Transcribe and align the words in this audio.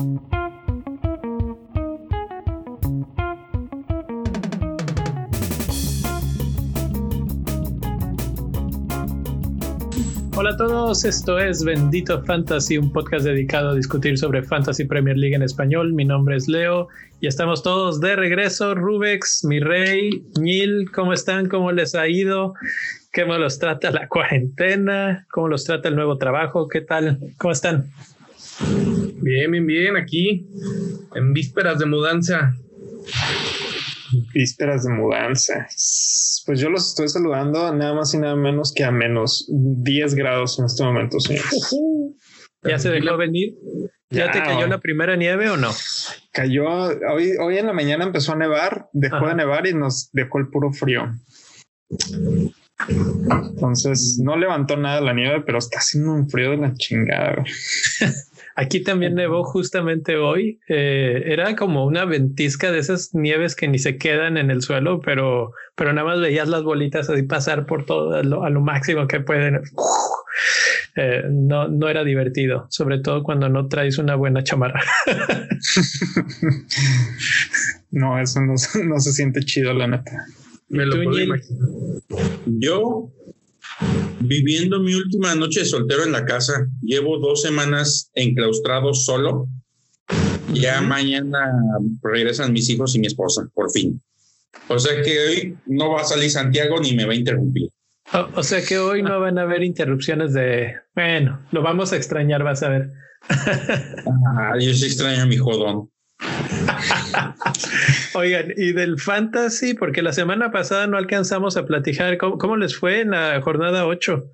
Hola 0.00 0.12
a 10.52 10.56
todos, 10.56 11.04
esto 11.04 11.38
es 11.38 11.62
Bendito 11.64 12.24
Fantasy, 12.24 12.78
un 12.78 12.90
podcast 12.90 13.26
dedicado 13.26 13.70
a 13.70 13.74
discutir 13.74 14.16
sobre 14.16 14.42
Fantasy 14.42 14.84
Premier 14.84 15.18
League 15.18 15.36
en 15.36 15.42
español. 15.42 15.92
Mi 15.92 16.06
nombre 16.06 16.36
es 16.36 16.48
Leo 16.48 16.88
y 17.20 17.26
estamos 17.26 17.62
todos 17.62 18.00
de 18.00 18.16
regreso. 18.16 18.74
Rubex, 18.74 19.44
mi 19.44 19.60
rey, 19.60 20.24
Nil, 20.40 20.90
¿cómo 20.92 21.12
están? 21.12 21.46
¿Cómo 21.50 21.72
les 21.72 21.94
ha 21.94 22.08
ido? 22.08 22.54
¿Cómo 23.14 23.36
los 23.36 23.58
trata 23.58 23.90
la 23.90 24.08
cuarentena? 24.08 25.26
¿Cómo 25.30 25.48
los 25.48 25.64
trata 25.64 25.90
el 25.90 25.96
nuevo 25.96 26.16
trabajo? 26.16 26.68
¿Qué 26.68 26.80
tal? 26.80 27.18
¿Cómo 27.36 27.52
están? 27.52 27.90
Bien, 29.22 29.50
bien, 29.50 29.66
bien, 29.66 29.96
aquí 29.96 30.46
en 31.14 31.32
vísperas 31.32 31.78
de 31.78 31.86
mudanza. 31.86 32.54
Vísperas 34.32 34.84
de 34.84 34.92
mudanza. 34.92 35.66
Pues 36.46 36.58
yo 36.58 36.70
los 36.70 36.88
estoy 36.88 37.08
saludando 37.08 37.74
nada 37.74 37.94
más 37.94 38.14
y 38.14 38.18
nada 38.18 38.34
menos 38.34 38.72
que 38.74 38.84
a 38.84 38.90
menos 38.90 39.46
10 39.48 40.14
grados 40.14 40.58
en 40.58 40.64
este 40.64 40.82
momento, 40.82 41.20
señores. 41.20 41.70
¿Ya 42.62 42.78
se 42.78 42.90
dejó 42.90 43.16
venir? 43.16 43.54
¿Ya, 44.10 44.30
te 44.30 44.40
cayó 44.40 44.66
la 44.66 44.80
primera 44.80 45.16
nieve 45.16 45.50
o 45.50 45.56
no? 45.56 45.70
Cayó, 46.32 46.64
hoy, 47.12 47.36
hoy 47.40 47.58
en 47.58 47.66
la 47.66 47.72
mañana 47.72 48.04
empezó 48.04 48.32
a 48.32 48.36
nevar, 48.36 48.88
dejó 48.92 49.28
de 49.28 49.34
nevar 49.34 49.66
y 49.66 49.74
nos 49.74 50.10
dejó 50.12 50.38
el 50.38 50.48
puro 50.48 50.72
frío. 50.72 51.10
Entonces 52.88 54.18
no 54.22 54.36
levantó 54.36 54.76
nada 54.76 55.00
la 55.00 55.12
nieve, 55.12 55.42
pero 55.46 55.58
está 55.58 55.78
haciendo 55.78 56.12
un 56.12 56.28
frío 56.28 56.50
de 56.50 56.56
la 56.56 56.74
chingada. 56.74 57.44
Aquí 58.60 58.82
también 58.82 59.14
nevó 59.14 59.42
justamente 59.42 60.18
hoy. 60.18 60.60
Eh, 60.68 61.22
era 61.24 61.56
como 61.56 61.86
una 61.86 62.04
ventisca 62.04 62.70
de 62.70 62.78
esas 62.78 63.14
nieves 63.14 63.56
que 63.56 63.68
ni 63.68 63.78
se 63.78 63.96
quedan 63.96 64.36
en 64.36 64.50
el 64.50 64.60
suelo, 64.60 65.00
pero, 65.00 65.52
pero 65.76 65.94
nada 65.94 66.06
más 66.06 66.20
veías 66.20 66.46
las 66.46 66.62
bolitas 66.62 67.08
así 67.08 67.22
pasar 67.22 67.64
por 67.64 67.86
todo 67.86 68.16
a 68.16 68.22
lo, 68.22 68.60
máximo 68.60 69.06
que 69.06 69.20
pueden. 69.20 69.62
Eh, 70.94 71.22
no, 71.30 71.68
no 71.68 71.88
era 71.88 72.04
divertido, 72.04 72.66
sobre 72.68 72.98
todo 72.98 73.22
cuando 73.22 73.48
no 73.48 73.66
traes 73.66 73.96
una 73.96 74.14
buena 74.14 74.44
chamarra. 74.44 74.82
no, 77.92 78.20
eso 78.20 78.42
no, 78.42 78.56
no, 78.84 79.00
se 79.00 79.12
siente 79.12 79.40
chido, 79.40 79.72
la 79.72 79.86
neta. 79.86 80.26
Me 80.68 80.84
lo 80.84 81.02
puedo 81.02 81.18
imaginar. 81.18 81.62
Yo 82.44 83.10
Viviendo 84.20 84.80
mi 84.80 84.94
última 84.94 85.34
noche 85.34 85.64
soltero 85.64 86.04
en 86.04 86.12
la 86.12 86.24
casa, 86.24 86.66
llevo 86.82 87.18
dos 87.18 87.42
semanas 87.42 88.10
enclaustrado 88.14 88.94
solo. 88.94 89.48
Ya 90.52 90.80
mañana 90.80 91.52
regresan 92.02 92.52
mis 92.52 92.68
hijos 92.68 92.94
y 92.94 93.00
mi 93.00 93.06
esposa, 93.06 93.48
por 93.54 93.70
fin. 93.70 94.00
O 94.68 94.78
sea 94.78 95.02
que 95.02 95.18
hoy 95.18 95.58
no 95.66 95.90
va 95.90 96.02
a 96.02 96.04
salir 96.04 96.30
Santiago 96.30 96.80
ni 96.80 96.94
me 96.94 97.04
va 97.04 97.12
a 97.12 97.16
interrumpir. 97.16 97.70
O, 98.34 98.42
sea 98.42 98.62
que 98.62 98.78
hoy 98.78 99.02
no 99.02 99.20
van 99.20 99.38
a 99.38 99.42
haber 99.42 99.62
interrupciones 99.62 100.32
de, 100.32 100.74
bueno, 100.94 101.40
lo 101.52 101.62
vamos 101.62 101.92
a 101.92 101.96
extrañar, 101.96 102.42
vas 102.42 102.62
a 102.62 102.68
ver. 102.68 102.92
Ah, 104.36 104.54
yo 104.58 104.72
sí 104.72 104.86
extraño 104.86 105.22
a 105.22 105.26
mi 105.26 105.36
jodón. 105.36 105.89
Oigan, 108.14 108.52
y 108.56 108.72
del 108.72 109.00
fantasy, 109.00 109.74
porque 109.74 110.02
la 110.02 110.12
semana 110.12 110.50
pasada 110.50 110.86
no 110.86 110.96
alcanzamos 110.96 111.56
a 111.56 111.66
platicar, 111.66 112.16
¿cómo, 112.18 112.56
les 112.56 112.76
fue 112.76 113.00
en 113.00 113.10
la 113.10 113.40
jornada 113.40 113.86
8? 113.86 114.24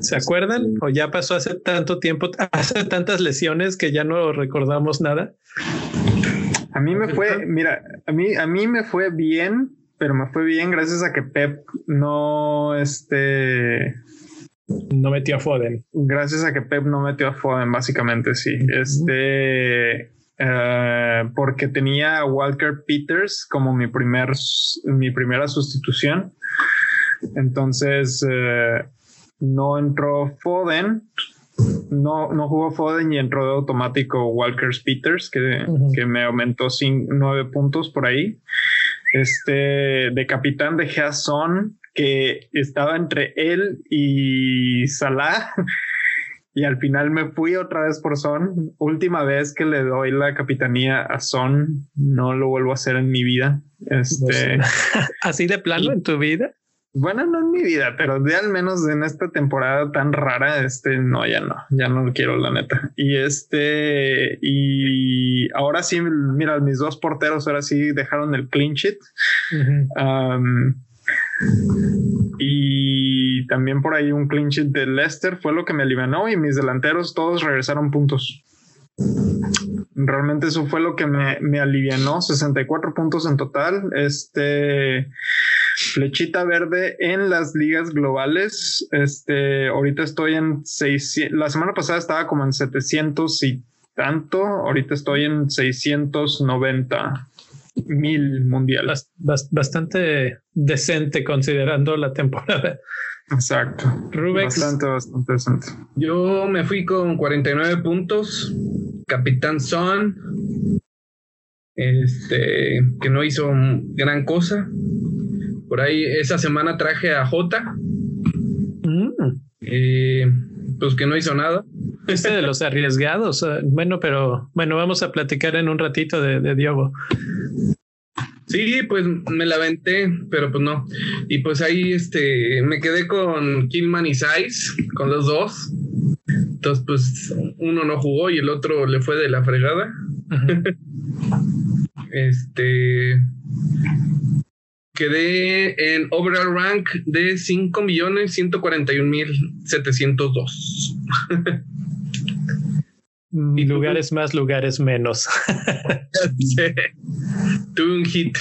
¿Se 0.00 0.16
acuerdan? 0.16 0.74
¿O 0.82 0.88
ya 0.88 1.10
pasó 1.10 1.34
hace 1.34 1.54
tanto 1.54 1.98
tiempo, 1.98 2.30
hace 2.52 2.84
tantas 2.84 3.20
lesiones 3.20 3.76
que 3.76 3.92
ya 3.92 4.04
no 4.04 4.32
recordamos 4.32 5.00
nada? 5.00 5.32
A 6.72 6.80
mí 6.80 6.94
me 6.94 7.08
fue, 7.08 7.46
mira, 7.46 7.82
a 8.06 8.12
mí, 8.12 8.34
a 8.34 8.46
mí 8.46 8.66
me 8.66 8.84
fue 8.84 9.10
bien, 9.10 9.70
pero 9.96 10.12
me 10.12 10.26
fue 10.26 10.44
bien 10.44 10.70
gracias 10.70 11.02
a 11.02 11.12
que 11.12 11.22
Pep 11.22 11.64
no, 11.86 12.74
este, 12.74 13.94
no 14.66 15.10
metió 15.10 15.36
a 15.36 15.40
Foden. 15.40 15.84
Gracias 15.92 16.44
a 16.44 16.52
que 16.52 16.62
Pep 16.62 16.84
no 16.84 17.00
metió 17.00 17.28
a 17.28 17.34
Foden, 17.34 17.70
básicamente, 17.70 18.34
sí. 18.34 18.56
Este. 18.68 20.12
Eh, 20.36 21.30
porque 21.36 21.68
tenía 21.68 22.18
a 22.18 22.24
Walker 22.24 22.82
Peters 22.86 23.46
como 23.48 23.72
mi, 23.72 23.86
primer, 23.86 24.30
mi 24.84 25.10
primera 25.10 25.46
sustitución. 25.46 26.32
Entonces 27.36 28.26
eh, 28.28 28.84
no 29.38 29.78
entró 29.78 30.36
Foden, 30.42 31.08
no, 31.90 32.32
no 32.32 32.48
jugó 32.48 32.72
Foden 32.72 33.12
y 33.12 33.18
entró 33.18 33.46
de 33.46 33.52
automático 33.52 34.26
Walker 34.26 34.70
Peters, 34.84 35.30
que, 35.30 35.66
que 35.94 36.04
me 36.04 36.24
aumentó 36.24 36.68
sin, 36.68 37.06
nueve 37.08 37.44
puntos 37.50 37.90
por 37.90 38.06
ahí. 38.06 38.40
Este 39.12 40.10
de 40.10 40.26
capitán 40.26 40.76
de 40.76 40.88
Jason 40.88 41.78
que 41.94 42.48
estaba 42.52 42.96
entre 42.96 43.32
él 43.36 43.82
y 43.88 44.86
Salah. 44.88 45.52
Y 46.56 46.62
al 46.62 46.78
final 46.78 47.10
me 47.10 47.32
fui 47.32 47.56
otra 47.56 47.82
vez 47.82 47.98
por 47.98 48.16
Son. 48.16 48.72
Última 48.78 49.24
vez 49.24 49.52
que 49.52 49.64
le 49.64 49.82
doy 49.82 50.12
la 50.12 50.36
capitanía 50.36 51.02
a 51.02 51.18
Son, 51.18 51.88
no 51.96 52.32
lo 52.32 52.46
vuelvo 52.46 52.70
a 52.70 52.74
hacer 52.74 52.94
en 52.94 53.10
mi 53.10 53.24
vida. 53.24 53.60
Este, 53.86 54.60
así 55.22 55.48
de 55.48 55.58
plano 55.58 55.90
en 55.90 56.04
tu 56.04 56.16
vida. 56.16 56.54
Bueno, 56.96 57.26
no 57.26 57.40
en 57.40 57.50
mi 57.50 57.60
vida, 57.64 57.96
pero 57.98 58.20
de 58.20 58.36
al 58.36 58.50
menos 58.50 58.88
en 58.88 59.02
esta 59.02 59.28
temporada 59.30 59.90
tan 59.90 60.12
rara, 60.12 60.64
este 60.64 60.96
no, 60.98 61.26
ya 61.26 61.40
no, 61.40 61.56
ya 61.70 61.88
no 61.88 62.04
lo 62.04 62.12
quiero, 62.12 62.36
la 62.36 62.52
neta. 62.52 62.92
Y 62.94 63.16
este, 63.16 64.38
y 64.40 65.52
ahora 65.54 65.82
sí, 65.82 66.00
mira, 66.00 66.60
mis 66.60 66.78
dos 66.78 66.96
porteros 66.96 67.48
ahora 67.48 67.62
sí 67.62 67.90
dejaron 67.90 68.36
el 68.36 68.48
clean 68.48 68.74
sheet. 68.74 68.98
Y 72.38 73.46
también 73.46 73.82
por 73.82 73.94
ahí 73.94 74.12
un 74.12 74.28
clean 74.28 74.48
sheet 74.48 74.68
de 74.68 74.86
Leicester 74.86 75.36
fue 75.36 75.52
lo 75.52 75.64
que 75.64 75.72
me 75.72 75.82
alivianó 75.82 76.28
y 76.28 76.36
mis 76.36 76.56
delanteros 76.56 77.14
todos 77.14 77.42
regresaron 77.42 77.90
puntos. 77.90 78.42
Realmente 79.96 80.46
eso 80.48 80.66
fue 80.66 80.80
lo 80.80 80.96
que 80.96 81.06
me, 81.06 81.38
me 81.40 81.60
alivianó, 81.60 82.20
64 82.20 82.94
puntos 82.94 83.26
en 83.26 83.36
total. 83.36 83.90
Este 83.94 85.08
flechita 85.92 86.44
verde 86.44 86.96
en 87.00 87.30
las 87.30 87.54
ligas 87.54 87.90
globales. 87.90 88.86
Este, 88.92 89.68
ahorita 89.68 90.02
estoy 90.02 90.34
en 90.34 90.64
600, 90.64 91.38
la 91.38 91.50
semana 91.50 91.72
pasada 91.74 91.98
estaba 91.98 92.26
como 92.26 92.44
en 92.44 92.52
700 92.52 93.42
y 93.42 93.62
tanto, 93.94 94.44
ahorita 94.44 94.94
estoy 94.94 95.24
en 95.24 95.50
690 95.50 97.28
mil 97.86 98.44
mundial. 98.44 98.92
bastante 99.50 100.38
decente 100.52 101.24
considerando 101.24 101.96
la 101.96 102.12
temporada. 102.12 102.78
Exacto. 103.30 103.84
Rubex. 104.12 104.60
Bastante, 104.60 104.86
bastante 104.86 105.32
decente. 105.32 105.66
Yo 105.96 106.46
me 106.46 106.64
fui 106.64 106.84
con 106.84 107.16
49 107.16 107.82
puntos. 107.82 108.54
Capitán 109.06 109.60
Son. 109.60 110.16
Este, 111.76 112.80
que 113.00 113.10
no 113.10 113.24
hizo 113.24 113.50
gran 113.94 114.24
cosa. 114.24 114.68
Por 115.68 115.80
ahí 115.80 116.04
esa 116.04 116.38
semana 116.38 116.76
traje 116.76 117.14
a 117.14 117.26
J. 117.26 117.74
Mm. 118.82 119.12
Eh, 119.62 120.30
pues 120.84 120.96
que 120.96 121.06
no 121.06 121.16
hizo 121.16 121.34
nada. 121.34 121.64
Este 122.06 122.30
de 122.30 122.42
los 122.42 122.60
arriesgados. 122.60 123.44
Bueno, 123.64 124.00
pero 124.00 124.50
bueno, 124.52 124.76
vamos 124.76 125.02
a 125.02 125.12
platicar 125.12 125.56
en 125.56 125.70
un 125.70 125.78
ratito 125.78 126.20
de, 126.20 126.40
de 126.40 126.54
Diogo. 126.54 126.92
Sí, 128.48 128.82
pues 128.86 129.06
me 129.06 129.46
la 129.46 129.56
aventé, 129.56 130.12
pero 130.30 130.52
pues 130.52 130.62
no. 130.62 130.86
Y 131.28 131.38
pues 131.38 131.62
ahí 131.62 131.92
este 131.92 132.60
me 132.62 132.80
quedé 132.80 133.06
con 133.06 133.68
Killman 133.68 134.04
y 134.04 134.14
Size, 134.14 134.90
con 134.94 135.08
los 135.08 135.26
dos. 135.26 135.72
Entonces, 136.26 136.84
pues 136.86 137.34
uno 137.56 137.84
no 137.84 137.98
jugó 137.98 138.28
y 138.28 138.36
el 138.36 138.50
otro 138.50 138.84
le 138.84 139.00
fue 139.00 139.16
de 139.16 139.30
la 139.30 139.42
fregada. 139.42 139.90
este 142.12 143.22
quedé 144.94 145.94
en 145.94 146.08
overall 146.10 146.54
rank 146.54 146.88
de 147.04 147.36
5 147.36 147.82
millones 147.82 148.32
141 148.34 149.08
mil 149.08 149.28
702. 149.64 150.96
Y 153.56 153.64
lugares 153.64 154.12
más, 154.12 154.32
lugares 154.32 154.78
menos. 154.78 155.28
Tuve 157.74 157.98
un 157.98 158.04
hit. 158.04 158.38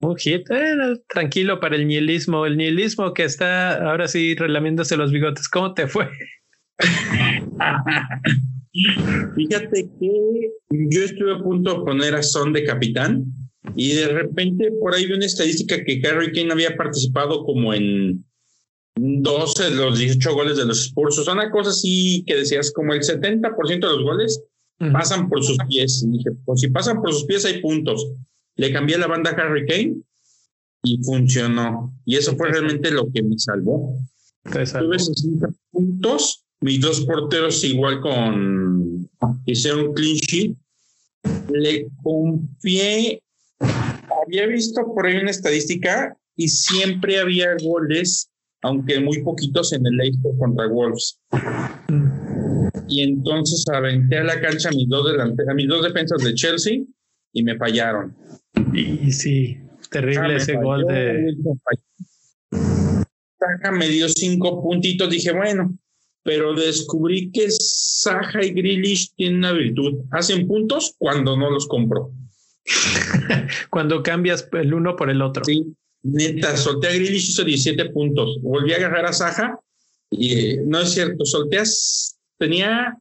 Un 0.00 0.16
hit, 0.16 0.42
eh, 0.50 1.00
tranquilo 1.08 1.58
para 1.58 1.76
el 1.76 1.88
nihilismo. 1.88 2.44
El 2.44 2.58
nihilismo 2.58 3.14
que 3.14 3.24
está 3.24 3.90
ahora 3.90 4.06
sí 4.06 4.34
relamiéndose 4.34 4.98
los 4.98 5.12
bigotes. 5.12 5.48
¿Cómo 5.48 5.72
te 5.72 5.86
fue? 5.86 6.10
Fíjate 9.34 9.88
que 9.98 10.10
yo 10.70 11.02
estuve 11.02 11.34
a 11.34 11.38
punto 11.38 11.78
de 11.78 11.84
poner 11.84 12.14
a 12.14 12.22
Son 12.22 12.52
de 12.52 12.64
capitán 12.64 13.24
y 13.74 13.94
de 13.94 14.08
repente 14.08 14.70
por 14.80 14.94
ahí 14.94 15.06
vi 15.06 15.12
una 15.12 15.26
estadística 15.26 15.82
que 15.84 16.00
Harry 16.06 16.32
Kane 16.32 16.52
había 16.52 16.76
participado 16.76 17.44
como 17.44 17.74
en 17.74 18.24
12 18.96 19.64
de 19.64 19.70
los 19.70 19.98
18 19.98 20.34
goles 20.34 20.56
de 20.56 20.66
los 20.66 20.86
Spurs. 20.86 21.18
O 21.18 21.24
sea, 21.24 21.34
una 21.34 21.50
cosa 21.50 21.70
así 21.70 22.24
que 22.26 22.36
decías, 22.36 22.72
como 22.72 22.92
el 22.94 23.00
70% 23.00 23.66
de 23.66 23.78
los 23.78 24.02
goles 24.02 24.42
pasan 24.92 25.28
por 25.28 25.42
sus 25.44 25.58
pies. 25.68 26.02
Y 26.02 26.18
dije, 26.18 26.30
pues 26.44 26.60
si 26.60 26.68
pasan 26.68 27.00
por 27.00 27.12
sus 27.12 27.24
pies 27.24 27.44
hay 27.44 27.60
puntos. 27.60 28.06
Le 28.56 28.72
cambié 28.72 28.98
la 28.98 29.06
banda 29.06 29.30
a 29.30 29.34
Harry 29.34 29.66
Kane 29.66 29.96
y 30.82 30.98
funcionó. 31.02 31.94
Y 32.04 32.16
eso 32.16 32.36
fue 32.36 32.50
realmente 32.50 32.90
lo 32.90 33.10
que 33.12 33.22
me 33.22 33.38
salvó. 33.38 33.96
Tuve 34.44 34.98
60 34.98 35.48
puntos. 35.70 36.44
Mis 36.60 36.80
dos 36.80 37.02
porteros 37.02 37.62
igual 37.62 38.00
con 38.00 39.08
hicieron 39.46 39.94
clean 39.94 40.16
sheet. 40.16 40.56
Le 41.52 41.86
confié. 42.02 43.22
Había 44.28 44.46
visto 44.46 44.82
por 44.94 45.06
ahí 45.06 45.16
una 45.16 45.30
estadística 45.30 46.14
y 46.36 46.48
siempre 46.48 47.18
había 47.18 47.56
goles, 47.62 48.30
aunque 48.60 49.00
muy 49.00 49.22
poquitos 49.22 49.72
en 49.72 49.86
el 49.86 49.96
Leicester 49.96 50.32
contra 50.38 50.68
Wolves. 50.68 51.18
Y 52.88 53.00
entonces 53.00 53.64
aventé 53.72 54.18
a 54.18 54.24
la 54.24 54.38
cancha 54.38 54.68
a 54.68 54.72
mis 54.72 54.86
dos, 54.86 55.06
a 55.18 55.54
mis 55.54 55.66
dos 55.66 55.82
defensas 55.82 56.22
de 56.22 56.34
Chelsea 56.34 56.82
y 57.32 57.42
me 57.42 57.56
fallaron. 57.56 58.14
Y 58.74 59.10
sí, 59.12 59.56
terrible 59.90 60.34
ah, 60.34 60.36
ese 60.36 60.56
gol 60.56 60.84
de. 60.84 61.34
Saja 62.50 63.72
me 63.72 63.88
dio 63.88 64.10
cinco 64.10 64.62
puntitos, 64.62 65.08
dije, 65.08 65.32
bueno, 65.32 65.74
pero 66.22 66.52
descubrí 66.52 67.30
que 67.32 67.46
Saja 67.50 68.44
y 68.44 68.50
Grealish 68.50 69.14
tienen 69.14 69.38
una 69.38 69.52
virtud. 69.52 70.04
Hacen 70.10 70.46
puntos 70.46 70.96
cuando 70.98 71.34
no 71.34 71.48
los 71.48 71.66
compro. 71.66 72.12
cuando 73.70 74.02
cambias 74.02 74.48
el 74.52 74.74
uno 74.74 74.96
por 74.96 75.10
el 75.10 75.22
otro. 75.22 75.44
Sí, 75.44 75.74
neta, 76.02 76.56
solté 76.56 76.88
a 76.88 76.92
Grealish, 76.92 77.30
hizo 77.30 77.44
17 77.44 77.90
puntos. 77.90 78.38
Volví 78.42 78.72
a 78.72 78.76
agarrar 78.76 79.06
a 79.06 79.12
Saja 79.12 79.58
y 80.10 80.32
eh, 80.32 80.62
no 80.64 80.80
es 80.80 80.90
cierto, 80.90 81.24
solté 81.24 81.58
a, 81.58 81.64
tenía 82.38 82.96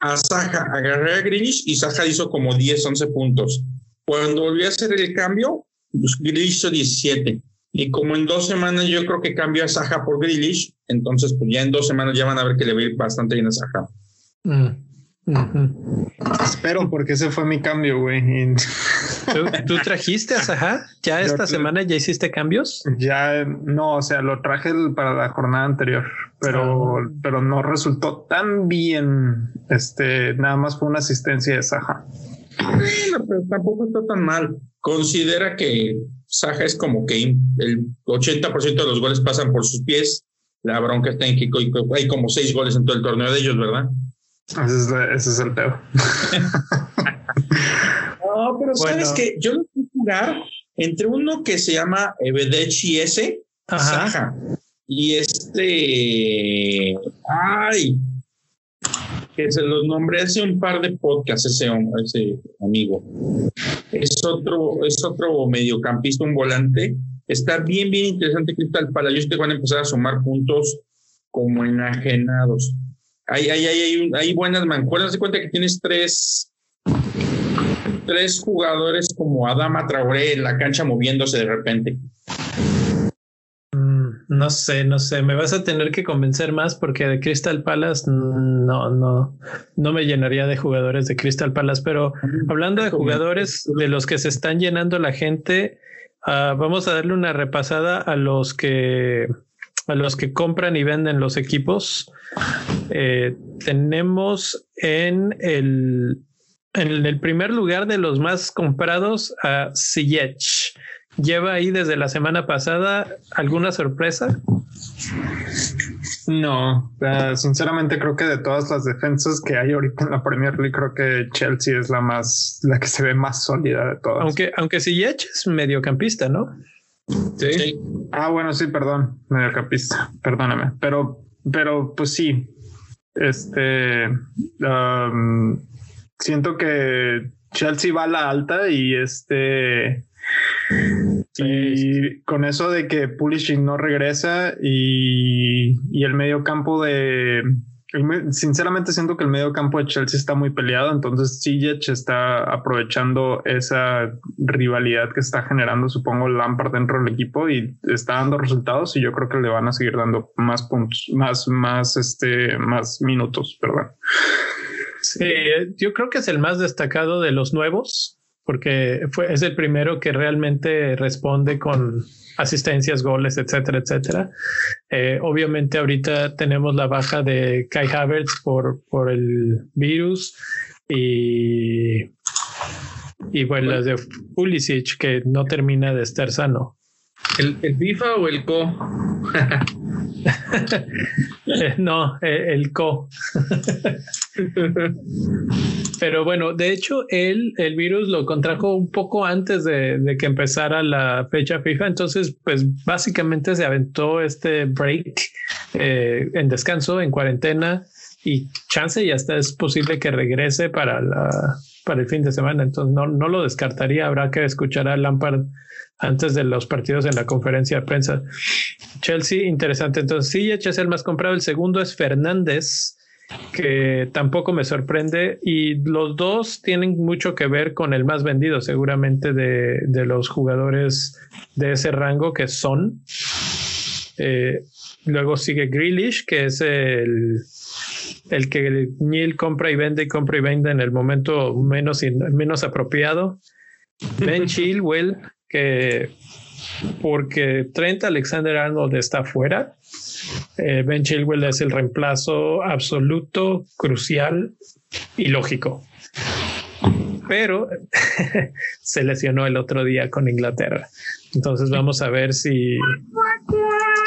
a 0.00 0.16
Saja, 0.16 0.66
agarré 0.72 1.14
a 1.14 1.20
Grealish 1.20 1.64
y 1.66 1.76
Saja 1.76 2.06
hizo 2.06 2.30
como 2.30 2.54
10, 2.54 2.86
11 2.86 3.06
puntos. 3.08 3.62
Cuando 4.06 4.42
volví 4.42 4.64
a 4.64 4.68
hacer 4.68 4.92
el 4.92 5.14
cambio, 5.14 5.66
pues, 5.92 6.16
Grealish 6.20 6.56
hizo 6.56 6.70
17. 6.70 7.40
Y 7.72 7.90
como 7.90 8.16
en 8.16 8.26
dos 8.26 8.46
semanas 8.46 8.86
yo 8.86 9.04
creo 9.04 9.20
que 9.20 9.34
cambió 9.34 9.64
a 9.64 9.68
Saja 9.68 10.04
por 10.04 10.18
Grealish, 10.20 10.72
entonces 10.88 11.34
pues 11.38 11.50
ya 11.52 11.62
en 11.62 11.70
dos 11.70 11.86
semanas 11.86 12.16
ya 12.16 12.24
van 12.24 12.38
a 12.38 12.44
ver 12.44 12.56
que 12.56 12.64
le 12.64 12.72
va 12.72 12.80
a 12.80 12.84
ir 12.84 12.96
bastante 12.96 13.34
bien 13.34 13.46
a 13.46 13.52
Saja. 13.52 13.88
Mm. 14.44 14.88
Espero, 16.42 16.88
porque 16.88 17.12
ese 17.12 17.30
fue 17.30 17.44
mi 17.44 17.60
cambio, 17.60 18.00
güey. 18.00 18.22
¿Tú, 19.66 19.78
trajiste 19.82 20.34
a 20.36 20.42
Saja? 20.42 20.86
¿Ya 21.02 21.20
esta 21.20 21.46
semana 21.46 21.82
ya 21.82 21.96
hiciste 21.96 22.30
cambios? 22.30 22.82
Ya, 22.98 23.44
no, 23.44 23.96
o 23.96 24.02
sea, 24.02 24.22
lo 24.22 24.40
traje 24.40 24.72
para 24.94 25.14
la 25.14 25.28
jornada 25.30 25.64
anterior, 25.64 26.04
pero, 26.40 26.98
ah. 26.98 27.10
pero 27.22 27.42
no 27.42 27.62
resultó 27.62 28.26
tan 28.28 28.68
bien. 28.68 29.50
Este, 29.70 30.34
nada 30.34 30.56
más 30.56 30.78
fue 30.78 30.88
una 30.88 30.98
asistencia 30.98 31.56
de 31.56 31.62
Saja. 31.62 32.04
Bueno, 32.60 33.24
pero 33.28 33.42
tampoco 33.48 33.86
está 33.86 34.00
tan 34.06 34.24
mal. 34.24 34.56
Considera 34.80 35.56
que 35.56 35.96
Saja 36.26 36.64
es 36.64 36.76
como 36.76 37.06
que 37.06 37.36
el 37.58 37.86
80% 38.04 38.62
de 38.62 38.74
los 38.74 39.00
goles 39.00 39.20
pasan 39.20 39.52
por 39.52 39.64
sus 39.64 39.82
pies. 39.82 40.24
La 40.62 40.80
bronca 40.80 41.10
está 41.10 41.26
en 41.26 41.36
que 41.36 41.48
hay 41.94 42.08
como 42.08 42.28
seis 42.28 42.52
goles 42.52 42.76
en 42.76 42.84
todo 42.84 42.96
el 42.96 43.02
torneo 43.02 43.32
de 43.32 43.38
ellos, 43.38 43.56
¿verdad? 43.56 43.88
Ese 44.48 45.30
es, 45.30 45.38
el 45.38 45.54
peor. 45.54 45.78
no, 48.24 48.58
pero 48.58 48.74
sabes 48.74 49.10
que 49.10 49.36
yo 49.40 49.52
lo 49.54 49.60
a 49.60 49.64
jugar 49.92 50.42
entre 50.76 51.06
uno 51.06 51.44
que 51.44 51.58
se 51.58 51.74
llama 51.74 52.14
Evedech 52.20 52.84
y 52.84 52.98
ese, 52.98 53.42
Saja. 53.68 54.34
Y 54.86 55.14
este. 55.14 56.96
Ay, 57.28 57.98
que 59.36 59.52
se 59.52 59.62
los 59.62 59.84
nombré 59.84 60.22
hace 60.22 60.42
un 60.42 60.58
par 60.58 60.80
de 60.80 60.96
podcasts 60.96 61.46
ese, 61.46 61.70
ese 62.02 62.38
amigo. 62.60 63.04
Es 63.92 64.20
otro, 64.24 64.84
es 64.84 65.04
otro 65.04 65.46
mediocampista, 65.46 66.24
un 66.24 66.34
volante. 66.34 66.96
Está 67.26 67.58
bien, 67.58 67.90
bien 67.90 68.14
interesante 68.14 68.54
Cristal 68.54 68.90
para 68.90 69.10
ellos 69.10 69.28
te 69.28 69.36
van 69.36 69.50
a 69.50 69.54
empezar 69.54 69.80
a 69.80 69.84
sumar 69.84 70.22
puntos 70.22 70.80
como 71.30 71.64
enajenados. 71.64 72.74
Hay, 73.28 73.50
hay, 73.50 73.66
hay, 73.66 74.10
hay 74.14 74.34
buenas 74.34 74.64
mancuernas. 74.64 75.12
Se 75.12 75.18
cuenta 75.18 75.38
que 75.38 75.48
tienes 75.48 75.78
tres, 75.80 76.50
tres 78.06 78.40
jugadores 78.40 79.14
como 79.16 79.46
Adama 79.46 79.86
Traoré 79.86 80.32
en 80.32 80.42
la 80.42 80.56
cancha 80.56 80.84
moviéndose 80.84 81.38
de 81.38 81.44
repente. 81.44 81.98
No 84.28 84.50
sé, 84.50 84.84
no 84.84 84.98
sé, 84.98 85.22
me 85.22 85.34
vas 85.34 85.52
a 85.52 85.64
tener 85.64 85.90
que 85.90 86.04
convencer 86.04 86.52
más 86.52 86.74
porque 86.74 87.06
de 87.06 87.18
Crystal 87.18 87.62
Palace 87.62 88.10
no, 88.10 88.90
no, 88.90 89.38
no 89.76 89.92
me 89.92 90.04
llenaría 90.04 90.46
de 90.46 90.56
jugadores 90.56 91.06
de 91.06 91.16
Crystal 91.16 91.52
Palace, 91.52 91.82
pero 91.82 92.12
hablando 92.48 92.84
de 92.84 92.90
jugadores 92.90 93.68
de 93.76 93.88
los 93.88 94.06
que 94.06 94.18
se 94.18 94.28
están 94.28 94.60
llenando 94.60 94.98
la 94.98 95.12
gente, 95.12 95.78
ah, 96.26 96.54
vamos 96.58 96.88
a 96.88 96.94
darle 96.94 97.14
una 97.14 97.32
repasada 97.32 97.98
a 97.98 98.16
los 98.16 98.52
que 98.52 99.28
a 99.88 99.94
los 99.94 100.16
que 100.16 100.32
compran 100.32 100.76
y 100.76 100.84
venden 100.84 101.20
los 101.20 101.36
equipos. 101.36 102.10
Eh, 102.90 103.36
tenemos 103.64 104.66
en 104.76 105.36
el 105.40 106.18
en 106.74 107.06
el 107.06 107.18
primer 107.18 107.50
lugar 107.50 107.86
de 107.86 107.98
los 107.98 108.20
más 108.20 108.52
comprados 108.52 109.34
a 109.42 109.70
Ziyech 109.74 110.74
lleva 111.18 111.52
ahí 111.52 111.70
desde 111.70 111.96
la 111.96 112.08
semana 112.08 112.46
pasada 112.46 113.06
alguna 113.32 113.72
sorpresa? 113.72 114.40
No, 116.26 116.92
sinceramente 117.34 117.98
creo 117.98 118.16
que 118.16 118.24
de 118.24 118.38
todas 118.38 118.70
las 118.70 118.84
defensas 118.84 119.40
que 119.40 119.56
hay 119.56 119.72
ahorita 119.72 120.04
en 120.04 120.10
la 120.10 120.22
Premier 120.22 120.58
League, 120.58 120.72
creo 120.72 120.94
que 120.94 121.28
Chelsea 121.32 121.78
es 121.78 121.90
la 121.90 122.00
más, 122.00 122.60
la 122.62 122.78
que 122.78 122.86
se 122.86 123.02
ve 123.02 123.14
más 123.14 123.44
sólida 123.44 123.86
de 123.86 123.96
todas. 123.96 124.22
Aunque, 124.22 124.52
aunque 124.56 124.76
es 124.76 125.46
mediocampista, 125.46 126.28
¿no? 126.28 126.54
Sí. 127.38 127.78
Ah, 128.12 128.28
bueno, 128.28 128.52
sí, 128.52 128.66
perdón, 128.66 129.20
mediocampista, 129.28 130.10
perdóname, 130.22 130.72
pero, 130.80 131.20
pero 131.50 131.94
pues 131.94 132.14
sí, 132.14 132.48
este, 133.14 134.08
um, 134.60 135.58
siento 136.18 136.56
que 136.56 137.30
Chelsea 137.52 137.92
va 137.92 138.04
a 138.04 138.08
la 138.08 138.30
alta 138.30 138.68
y 138.68 138.94
este 138.94 140.04
y 141.38 142.20
con 142.22 142.44
eso 142.44 142.70
de 142.70 142.88
que 142.88 143.08
Pulisic 143.08 143.58
no 143.58 143.76
regresa 143.76 144.54
y, 144.60 146.04
el 146.04 146.14
medio 146.14 146.44
campo 146.44 146.82
de... 146.82 147.42
Sinceramente 148.32 148.92
siento 148.92 149.16
que 149.16 149.24
el 149.24 149.30
medio 149.30 149.50
campo 149.54 149.78
de 149.78 149.86
Chelsea 149.86 150.18
está 150.18 150.34
muy 150.34 150.50
peleado, 150.50 150.92
entonces 150.92 151.40
Ziyech 151.42 151.88
está 151.88 152.44
aprovechando 152.44 153.40
esa 153.46 154.12
rivalidad 154.36 155.14
que 155.14 155.20
está 155.20 155.44
generando, 155.44 155.88
supongo, 155.88 156.28
Lampard 156.28 156.72
dentro 156.72 157.02
del 157.02 157.14
equipo 157.14 157.48
y 157.48 157.78
está 157.84 158.14
dando 158.16 158.36
resultados 158.36 158.94
y 158.94 159.00
yo 159.00 159.10
creo 159.12 159.30
que 159.30 159.38
le 159.38 159.48
van 159.48 159.68
a 159.68 159.72
seguir 159.72 159.96
dando 159.96 160.32
más 160.36 160.64
puntos, 160.64 161.06
más, 161.14 161.48
más, 161.48 161.96
este, 161.96 162.58
más 162.58 163.00
minutos, 163.00 163.56
perdón. 163.58 163.92
Sí, 165.00 165.32
yo 165.76 165.94
creo 165.94 166.10
que 166.10 166.18
es 166.18 166.28
el 166.28 166.38
más 166.38 166.58
destacado 166.58 167.22
de 167.22 167.32
los 167.32 167.54
nuevos 167.54 168.17
porque 168.48 169.08
fue, 169.12 169.30
es 169.30 169.42
el 169.42 169.54
primero 169.54 170.00
que 170.00 170.10
realmente 170.10 170.96
responde 170.96 171.58
con 171.58 172.02
asistencias, 172.38 173.02
goles, 173.02 173.36
etcétera, 173.36 173.76
etcétera. 173.76 174.30
Eh, 174.88 175.18
obviamente 175.20 175.76
ahorita 175.76 176.34
tenemos 176.34 176.74
la 176.74 176.86
baja 176.86 177.22
de 177.22 177.68
Kai 177.70 177.88
Havertz 177.88 178.40
por, 178.42 178.80
por 178.88 179.10
el 179.10 179.68
virus 179.74 180.34
y, 180.88 182.04
y 183.32 183.44
bueno, 183.44 183.72
las 183.72 183.84
de 183.84 183.96
Pulisic 184.34 184.96
que 184.96 185.20
no 185.26 185.44
termina 185.44 185.92
de 185.92 186.04
estar 186.04 186.32
sano. 186.32 186.77
¿El, 187.38 187.56
el 187.62 187.76
FIFA 187.76 188.14
o 188.16 188.28
el 188.28 188.44
CO? 188.44 188.74
no, 191.78 192.18
el 192.20 192.72
co. 192.72 193.08
Pero 196.00 196.24
bueno, 196.24 196.52
de 196.54 196.72
hecho, 196.72 197.04
él, 197.08 197.52
el 197.56 197.76
virus 197.76 198.08
lo 198.08 198.24
contrajo 198.24 198.74
un 198.74 198.90
poco 198.90 199.24
antes 199.24 199.64
de, 199.64 200.16
que 200.18 200.26
empezara 200.26 200.82
la 200.82 201.28
fecha 201.30 201.60
FIFA. 201.60 201.86
Entonces, 201.88 202.36
pues 202.44 202.64
básicamente 202.84 203.54
se 203.56 203.64
aventó 203.64 204.20
este 204.20 204.66
break 204.66 205.20
eh, 205.74 206.28
en 206.34 206.48
descanso, 206.48 207.00
en 207.00 207.10
cuarentena 207.10 207.84
y 208.24 208.48
chance 208.68 209.04
y 209.04 209.10
hasta 209.10 209.36
es 209.36 209.52
posible 209.52 209.98
que 209.98 210.10
regrese 210.10 210.68
para 210.68 211.00
la 211.00 211.56
para 211.88 212.02
el 212.02 212.06
fin 212.06 212.22
de 212.22 212.32
semana. 212.32 212.62
Entonces, 212.62 212.94
no, 212.94 213.06
no 213.06 213.28
lo 213.28 213.42
descartaría. 213.42 214.06
Habrá 214.06 214.30
que 214.30 214.44
escuchar 214.44 214.86
a 214.88 214.96
Lampard 214.96 215.46
antes 215.98 216.34
de 216.34 216.44
los 216.44 216.66
partidos 216.66 217.06
en 217.06 217.14
la 217.14 217.24
conferencia 217.24 217.80
de 217.80 217.86
prensa. 217.86 218.22
Chelsea, 219.00 219.44
interesante. 219.44 220.00
Entonces, 220.00 220.30
sí, 220.30 220.50
es 220.52 220.78
el 220.78 220.88
más 220.88 221.02
comprado. 221.02 221.34
El 221.34 221.40
segundo 221.40 221.80
es 221.80 221.96
Fernández, 221.96 222.98
que 223.52 224.10
tampoco 224.12 224.52
me 224.52 224.64
sorprende. 224.64 225.38
Y 225.42 225.76
los 225.76 226.14
dos 226.16 226.60
tienen 226.60 226.98
mucho 226.98 227.34
que 227.34 227.46
ver 227.46 227.72
con 227.72 227.94
el 227.94 228.04
más 228.04 228.22
vendido, 228.22 228.60
seguramente, 228.60 229.32
de, 229.32 229.80
de 229.88 230.04
los 230.04 230.28
jugadores 230.28 231.18
de 231.56 231.72
ese 231.72 231.90
rango 231.90 232.34
que 232.34 232.48
son. 232.48 233.00
Eh, 234.18 234.64
luego 235.06 235.38
sigue 235.38 235.68
Grealish, 235.68 236.26
que 236.26 236.44
es 236.44 236.60
el, 236.60 237.38
el 238.30 238.48
que 238.48 238.88
Neil 239.00 239.36
compra 239.36 239.70
y 239.70 239.76
vende 239.76 240.02
y 240.04 240.08
compra 240.08 240.38
y 240.38 240.40
vende 240.40 240.70
en 240.70 240.80
el 240.80 240.90
momento 240.90 241.54
menos, 241.54 242.02
menos 242.32 242.64
apropiado. 242.64 243.38
Ben 244.18 244.46
Chilwell, 244.46 245.16
que 245.48 246.10
porque 247.00 247.68
Trent 247.72 248.04
Alexander 248.04 248.56
Arnold 248.56 248.94
está 248.94 249.24
fuera, 249.24 249.76
eh, 250.56 250.82
Ben 250.86 251.02
Chilwell 251.02 251.44
es 251.44 251.60
el 251.60 251.70
reemplazo 251.70 252.62
absoluto, 252.62 253.64
crucial 253.76 254.54
y 255.16 255.26
lógico. 255.26 255.84
Pero 257.28 257.68
se 258.80 259.04
lesionó 259.04 259.46
el 259.46 259.56
otro 259.56 259.84
día 259.84 260.10
con 260.10 260.28
Inglaterra. 260.28 260.88
Entonces 261.34 261.70
vamos 261.70 262.00
a 262.02 262.08
ver 262.08 262.32
si... 262.32 262.78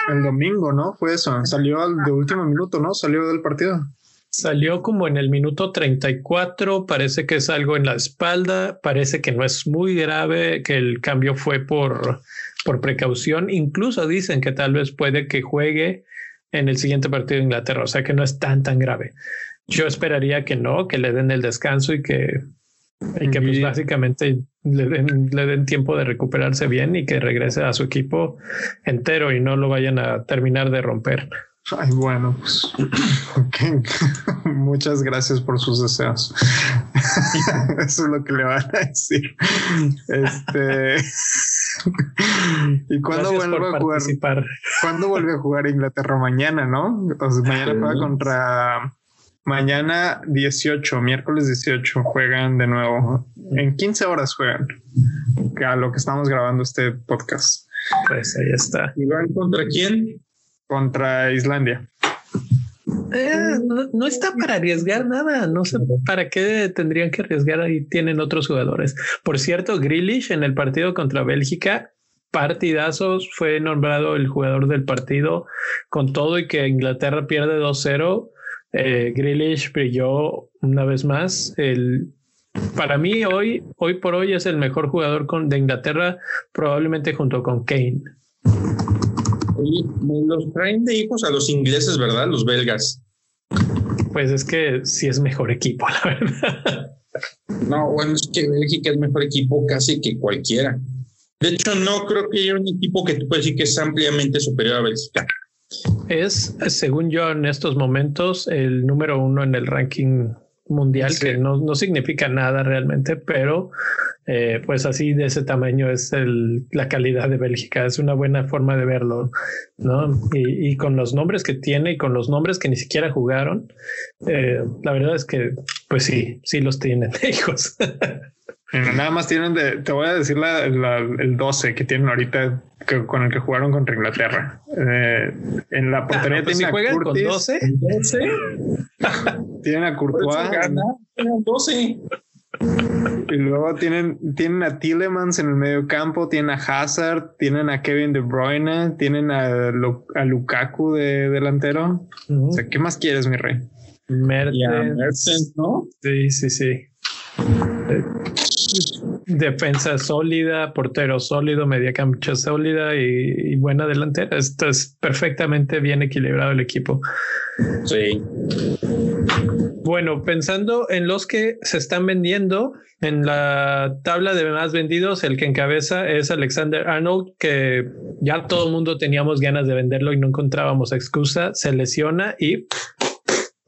El 0.10 0.24
domingo, 0.24 0.72
¿no? 0.74 0.94
Fue 0.94 1.14
eso. 1.14 1.46
Salió 1.46 1.88
de 1.90 2.12
último 2.12 2.46
minuto, 2.46 2.80
¿no? 2.80 2.94
Salió 2.94 3.28
del 3.28 3.42
partido. 3.42 3.82
Salió 4.30 4.82
como 4.82 5.08
en 5.08 5.18
el 5.18 5.30
minuto 5.30 5.74
34, 5.74 6.86
parece 6.86 7.26
que 7.26 7.36
es 7.36 7.50
algo 7.50 7.76
en 7.76 7.86
la 7.86 7.96
espalda, 7.96 8.80
parece 8.82 9.22
que 9.22 9.34
no 9.34 9.44
es 9.44 9.68
muy 9.68 9.94
grave, 9.94 10.64
que 10.64 10.78
el 10.78 11.02
cambio 11.02 11.36
fue 11.36 11.60
por, 11.60 12.22
por 12.64 12.80
precaución, 12.80 13.50
incluso 13.50 14.08
dicen 14.08 14.40
que 14.40 14.54
tal 14.54 14.72
vez 14.72 14.94
puede 14.94 15.28
que 15.28 15.42
juegue 15.42 16.06
en 16.54 16.70
el 16.70 16.78
siguiente 16.78 17.10
partido 17.10 17.40
de 17.40 17.44
Inglaterra, 17.44 17.84
o 17.84 17.88
sea 17.88 18.06
que 18.06 18.14
no 18.14 18.24
es 18.24 18.40
tan 18.40 18.64
tan 18.64 18.80
grave. 18.80 19.12
Yo 19.68 19.86
esperaría 19.86 20.46
que 20.46 20.56
no, 20.56 20.88
que 20.88 20.98
le 20.98 21.12
den 21.12 21.32
el 21.32 21.42
descanso 21.42 21.94
y 21.94 22.02
que, 22.02 22.40
y 23.20 23.30
que 23.30 23.42
pues 23.42 23.62
básicamente 23.62 24.40
le 24.64 24.86
den, 24.88 25.30
le 25.32 25.46
den 25.46 25.66
tiempo 25.66 25.98
de 25.98 26.06
recuperarse 26.06 26.68
bien 26.68 26.96
y 26.96 27.06
que 27.06 27.20
regrese 27.20 27.64
a 27.64 27.74
su 27.74 27.84
equipo 27.84 28.38
entero 28.86 29.32
y 29.32 29.40
no 29.40 29.56
lo 29.56 29.70
vayan 29.70 30.00
a 30.00 30.24
terminar 30.26 30.70
de 30.70 30.82
romper. 30.82 31.30
Ay, 31.78 31.92
bueno, 31.92 32.36
pues 32.40 32.74
okay. 33.38 33.82
muchas 34.46 35.04
gracias 35.04 35.40
por 35.42 35.60
sus 35.60 35.82
deseos. 35.82 36.34
Eso 37.80 38.04
es 38.04 38.10
lo 38.10 38.24
que 38.24 38.34
le 38.34 38.44
van 38.44 38.64
a 38.64 38.80
decir. 38.80 39.36
Este 40.08 40.98
y 42.90 43.02
cuándo 43.02 43.34
vuelve 43.34 43.58
a 43.58 43.80
jugar? 43.80 44.46
¿Cuándo 44.82 45.08
vuelve 45.08 45.34
a 45.34 45.38
jugar 45.38 45.68
Inglaterra 45.68 46.18
mañana, 46.18 46.66
no? 46.66 47.08
O 47.20 47.32
sea, 47.32 47.44
mañana 47.44 47.76
juega 47.80 48.00
contra 48.00 48.94
mañana 49.46 50.22
18, 50.28 51.02
miércoles 51.02 51.48
18 51.48 52.04
juegan 52.04 52.58
de 52.58 52.68
nuevo. 52.68 53.28
En 53.52 53.76
15 53.76 54.06
horas 54.06 54.36
juegan. 54.36 54.68
A 55.66 55.76
lo 55.76 55.92
que 55.92 55.98
estamos 55.98 56.30
grabando 56.30 56.64
este 56.64 56.92
podcast. 56.92 57.68
Pues 58.08 58.38
ahí 58.38 58.52
está. 58.54 58.94
¿Y 58.96 59.06
van 59.06 59.28
contra 59.34 59.66
quién? 59.68 60.22
contra 60.72 61.34
Islandia. 61.34 61.86
Eh, 63.14 63.60
no, 63.92 64.08
está 64.08 64.34
para 64.40 64.56
arriesgar 64.56 65.06
nada. 65.06 65.46
No 65.48 65.66
sé 65.66 65.78
para 66.06 66.30
qué 66.30 66.72
tendrían 66.74 67.12
que 67.12 67.24
arriesgar. 67.24 67.60
Ahí 67.60 67.86
tienen 67.90 68.22
otros 68.22 68.48
jugadores. 68.48 68.96
Por 69.22 69.38
cierto, 69.38 69.80
Grealish 69.80 70.32
en 70.32 70.44
el 70.44 70.54
partido 70.54 70.94
contra 70.94 71.26
Bélgica, 71.26 71.92
partidazos, 72.32 73.30
fue 73.34 73.60
nombrado 73.60 74.16
el 74.16 74.30
jugador 74.30 74.70
del 74.70 74.86
partido 74.86 75.46
con 75.90 76.14
todo 76.14 76.40
y 76.40 76.48
que 76.48 76.66
Inglaterra 76.66 77.28
pierde 77.28 77.60
2-0. 77.60 78.30
Eh, 78.74 79.14
Grealish 79.16 79.72
brilló 79.72 80.50
una 80.62 80.86
vez 80.86 81.04
más. 81.06 81.54
El, 81.58 82.14
para 82.76 82.98
mí 82.98 83.24
hoy, 83.26 83.64
hoy 83.78 83.96
por 83.96 84.16
hoy 84.16 84.34
es 84.34 84.46
el 84.46 84.58
mejor 84.58 84.90
jugador 84.90 85.26
con, 85.26 85.50
de 85.50 85.58
Inglaterra, 85.58 86.18
probablemente 86.54 87.14
junto 87.14 87.44
con 87.44 87.64
Kane 87.64 88.02
los 90.26 90.54
traen 90.54 90.86
de 90.86 90.96
hijos 90.96 91.24
a 91.24 91.30
los 91.30 91.50
ingleses, 91.50 91.98
¿verdad? 91.98 92.28
Los 92.28 92.46
belgas. 92.46 93.02
Pues 94.14 94.32
es 94.32 94.44
que 94.44 94.82
sí 94.84 95.08
es 95.08 95.20
mejor 95.20 95.52
equipo, 95.52 95.86
la 96.04 96.16
verdad. 96.16 96.92
No, 97.68 97.92
bueno, 97.92 98.14
es 98.14 98.30
que 98.34 98.50
Bélgica 98.50 98.92
es 98.92 98.98
mejor 98.98 99.24
equipo 99.24 99.66
casi 99.68 100.00
que 100.02 100.18
cualquiera. 100.18 100.80
De 101.40 101.50
hecho, 101.50 101.76
no 101.76 102.06
creo 102.06 102.30
que 102.30 102.40
haya 102.40 102.56
un 102.56 102.68
equipo 102.68 103.04
que 103.04 103.16
tú 103.16 103.28
puedes 103.28 103.46
decir 103.46 103.58
que 103.58 103.64
es 103.64 103.78
ampliamente 103.78 104.40
superior 104.40 104.78
a 104.78 104.82
Bélgica. 104.82 105.26
Es, 106.10 106.58
según 106.68 107.10
yo, 107.10 107.32
en 107.32 107.46
estos 107.46 107.76
momentos, 107.76 108.48
el 108.48 108.86
número 108.86 109.20
uno 109.20 109.44
en 109.44 109.56
el 109.56 109.68
ranking 109.68 110.30
mundial, 110.68 111.12
que 111.20 111.38
no, 111.38 111.58
no 111.58 111.76
significa 111.76 112.28
nada 112.28 112.64
realmente, 112.64 113.16
pero 113.16 113.72
eh, 114.28 114.62
pues 114.66 114.86
así 114.86 115.14
de 115.14 115.26
ese 115.26 115.44
tamaño 115.44 115.90
es 115.90 116.14
el, 116.14 116.68
la 116.72 116.88
calidad 116.88 117.30
de 117.30 117.38
Bélgica. 117.38 117.86
Es 117.86 118.00
una 118.00 118.14
buena 118.14 118.48
forma 118.48 118.78
de 118.78 118.86
verlo, 118.86 119.32
¿no? 119.78 120.20
Y, 120.34 120.78
con 120.78 120.96
los 120.96 121.14
nombres 121.14 121.44
que 121.44 121.56
tiene 121.56 121.94
y 121.94 121.98
con 121.98 122.14
los 122.14 122.30
nombres 122.30 122.60
que 122.60 122.70
ni 122.70 122.76
siquiera 122.76 123.12
jugaron, 123.12 123.74
eh, 124.28 124.64
la 124.84 124.92
verdad 124.92 125.16
es 125.16 125.26
que, 125.26 125.52
pues 125.90 126.04
sí, 126.06 126.40
sí 126.44 126.62
los 126.62 126.80
tienen 126.80 127.12
Nada 128.74 129.12
más 129.12 129.28
tienen 129.28 129.54
de, 129.54 129.78
te 129.78 129.92
voy 129.92 130.08
a 130.08 130.14
decir 130.14 130.38
la, 130.38 130.66
el 130.66 131.36
12 131.36 131.76
que 131.76 131.84
tienen 131.84 132.08
ahorita 132.08 132.62
con 133.06 133.24
el 133.24 133.32
que 133.32 133.40
jugaron 133.40 133.72
contra 133.72 133.96
Inglaterra. 133.96 134.62
Eh, 134.78 135.34
en 135.72 135.92
la 135.92 136.00
ah, 136.00 136.08
portería 136.08 136.40
ah, 136.40 136.44
pues 136.44 136.58
tienen 136.58 136.74
si 136.74 136.86
a 136.88 136.94
Curtis, 136.94 137.24
con 137.24 137.32
12, 137.32 137.60
12. 137.80 138.20
tienen 139.64 139.84
a 139.84 139.96
Courtois. 139.96 140.50
12. 141.18 141.98
Y 143.30 143.36
luego 143.36 143.76
tienen, 143.76 144.36
tienen 144.36 144.64
a 144.64 144.80
Tillemans 144.80 145.40
en 145.40 145.50
el 145.50 145.56
medio 145.56 145.88
campo, 145.88 146.28
tienen 146.30 146.52
a 146.52 146.56
Hazard, 146.56 147.36
tienen 147.38 147.70
a 147.70 147.82
Kevin 147.82 148.14
De 148.14 148.20
Bruyne, 148.20 148.92
tienen 148.92 149.32
a, 149.32 149.70
a 150.16 150.26
Lukaku 150.26 150.94
de 150.94 151.30
delantero. 151.30 152.08
O 152.30 152.52
sea, 152.52 152.68
¿qué 152.68 152.80
más 152.80 152.98
quieres, 152.98 153.28
mi 153.28 153.38
rey? 153.38 153.60
Mertens, 154.08 155.54
¿no? 155.56 155.88
Sí, 156.02 156.30
sí, 156.30 156.50
sí. 156.50 156.88
Defensa 159.26 159.98
sólida, 159.98 160.74
portero 160.74 161.20
sólido, 161.20 161.66
media 161.68 161.94
cancha 161.94 162.36
sólida 162.36 162.96
y, 162.96 163.54
y, 163.54 163.56
buena 163.56 163.88
delantera. 163.88 164.38
Esto 164.38 164.70
es 164.70 164.98
perfectamente 165.00 165.80
bien 165.80 166.02
equilibrado 166.02 166.52
el 166.52 166.60
equipo. 166.60 167.02
Sí. 167.86 168.22
Bueno, 169.84 170.24
pensando 170.24 170.88
en 170.90 171.08
los 171.08 171.28
que 171.28 171.58
se 171.62 171.78
están 171.78 172.06
vendiendo, 172.06 172.74
en 173.02 173.26
la 173.26 173.98
tabla 174.04 174.34
de 174.36 174.50
más 174.52 174.74
vendidos, 174.74 175.24
el 175.24 175.38
que 175.38 175.46
encabeza 175.46 176.08
es 176.08 176.30
Alexander 176.30 176.88
Arnold, 176.88 177.34
que 177.40 177.90
ya 178.22 178.46
todo 178.48 178.68
el 178.68 178.72
mundo 178.72 178.98
teníamos 178.98 179.40
ganas 179.40 179.68
de 179.68 179.74
venderlo 179.74 180.14
y 180.14 180.18
no 180.18 180.28
encontrábamos 180.28 180.92
excusa, 180.92 181.52
se 181.54 181.74
lesiona 181.74 182.36
y 182.40 182.68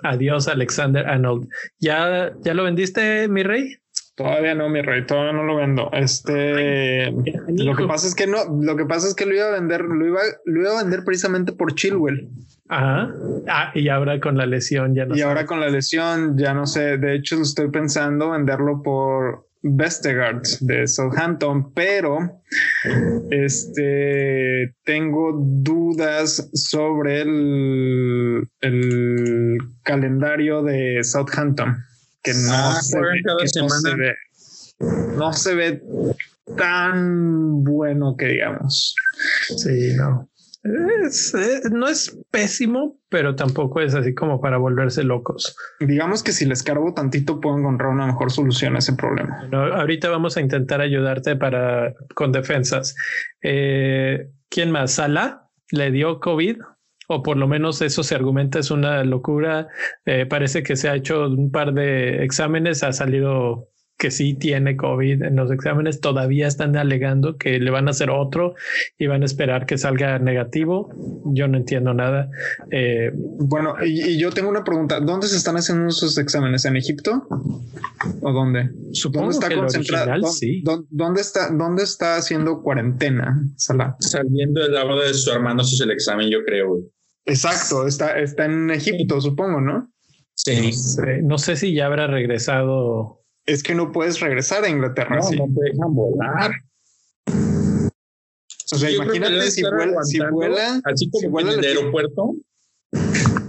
adiós 0.03 0.47
Alexander 0.47 1.07
Arnold. 1.07 1.47
¿Ya, 1.79 2.33
ya 2.43 2.53
lo 2.53 2.63
vendiste, 2.63 3.27
mi 3.27 3.41
rey? 3.41 3.77
Todavía 4.15 4.53
no, 4.53 4.69
mi 4.69 4.81
rey, 4.81 5.05
todavía 5.05 5.33
no 5.33 5.43
lo 5.43 5.55
vendo. 5.55 5.89
Este, 5.91 7.11
lo 7.47 7.75
que 7.75 7.85
pasa 7.87 8.07
es 8.07 8.13
que 8.13 8.27
no, 8.27 8.37
lo 8.61 8.75
que 8.75 8.85
pasa 8.85 9.07
es 9.07 9.15
que 9.15 9.25
lo 9.25 9.33
iba 9.33 9.47
a 9.47 9.51
vender, 9.51 9.81
lo 9.81 10.05
iba, 10.05 10.19
lo 10.45 10.61
iba 10.61 10.79
a 10.79 10.83
vender 10.83 11.03
precisamente 11.03 11.51
por 11.51 11.73
Chilwell. 11.73 12.29
Ajá. 12.69 13.11
Ah, 13.47 13.71
y 13.73 13.89
ahora 13.89 14.19
con 14.19 14.37
la 14.37 14.45
lesión 14.45 14.95
ya 14.95 15.05
no 15.05 15.15
Y 15.15 15.21
ahora 15.21 15.45
con 15.45 15.59
la 15.59 15.69
lesión 15.69 16.37
ya 16.37 16.53
no 16.53 16.67
sé. 16.67 16.97
De 16.97 17.15
hecho, 17.15 17.41
estoy 17.41 17.69
pensando 17.69 18.31
venderlo 18.31 18.81
por 18.83 19.47
Vestegard 19.63 20.43
de 20.59 20.87
Southampton, 20.87 21.73
pero 21.73 22.41
este 23.31 24.75
tengo 24.83 25.31
dudas 25.41 26.49
sobre 26.53 27.21
el, 27.21 28.47
el 28.59 29.57
calendario 29.83 30.63
de 30.63 31.01
Southampton, 31.03 31.77
que 32.23 32.33
no, 32.33 32.53
ah, 32.53 32.79
se, 32.81 32.99
ve, 32.99 33.21
no 33.25 33.69
se 33.69 33.95
ve, 33.95 34.15
no 35.17 35.33
se 35.33 35.55
ve 35.55 35.83
tan 36.57 37.63
bueno 37.63 38.15
que 38.17 38.27
digamos. 38.27 38.95
Sí, 39.57 39.93
no. 39.95 40.29
Es, 40.63 41.33
eh, 41.33 41.61
no 41.71 41.89
es 41.89 42.17
pésimo, 42.31 42.97
pero 43.09 43.35
tampoco 43.35 43.81
es 43.81 43.93
así 43.95 44.15
como 44.15 44.39
para 44.39 44.57
volverse 44.57 45.03
locos. 45.03 45.57
Digamos 45.81 46.23
que 46.23 46.31
si 46.31 46.45
les 46.45 46.63
cargo 46.63 46.93
tantito 46.93 47.41
puedo 47.41 47.57
encontrar 47.57 47.89
una 47.89 48.07
mejor 48.07 48.31
solución 48.31 48.75
a 48.77 48.79
ese 48.79 48.93
problema. 48.93 49.49
ahorita 49.51 50.09
vamos 50.09 50.37
a 50.37 50.41
intentar 50.41 50.79
ayudarte 50.79 51.35
para 51.35 51.93
con 52.15 52.31
defensas. 52.31 52.95
Eh, 53.41 54.29
¿Quién 54.49 54.71
más? 54.71 54.93
Sala 54.93 55.49
le 55.71 55.91
dio 55.91 56.21
COVID 56.21 56.57
o 57.07 57.23
por 57.23 57.37
lo 57.37 57.47
menos 57.47 57.81
eso 57.81 58.03
se 58.03 58.15
argumenta 58.15 58.59
es 58.59 58.71
una 58.71 59.03
locura. 59.03 59.67
Eh, 60.05 60.25
parece 60.25 60.63
que 60.63 60.75
se 60.75 60.89
ha 60.89 60.95
hecho 60.95 61.27
un 61.27 61.51
par 61.51 61.73
de 61.73 62.23
exámenes, 62.23 62.83
ha 62.83 62.93
salido 62.93 63.72
que 64.03 64.11
sí 64.11 64.33
tiene 64.33 64.75
COVID 64.75 65.23
en 65.23 65.37
los 65.37 65.49
exámenes 65.49 66.01
todavía 66.01 66.45
están 66.45 66.75
alegando 66.75 67.37
que 67.37 67.57
le 67.57 67.71
van 67.71 67.87
a 67.87 67.91
hacer 67.91 68.09
otro 68.09 68.53
y 68.97 69.07
van 69.07 69.21
a 69.21 69.25
esperar 69.25 69.65
que 69.65 69.77
salga 69.77 70.19
negativo. 70.19 70.91
Yo 71.33 71.47
no 71.47 71.57
entiendo 71.57 71.93
nada. 71.93 72.29
Eh, 72.69 73.11
bueno, 73.15 73.75
y, 73.81 74.17
yo 74.17 74.29
tengo 74.31 74.49
una 74.49 74.65
pregunta. 74.65 74.99
¿Dónde 74.99 75.27
se 75.27 75.37
están 75.37 75.55
haciendo 75.55 75.87
esos 75.87 76.17
exámenes? 76.17 76.65
¿En 76.65 76.75
Egipto? 76.75 77.25
¿O 78.19 78.33
dónde? 78.33 78.71
Supongo 78.91 79.31
¿Dónde 79.31 79.37
está 79.37 79.55
concentrado? 79.55 80.27
sí. 80.27 80.61
¿dónde, 80.89 81.21
está, 81.21 81.49
¿Dónde 81.49 81.83
está 81.83 82.17
haciendo 82.17 82.61
cuarentena, 82.61 83.41
Sala? 83.55 83.95
Saliendo 83.99 84.63
de 84.63 84.69
la 84.69 84.83
boda 84.83 85.07
de 85.07 85.13
su 85.13 85.31
hermano, 85.31 85.63
si 85.63 85.75
es 85.75 85.81
el 85.81 85.91
examen, 85.91 86.29
yo 86.29 86.43
creo. 86.45 86.77
Exacto, 87.25 87.87
está, 87.87 88.19
está 88.19 88.43
en 88.43 88.69
Egipto, 88.69 89.21
supongo, 89.21 89.61
¿no? 89.61 89.89
Sí. 90.35 90.71
No 91.23 91.37
sé 91.37 91.55
si 91.55 91.73
ya 91.73 91.85
habrá 91.85 92.07
regresado. 92.07 93.22
Es 93.45 93.61
que 93.63 93.75
no 93.75 93.91
puedes 93.91 94.19
regresar 94.19 94.63
a 94.63 94.69
Inglaterra. 94.69 95.19
No, 95.19 95.47
no 95.47 95.53
te 95.53 95.71
dejan 95.71 95.93
volar. 95.93 96.51
O 98.71 98.75
sea, 98.77 98.89
Yo 98.89 99.03
imagínate 99.03 99.51
si 99.51 99.61
vuela, 99.63 100.03
si 100.03 100.19
vuela, 100.19 100.81
Así 100.85 101.09
como 101.09 101.21
si 101.21 101.27
vuela 101.27 101.53
en 101.53 101.59
el 101.59 101.65
aeropuerto. 101.65 102.35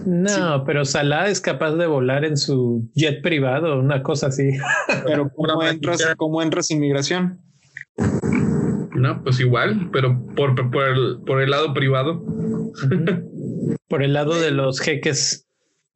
No, 0.06 0.64
pero 0.64 0.84
Salah 0.84 1.28
es 1.28 1.40
capaz 1.40 1.72
de 1.72 1.86
volar 1.86 2.24
en 2.24 2.36
su 2.36 2.90
jet 2.94 3.22
privado, 3.22 3.78
una 3.78 4.02
cosa 4.02 4.26
así. 4.26 4.50
pero 5.06 5.30
¿cómo 5.34 5.62
entras. 5.62 6.04
¿cómo 6.16 6.42
entras 6.42 6.70
inmigración? 6.70 7.40
No, 8.94 9.22
pues 9.22 9.40
igual, 9.40 9.90
pero 9.92 10.18
por, 10.34 10.54
por, 10.70 10.88
el, 10.88 11.20
por 11.26 11.40
el 11.40 11.50
lado 11.50 11.72
privado. 11.72 12.22
Por 13.88 14.02
el 14.02 14.12
lado 14.12 14.40
de 14.40 14.50
los 14.50 14.80
jeques. 14.80 15.43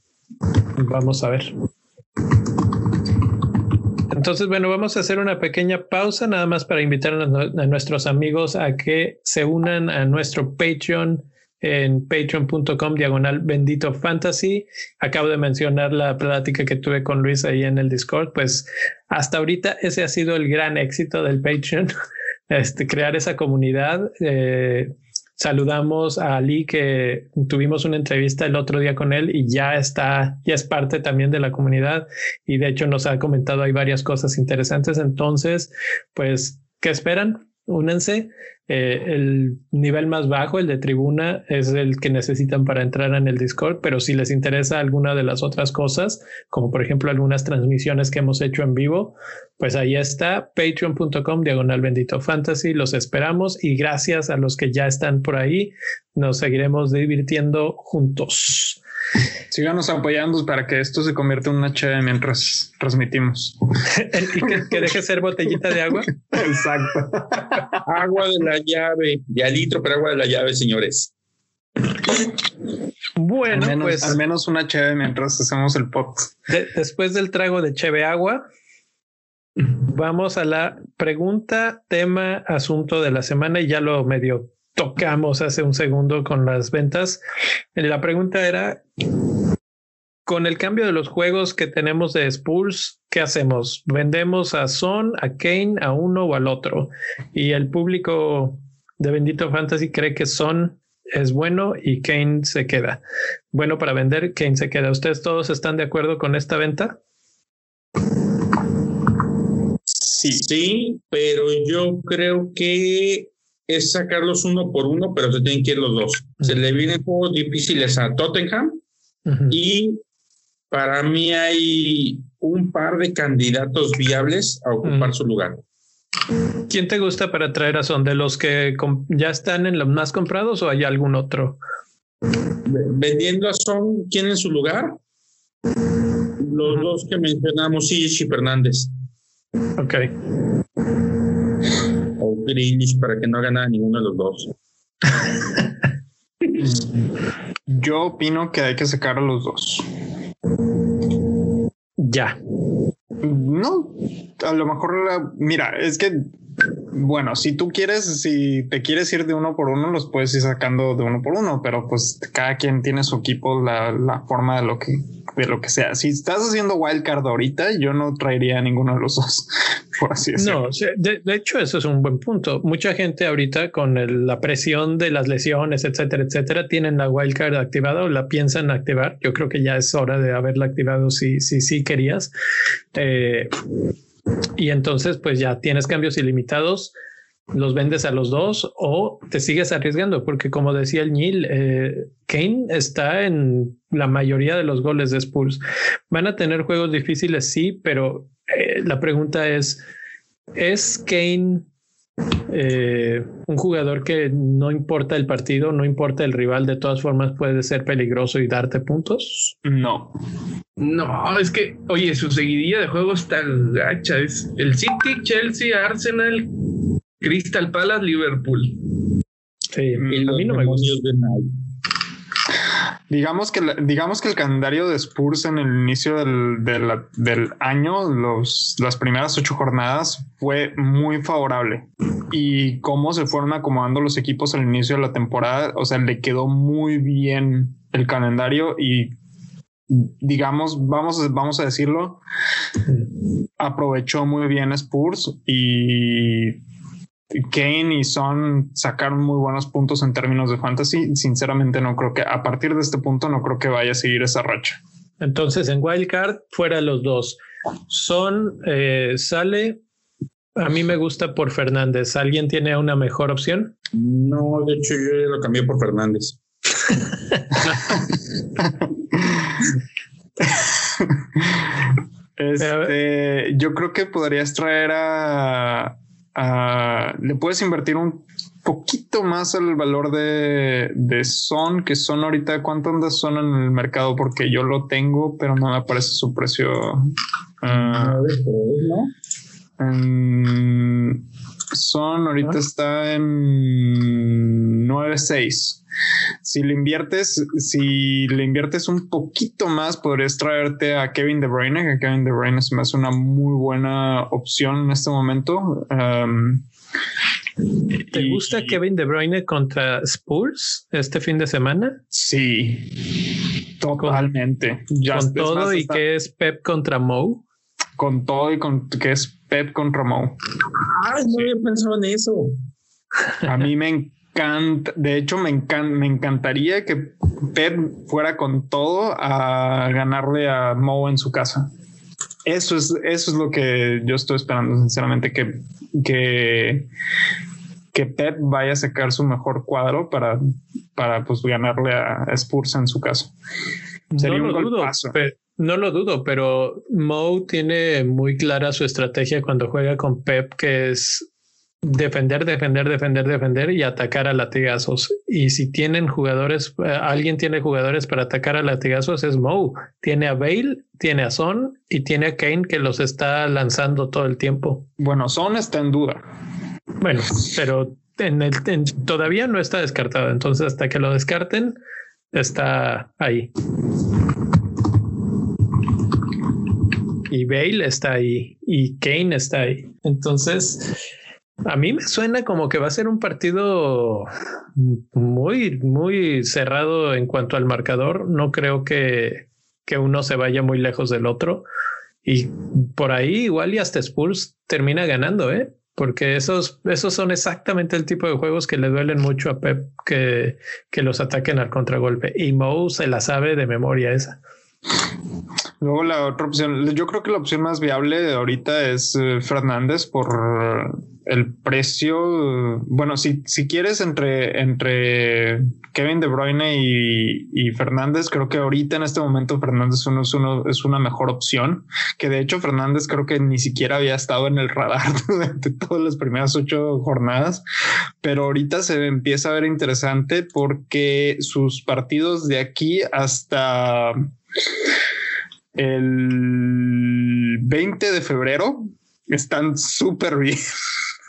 Vamos 0.78 1.24
a 1.24 1.30
ver. 1.30 1.54
Entonces, 4.16 4.48
bueno, 4.48 4.70
vamos 4.70 4.98
a 4.98 5.00
hacer 5.00 5.20
una 5.20 5.40
pequeña 5.40 5.88
pausa 5.90 6.28
nada 6.28 6.46
más 6.46 6.66
para 6.66 6.82
invitar 6.82 7.14
a, 7.14 7.24
a 7.24 7.66
nuestros 7.66 8.06
amigos 8.06 8.56
a 8.56 8.76
que 8.76 9.20
se 9.24 9.46
unan 9.46 9.90
a 9.90 10.06
nuestro 10.06 10.56
Patreon 10.56 11.24
en 11.62 12.08
patreon.com 12.08 12.96
diagonal 12.96 13.40
bendito 13.40 13.94
fantasy. 13.94 14.66
Acabo 15.00 15.30
de 15.30 15.38
mencionar 15.38 15.94
la 15.94 16.18
plática 16.18 16.66
que 16.66 16.76
tuve 16.76 17.04
con 17.04 17.22
Luis 17.22 17.46
ahí 17.46 17.64
en 17.64 17.78
el 17.78 17.90
Discord. 17.90 18.34
Pues 18.34 18.68
hasta 19.08 19.38
ahorita 19.38 19.78
ese 19.82 20.04
ha 20.04 20.08
sido 20.08 20.36
el 20.36 20.50
gran 20.50 20.78
éxito 20.78 21.24
del 21.24 21.42
Patreon, 21.42 21.88
este, 22.50 22.88
crear 22.88 23.16
esa 23.16 23.36
comunidad. 23.36 24.12
Eh, 24.20 24.90
saludamos 25.36 26.18
a 26.18 26.38
Ali 26.38 26.66
que 26.66 27.30
tuvimos 27.48 27.86
una 27.86 27.98
entrevista 27.98 28.46
el 28.46 28.56
otro 28.56 28.80
día 28.80 28.96
con 28.96 29.14
él 29.14 29.36
y 29.36 29.48
ya 29.52 29.76
está, 29.76 30.40
ya 30.46 30.54
es 30.54 30.64
parte 30.64 31.00
también 31.00 31.32
de 31.32 31.40
la 31.40 31.52
comunidad 31.52 32.08
y 32.46 32.58
de 32.58 32.68
hecho 32.68 32.86
nos 32.86 33.08
ha 33.08 33.18
comentado 33.18 33.64
hay 33.64 33.72
varias 33.72 34.04
cosas 34.04 34.38
interesantes. 34.38 34.98
Entonces, 34.98 35.72
pues, 36.14 36.62
¿qué 36.80 36.90
esperan? 36.90 37.51
Únense 37.66 38.30
eh, 38.68 39.04
el 39.06 39.58
nivel 39.72 40.08
más 40.08 40.30
bajo, 40.30 40.58
el 40.58 40.68
de 40.68 40.78
tribuna, 40.78 41.44
es 41.50 41.74
el 41.74 42.00
que 42.00 42.10
necesitan 42.10 42.64
para 42.64 42.82
entrar 42.82 43.14
en 43.16 43.28
el 43.28 43.38
Discord, 43.38 43.80
pero 43.82 44.00
si 44.00 44.14
les 44.14 44.32
interesa 44.32 44.80
alguna 44.80 45.14
de 45.14 45.24
las 45.24 45.44
otras 45.44 45.74
cosas, 45.74 46.26
como 46.50 46.72
por 46.72 46.82
ejemplo 46.82 47.12
algunas 47.12 47.44
transmisiones 47.44 48.12
que 48.12 48.20
hemos 48.20 48.40
hecho 48.42 48.64
en 48.64 48.74
vivo, 48.74 49.16
pues 49.58 49.76
ahí 49.76 49.98
está, 49.98 50.54
patreon.com 50.56 51.42
diagonal 51.42 51.82
bendito 51.82 52.22
fantasy, 52.22 52.74
los 52.74 52.94
esperamos 52.94 53.62
y 53.62 53.76
gracias 53.76 54.30
a 54.30 54.38
los 54.38 54.56
que 54.56 54.72
ya 54.72 54.88
están 54.88 55.22
por 55.22 55.36
ahí, 55.36 55.72
nos 56.16 56.38
seguiremos 56.38 56.94
divirtiendo 56.94 57.74
juntos. 57.78 58.81
Síganos 59.50 59.90
apoyando 59.90 60.46
para 60.46 60.66
que 60.66 60.80
esto 60.80 61.04
se 61.04 61.14
convierta 61.14 61.50
en 61.50 61.58
una 61.58 61.74
chévere 61.74 62.02
mientras 62.02 62.72
transmitimos. 62.80 63.58
y 64.36 64.42
que, 64.42 64.64
que, 64.70 64.82
deje 64.82 65.02
ser 65.02 65.22
botellita 65.22 65.70
de 65.70 65.82
agua. 65.82 66.04
Exacto. 66.32 67.12
agua 67.88 68.28
de 68.30 68.38
la 68.44 68.58
llave, 68.66 69.22
ya 69.28 69.50
litro, 69.50 69.82
pero 69.82 69.96
agua 69.96 70.12
de 70.12 70.18
la 70.18 70.26
llave, 70.26 70.54
señores. 70.54 71.14
Bueno, 73.16 73.64
al 73.64 73.70
menos, 73.70 73.86
pues 73.86 74.04
al 74.04 74.18
menos 74.18 74.48
una 74.48 74.68
chévere 74.68 74.96
mientras 74.96 75.40
hacemos 75.40 75.76
el 75.76 75.90
pot. 75.90 76.16
después 76.76 77.14
del 77.14 77.32
trago 77.32 77.62
de 77.62 77.74
cheve 77.74 78.04
agua, 78.06 78.48
vamos 79.56 80.38
a 80.38 80.46
la 80.46 80.80
pregunta, 80.98 81.84
tema, 81.88 82.44
asunto 82.48 83.02
de 83.02 83.12
la 83.12 83.22
semana 83.22 83.62
y 83.62 83.68
ya 83.68 83.82
lo 83.82 84.04
medio 84.04 84.52
tocamos 84.76 85.42
hace 85.42 85.64
un 85.64 85.74
segundo 85.74 86.24
con 86.24 86.46
las 86.46 86.72
ventas. 86.72 87.22
La 87.74 88.02
pregunta 88.02 88.48
era, 88.48 88.84
con 90.26 90.46
el 90.46 90.58
cambio 90.58 90.86
de 90.86 90.92
los 90.92 91.08
juegos 91.08 91.54
que 91.54 91.68
tenemos 91.68 92.14
de 92.14 92.26
Spurs, 92.28 93.02
¿qué 93.10 93.22
hacemos? 93.22 93.84
¿Vendemos 93.86 94.54
a 94.54 94.68
Son, 94.68 95.14
a 95.22 95.36
Kane, 95.36 95.76
a 95.82 95.92
uno 95.92 96.26
o 96.26 96.36
al 96.36 96.48
otro? 96.48 96.90
Y 97.34 97.52
el 97.52 97.70
público 97.70 98.58
de 98.98 99.12
Bendito 99.12 99.52
Fantasy 99.52 99.92
cree 99.92 100.14
que 100.14 100.26
Son 100.26 100.80
es 101.04 101.34
bueno 101.34 101.74
y 101.82 102.02
Kane 102.02 102.46
se 102.46 102.68
queda. 102.68 103.02
Bueno 103.52 103.78
para 103.78 103.94
vender, 103.94 104.34
Kane 104.34 104.56
se 104.56 104.70
queda. 104.70 104.92
¿Ustedes 104.92 105.22
todos 105.22 105.50
están 105.50 105.78
de 105.78 105.84
acuerdo 105.84 106.18
con 106.18 106.36
esta 106.36 106.58
venta? 106.58 107.02
Sí, 109.84 110.32
sí, 110.32 111.02
pero 111.10 111.44
yo 111.66 112.00
creo 112.02 112.52
que 112.56 113.31
es 113.76 113.92
sacarlos 113.92 114.46
uno 114.46 114.72
por 114.72 114.86
uno, 114.86 115.14
pero 115.14 115.32
se 115.32 115.42
tienen 115.42 115.64
que 115.64 115.72
ir 115.72 115.78
los 115.78 115.94
dos. 115.94 116.24
Se 116.40 116.56
le 116.56 116.72
vienen 116.72 117.04
juegos 117.04 117.34
difíciles 117.34 117.98
a 117.98 118.16
Tottenham 118.16 118.72
y 119.50 120.00
para 120.70 121.04
mí 121.04 121.34
hay 121.34 122.20
un 122.40 122.72
par 122.72 122.98
de 122.98 123.14
candidatos 123.14 123.92
viables 123.98 124.62
a 124.66 124.74
ocupar 124.74 125.14
su 125.14 125.26
lugar. 125.26 125.58
¿Quién 126.70 126.88
te 126.88 127.00
gusta 127.00 127.32
para 127.32 127.54
traer 127.54 127.78
a 127.78 127.84
Son? 127.84 128.04
¿De 128.04 128.16
los 128.16 128.38
que 128.38 128.76
ya 129.10 129.30
están 129.30 129.66
en 129.66 129.78
los 129.78 129.88
más 129.88 130.12
comprados 130.12 130.62
o 130.62 130.70
hay 130.70 130.84
algún 130.84 131.16
otro? 131.16 131.58
Vendiendo 132.22 133.50
a 133.50 133.54
Son, 133.54 134.06
¿quién 134.10 134.28
en 134.28 134.38
su 134.38 134.50
lugar? 134.50 134.94
Los 135.64 136.82
dos 136.82 137.06
que 137.10 137.18
mencionamos, 137.18 137.88
sí, 137.88 138.06
y 138.06 138.28
Fernández. 138.28 138.88
Ok 139.78 139.96
para 143.00 143.20
que 143.20 143.28
no 143.28 143.40
haga 143.40 143.52
nada 143.52 143.70
ninguno 143.70 144.00
de 144.00 144.06
los 144.06 144.18
dos. 144.18 144.50
Yo 147.66 148.02
opino 148.02 148.52
que 148.52 148.62
hay 148.62 148.76
que 148.76 148.86
sacar 148.86 149.18
a 149.18 149.22
los 149.22 149.44
dos. 149.44 149.84
ya. 151.98 152.38
No, 153.10 153.90
a 154.46 154.54
lo 154.54 154.66
mejor, 154.66 155.34
mira, 155.38 155.78
es 155.80 155.98
que 155.98 156.24
bueno, 156.92 157.36
si 157.36 157.54
tú 157.54 157.70
quieres, 157.70 158.22
si 158.22 158.68
te 158.70 158.82
quieres 158.82 159.12
ir 159.14 159.26
de 159.26 159.34
uno 159.34 159.56
por 159.56 159.70
uno, 159.70 159.92
los 159.92 160.08
puedes 160.08 160.34
ir 160.36 160.42
sacando 160.42 160.96
de 160.96 161.04
uno 161.04 161.22
por 161.22 161.34
uno, 161.34 161.62
pero 161.62 161.88
pues 161.88 162.20
cada 162.34 162.58
quien 162.58 162.82
tiene 162.82 163.04
su 163.04 163.18
equipo, 163.18 163.62
la, 163.62 163.92
la 163.92 164.22
forma 164.22 164.60
de 164.60 164.68
lo 164.68 164.78
que, 164.78 164.94
de 165.36 165.46
lo 165.46 165.62
que 165.62 165.70
sea. 165.70 165.96
Si 165.96 166.10
estás 166.10 166.38
haciendo 166.38 166.76
wildcard 166.76 167.26
ahorita, 167.26 167.78
yo 167.80 167.94
no 167.94 168.14
traería 168.16 168.60
a 168.60 168.62
ninguno 168.62 168.96
de 168.96 169.02
los 169.02 169.16
dos, 169.16 169.48
por 170.00 170.14
así 170.14 170.32
decirlo. 170.32 170.64
No, 170.64 170.70
de, 170.98 171.22
de 171.24 171.36
hecho, 171.36 171.60
eso 171.60 171.78
es 171.78 171.86
un 171.86 172.02
buen 172.02 172.20
punto. 172.20 172.62
Mucha 172.64 172.94
gente 172.94 173.26
ahorita 173.26 173.72
con 173.72 173.98
el, 173.98 174.26
la 174.26 174.40
presión 174.40 174.98
de 174.98 175.12
las 175.12 175.28
lesiones, 175.28 175.84
etcétera, 175.84 176.24
etcétera, 176.24 176.68
tienen 176.68 176.98
la 176.98 177.10
wildcard 177.10 177.56
activada 177.56 178.04
o 178.04 178.10
la 178.10 178.28
piensan 178.28 178.72
activar. 178.72 179.18
Yo 179.22 179.34
creo 179.34 179.50
que 179.50 179.64
ya 179.64 179.78
es 179.78 179.94
hora 179.96 180.20
de 180.20 180.34
haberla 180.34 180.66
activado 180.66 181.10
si, 181.10 181.40
si, 181.40 181.62
si 181.62 181.84
querías. 181.84 182.32
Eh, 182.96 183.50
y 184.58 184.70
entonces 184.70 185.18
pues 185.18 185.40
ya 185.40 185.60
tienes 185.60 185.88
cambios 185.88 186.18
ilimitados, 186.18 186.94
los 187.54 187.74
vendes 187.74 188.06
a 188.06 188.12
los 188.12 188.30
dos 188.30 188.72
o 188.78 189.20
te 189.30 189.40
sigues 189.40 189.72
arriesgando, 189.72 190.24
porque 190.24 190.50
como 190.50 190.74
decía 190.74 191.02
el 191.02 191.14
Neil, 191.14 191.48
eh, 191.50 192.06
Kane 192.26 192.68
está 192.70 193.26
en 193.26 193.78
la 193.90 194.08
mayoría 194.08 194.56
de 194.56 194.64
los 194.64 194.82
goles 194.82 195.12
de 195.12 195.18
Spurs. 195.18 195.60
Van 196.10 196.28
a 196.28 196.36
tener 196.36 196.64
juegos 196.64 196.92
difíciles, 196.92 197.52
sí, 197.52 197.80
pero 197.84 198.28
eh, 198.56 198.82
la 198.84 199.00
pregunta 199.00 199.48
es, 199.48 199.86
¿es 200.56 201.04
Kane 201.06 201.62
eh, 202.54 203.24
un 203.48 203.58
jugador 203.58 204.04
que 204.04 204.30
no 204.30 204.72
importa 204.72 205.16
el 205.16 205.26
partido, 205.26 205.72
no 205.72 205.86
importa 205.86 206.24
el 206.24 206.34
rival, 206.34 206.66
de 206.66 206.76
todas 206.76 207.02
formas 207.02 207.34
puede 207.38 207.64
ser 207.64 207.86
peligroso 207.86 208.40
y 208.40 208.48
darte 208.48 208.80
puntos? 208.80 209.58
No. 209.64 210.12
No, 210.76 211.38
es 211.40 211.52
que, 211.52 211.78
oye, 211.90 212.14
su 212.16 212.32
seguidilla 212.32 212.80
de 212.80 212.88
juegos 212.88 213.22
está 213.22 213.42
gacha. 213.46 214.18
Es 214.18 214.52
el 214.58 214.76
City, 214.76 215.22
Chelsea, 215.24 215.78
Arsenal, 215.86 216.48
Crystal 217.22 217.72
Palace, 217.72 218.04
Liverpool. 218.04 218.62
Sí, 219.60 219.94
a 219.96 220.00
mí 220.00 220.46
no 220.46 220.56
me 220.56 220.66
gusta. 220.66 220.88
Digamos 223.10 223.52
que, 223.52 223.62
digamos 223.84 224.22
que 224.22 224.30
el 224.30 224.36
calendario 224.36 224.88
de 224.88 224.96
Spurs 224.96 225.46
en 225.46 225.58
el 225.58 225.68
inicio 225.68 226.16
del, 226.16 226.64
del, 226.64 227.50
año, 227.60 228.10
los, 228.10 228.76
las 228.80 228.98
primeras 228.98 229.38
ocho 229.38 229.54
jornadas, 229.56 230.26
fue 230.38 230.74
muy 230.78 231.22
favorable. 231.22 231.90
Y 232.32 232.80
cómo 232.80 233.14
se 233.14 233.28
fueron 233.28 233.54
acomodando 233.54 234.02
los 234.02 234.18
equipos 234.18 234.56
al 234.56 234.64
inicio 234.64 234.96
de 234.96 235.02
la 235.02 235.14
temporada, 235.14 235.74
o 235.76 235.86
sea, 235.86 235.98
le 235.98 236.22
quedó 236.22 236.48
muy 236.48 236.98
bien 236.98 237.76
el 237.92 238.08
calendario 238.08 238.76
y 238.80 239.12
digamos, 239.90 240.88
vamos, 240.88 241.34
vamos 241.34 241.60
a 241.60 241.66
decirlo, 241.66 242.22
aprovechó 243.58 244.26
muy 244.26 244.48
bien 244.48 244.72
Spurs 244.72 245.38
y 245.46 246.71
Kane 247.52 248.00
y 248.00 248.04
Son 248.04 248.72
sacaron 248.74 249.20
muy 249.20 249.38
buenos 249.38 249.68
puntos 249.68 250.04
en 250.04 250.14
términos 250.14 250.50
de 250.50 250.58
fantasy. 250.58 251.16
Sinceramente, 251.16 251.82
no 251.82 251.96
creo 251.96 252.14
que 252.14 252.22
a 252.22 252.44
partir 252.44 252.76
de 252.76 252.82
este 252.82 252.98
punto 252.98 253.30
no 253.30 253.42
creo 253.42 253.60
que 253.60 253.70
vaya 253.70 253.92
a 253.92 253.96
seguir 253.96 254.24
esa 254.24 254.42
racha. 254.42 254.82
Entonces, 255.20 255.70
en 255.70 255.80
Wildcard, 255.82 256.40
fuera 256.52 256.82
los 256.82 257.04
dos. 257.04 257.38
Son 257.88 258.60
eh, 258.66 259.14
sale. 259.18 259.82
A 260.56 260.70
mí 260.70 260.84
me 260.84 260.98
gusta 260.98 261.34
por 261.34 261.52
Fernández. 261.52 262.16
¿Alguien 262.16 262.48
tiene 262.48 262.76
una 262.76 262.96
mejor 262.96 263.32
opción? 263.32 263.78
No, 263.94 264.64
de 264.66 264.74
hecho, 264.74 264.96
yo 264.96 265.30
lo 265.30 265.40
cambié 265.40 265.64
por 265.64 265.80
Fernández. 265.80 266.40
este, 272.36 273.54
yo 273.58 273.74
creo 273.74 273.94
que 273.94 274.06
podrías 274.06 274.54
traer 274.54 274.92
a, 274.94 275.98
le 276.36 277.36
puedes 277.36 277.62
invertir 277.62 277.98
un 277.98 278.24
poquito 278.64 279.24
más 279.24 279.56
al 279.56 279.76
valor 279.76 280.12
de, 280.12 280.92
de 280.96 281.24
Son, 281.24 281.84
que 281.84 281.96
son 281.96 282.24
ahorita, 282.24 282.62
¿cuánto 282.62 282.90
andas 282.90 283.18
Son 283.20 283.38
en 283.38 283.64
el 283.64 283.72
mercado? 283.72 284.16
Porque 284.16 284.52
yo 284.52 284.64
lo 284.64 284.88
tengo, 284.88 285.38
pero 285.38 285.56
no 285.56 285.72
me 285.72 285.78
aparece 285.78 286.10
su 286.10 286.34
precio. 286.34 286.70
Uh, 287.64 288.26
son 291.74 292.28
ahorita 292.28 292.60
está 292.60 293.14
en 293.14 294.88
9.6. 294.88 295.84
Si 296.42 296.64
le 296.64 296.74
inviertes, 296.74 297.46
si 297.58 298.28
le 298.28 298.44
inviertes 298.44 298.88
un 298.88 299.10
poquito 299.10 299.68
más, 299.68 299.98
podrías 299.98 300.38
traerte 300.38 300.96
a 300.96 301.12
Kevin 301.12 301.42
De 301.42 301.48
Bruyne, 301.48 301.84
que 301.84 302.00
Kevin 302.00 302.24
De 302.24 302.32
Bruyne 302.32 302.62
se 302.62 302.76
me 302.76 302.82
hace 302.82 302.96
una 302.98 303.12
muy 303.12 303.54
buena 303.54 304.24
opción 304.24 304.86
en 304.86 304.92
este 304.92 305.10
momento. 305.10 305.86
¿Te 308.12 308.30
gusta 308.30 308.64
Kevin 308.66 308.96
De 308.96 309.06
Bruyne 309.06 309.46
contra 309.46 310.00
Spurs 310.04 310.88
este 310.92 311.20
fin 311.20 311.38
de 311.38 311.48
semana? 311.48 312.02
Sí, 312.10 313.78
totalmente. 313.80 314.86
con 314.88 315.34
todo 315.34 315.74
y 315.74 315.86
que 315.86 316.16
es 316.16 316.30
Pep 316.30 316.62
contra 316.64 317.00
Mo. 317.00 317.46
Con 317.98 318.26
todo 318.26 318.52
y 318.52 318.58
con 318.58 318.90
que 318.90 319.12
es 319.12 319.41
Pep 319.52 319.74
contra 319.74 320.04
Mo. 320.06 320.38
Ay, 321.04 321.24
no 321.28 321.42
había 321.42 321.56
pensado 321.62 321.98
en 321.98 322.06
eso. 322.06 322.34
A 323.42 323.58
mí 323.58 323.76
me 323.76 324.10
de 324.96 325.18
hecho, 325.18 325.38
me, 325.38 325.52
me 325.84 326.08
encantaría 326.08 326.86
que 326.86 327.12
Pep 327.54 327.78
fuera 328.08 328.38
con 328.38 328.70
todo 328.70 329.14
a 329.20 329.90
ganarle 329.92 330.50
a 330.50 330.74
Mo 330.74 331.10
en 331.10 331.18
su 331.18 331.32
casa. 331.32 331.70
Eso 332.46 332.78
es, 332.78 332.96
eso 333.04 333.32
es 333.32 333.38
lo 333.38 333.52
que 333.52 334.02
yo 334.06 334.16
estoy 334.16 334.38
esperando, 334.38 334.80
sinceramente, 334.80 335.34
que, 335.34 335.60
que, 336.04 336.88
que 337.94 338.06
Pep 338.06 338.38
vaya 338.40 338.72
a 338.72 338.78
sacar 338.78 339.12
su 339.12 339.26
mejor 339.26 339.66
cuadro 339.66 340.10
para, 340.10 340.40
para 340.96 341.26
pues, 341.26 341.42
ganarle 341.44 341.94
a 341.94 342.26
Spurs 342.34 342.76
en 342.76 342.88
su 342.88 343.02
casa. 343.02 343.34
Sería 344.16 344.40
no 344.40 344.46
un 344.46 344.64
dudo, 344.64 344.86
no 345.62 345.78
lo 345.78 345.92
dudo, 345.92 346.24
pero 346.24 346.84
Mo 346.90 347.46
tiene 347.48 348.04
muy 348.04 348.36
clara 348.38 348.72
su 348.72 348.84
estrategia 348.84 349.42
cuando 349.42 349.70
juega 349.70 349.96
con 349.96 350.24
Pep, 350.24 350.56
que 350.56 350.90
es 350.90 351.32
defender, 351.82 352.46
defender, 352.46 352.88
defender, 352.88 353.28
defender 353.28 353.70
y 353.72 353.84
atacar 353.84 354.28
a 354.28 354.34
latigazos. 354.34 355.14
Y 355.28 355.52
si 355.52 355.72
tienen 355.72 356.08
jugadores, 356.08 356.74
eh, 356.84 356.90
alguien 356.90 357.38
tiene 357.38 357.62
jugadores 357.62 358.08
para 358.08 358.24
atacar 358.24 358.56
a 358.56 358.64
latigazos, 358.64 359.24
es 359.24 359.38
Mo. 359.38 359.74
Tiene 360.02 360.28
a 360.28 360.34
Bale, 360.34 360.78
tiene 361.00 361.24
a 361.24 361.32
Son 361.32 361.78
y 361.90 362.04
tiene 362.04 362.28
a 362.28 362.36
Kane 362.36 362.64
que 362.64 362.80
los 362.80 363.00
está 363.00 363.48
lanzando 363.48 364.10
todo 364.10 364.26
el 364.26 364.38
tiempo. 364.38 364.88
Bueno, 364.98 365.30
Son 365.30 365.56
está 365.56 365.80
en 365.80 365.92
duda. 365.92 366.22
Bueno, 366.86 367.22
pero 367.56 367.96
en 368.18 368.42
el, 368.42 368.54
todavía 369.06 369.48
no 369.48 369.60
está 369.60 369.80
descartado. 369.80 370.32
Entonces, 370.32 370.68
hasta 370.68 370.90
que 370.90 371.00
lo 371.00 371.14
descarten, 371.14 371.76
está 372.32 373.12
ahí. 373.18 373.52
Y 377.32 377.46
Bale 377.46 377.86
está 377.86 378.12
ahí 378.12 378.58
y 378.62 379.00
Kane 379.00 379.38
está 379.38 379.62
ahí. 379.62 379.90
Entonces, 380.04 381.18
a 381.66 381.78
mí 381.78 381.94
me 381.94 382.02
suena 382.02 382.44
como 382.44 382.68
que 382.68 382.78
va 382.78 382.88
a 382.88 382.92
ser 382.92 383.08
un 383.08 383.20
partido 383.20 384.26
muy, 385.14 385.80
muy 385.80 386.44
cerrado 386.44 387.16
en 387.16 387.28
cuanto 387.28 387.56
al 387.56 387.64
marcador. 387.64 388.30
No 388.30 388.52
creo 388.52 388.84
que, 388.84 389.48
que 389.86 389.98
uno 389.98 390.24
se 390.24 390.36
vaya 390.36 390.62
muy 390.62 390.78
lejos 390.78 391.10
del 391.10 391.26
otro. 391.26 391.64
Y 392.22 392.48
por 392.96 393.14
ahí 393.14 393.46
igual 393.46 393.74
y 393.74 393.78
hasta 393.78 394.00
Spurs 394.00 394.58
termina 394.68 395.06
ganando, 395.06 395.54
¿eh? 395.54 395.74
Porque 395.96 396.36
esos, 396.36 396.82
esos 396.84 397.14
son 397.14 397.32
exactamente 397.32 397.96
el 397.96 398.06
tipo 398.06 398.28
de 398.28 398.36
juegos 398.36 398.68
que 398.68 398.78
le 398.78 398.90
duelen 398.90 399.22
mucho 399.22 399.50
a 399.50 399.60
Pep 399.62 399.86
que, 400.06 400.58
que 400.90 401.02
los 401.02 401.22
ataquen 401.22 401.60
al 401.60 401.70
contragolpe. 401.70 402.34
Y 402.36 402.52
Mo 402.52 402.90
se 402.90 403.08
la 403.08 403.22
sabe 403.22 403.56
de 403.56 403.68
memoria 403.68 404.12
esa. 404.12 404.42
Luego 405.82 406.04
la 406.04 406.28
otra 406.28 406.46
opción, 406.46 406.94
yo 406.96 407.08
creo 407.08 407.24
que 407.24 407.32
la 407.32 407.38
opción 407.38 407.62
más 407.62 407.80
viable 407.80 408.34
ahorita 408.34 408.90
es 408.90 409.16
eh, 409.16 409.42
Fernández 409.42 410.06
por 410.06 410.30
el 411.26 411.54
precio. 411.54 412.80
Bueno, 412.86 413.18
si, 413.18 413.42
si 413.46 413.68
quieres 413.68 414.02
entre, 414.02 414.62
entre 414.62 415.64
Kevin 415.94 416.20
De 416.20 416.28
Bruyne 416.28 416.78
y, 416.78 417.72
Fernández, 417.72 418.30
creo 418.30 418.50
que 418.50 418.58
ahorita 418.58 418.96
en 418.98 419.04
este 419.04 419.22
momento 419.22 419.60
Fernández 419.60 420.06
uno 420.06 420.22
es, 420.22 420.34
uno, 420.34 420.68
es 420.68 420.86
una 420.86 421.00
mejor 421.00 421.30
opción. 421.30 421.86
Que 422.18 422.30
de 422.30 422.40
hecho 422.40 422.60
Fernández 422.60 423.08
creo 423.08 423.26
que 423.26 423.40
ni 423.40 423.58
siquiera 423.58 423.98
había 423.98 424.16
estado 424.16 424.48
en 424.48 424.58
el 424.58 424.70
radar 424.70 425.02
durante 425.28 425.72
todas 425.72 426.04
las 426.04 426.16
primeras 426.18 426.56
ocho 426.56 427.00
jornadas, 427.00 427.64
pero 428.22 428.46
ahorita 428.46 428.84
se 428.84 429.08
empieza 429.08 429.50
a 429.50 429.54
ver 429.54 429.66
interesante 429.66 430.44
porque 430.44 431.38
sus 431.40 431.82
partidos 431.82 432.48
de 432.48 432.60
aquí 432.60 433.02
hasta 433.12 434.14
el 435.74 437.58
20 437.62 438.12
de 438.12 438.22
febrero 438.22 438.86
están 439.28 439.78
súper 439.78 440.38
bien. 440.38 440.58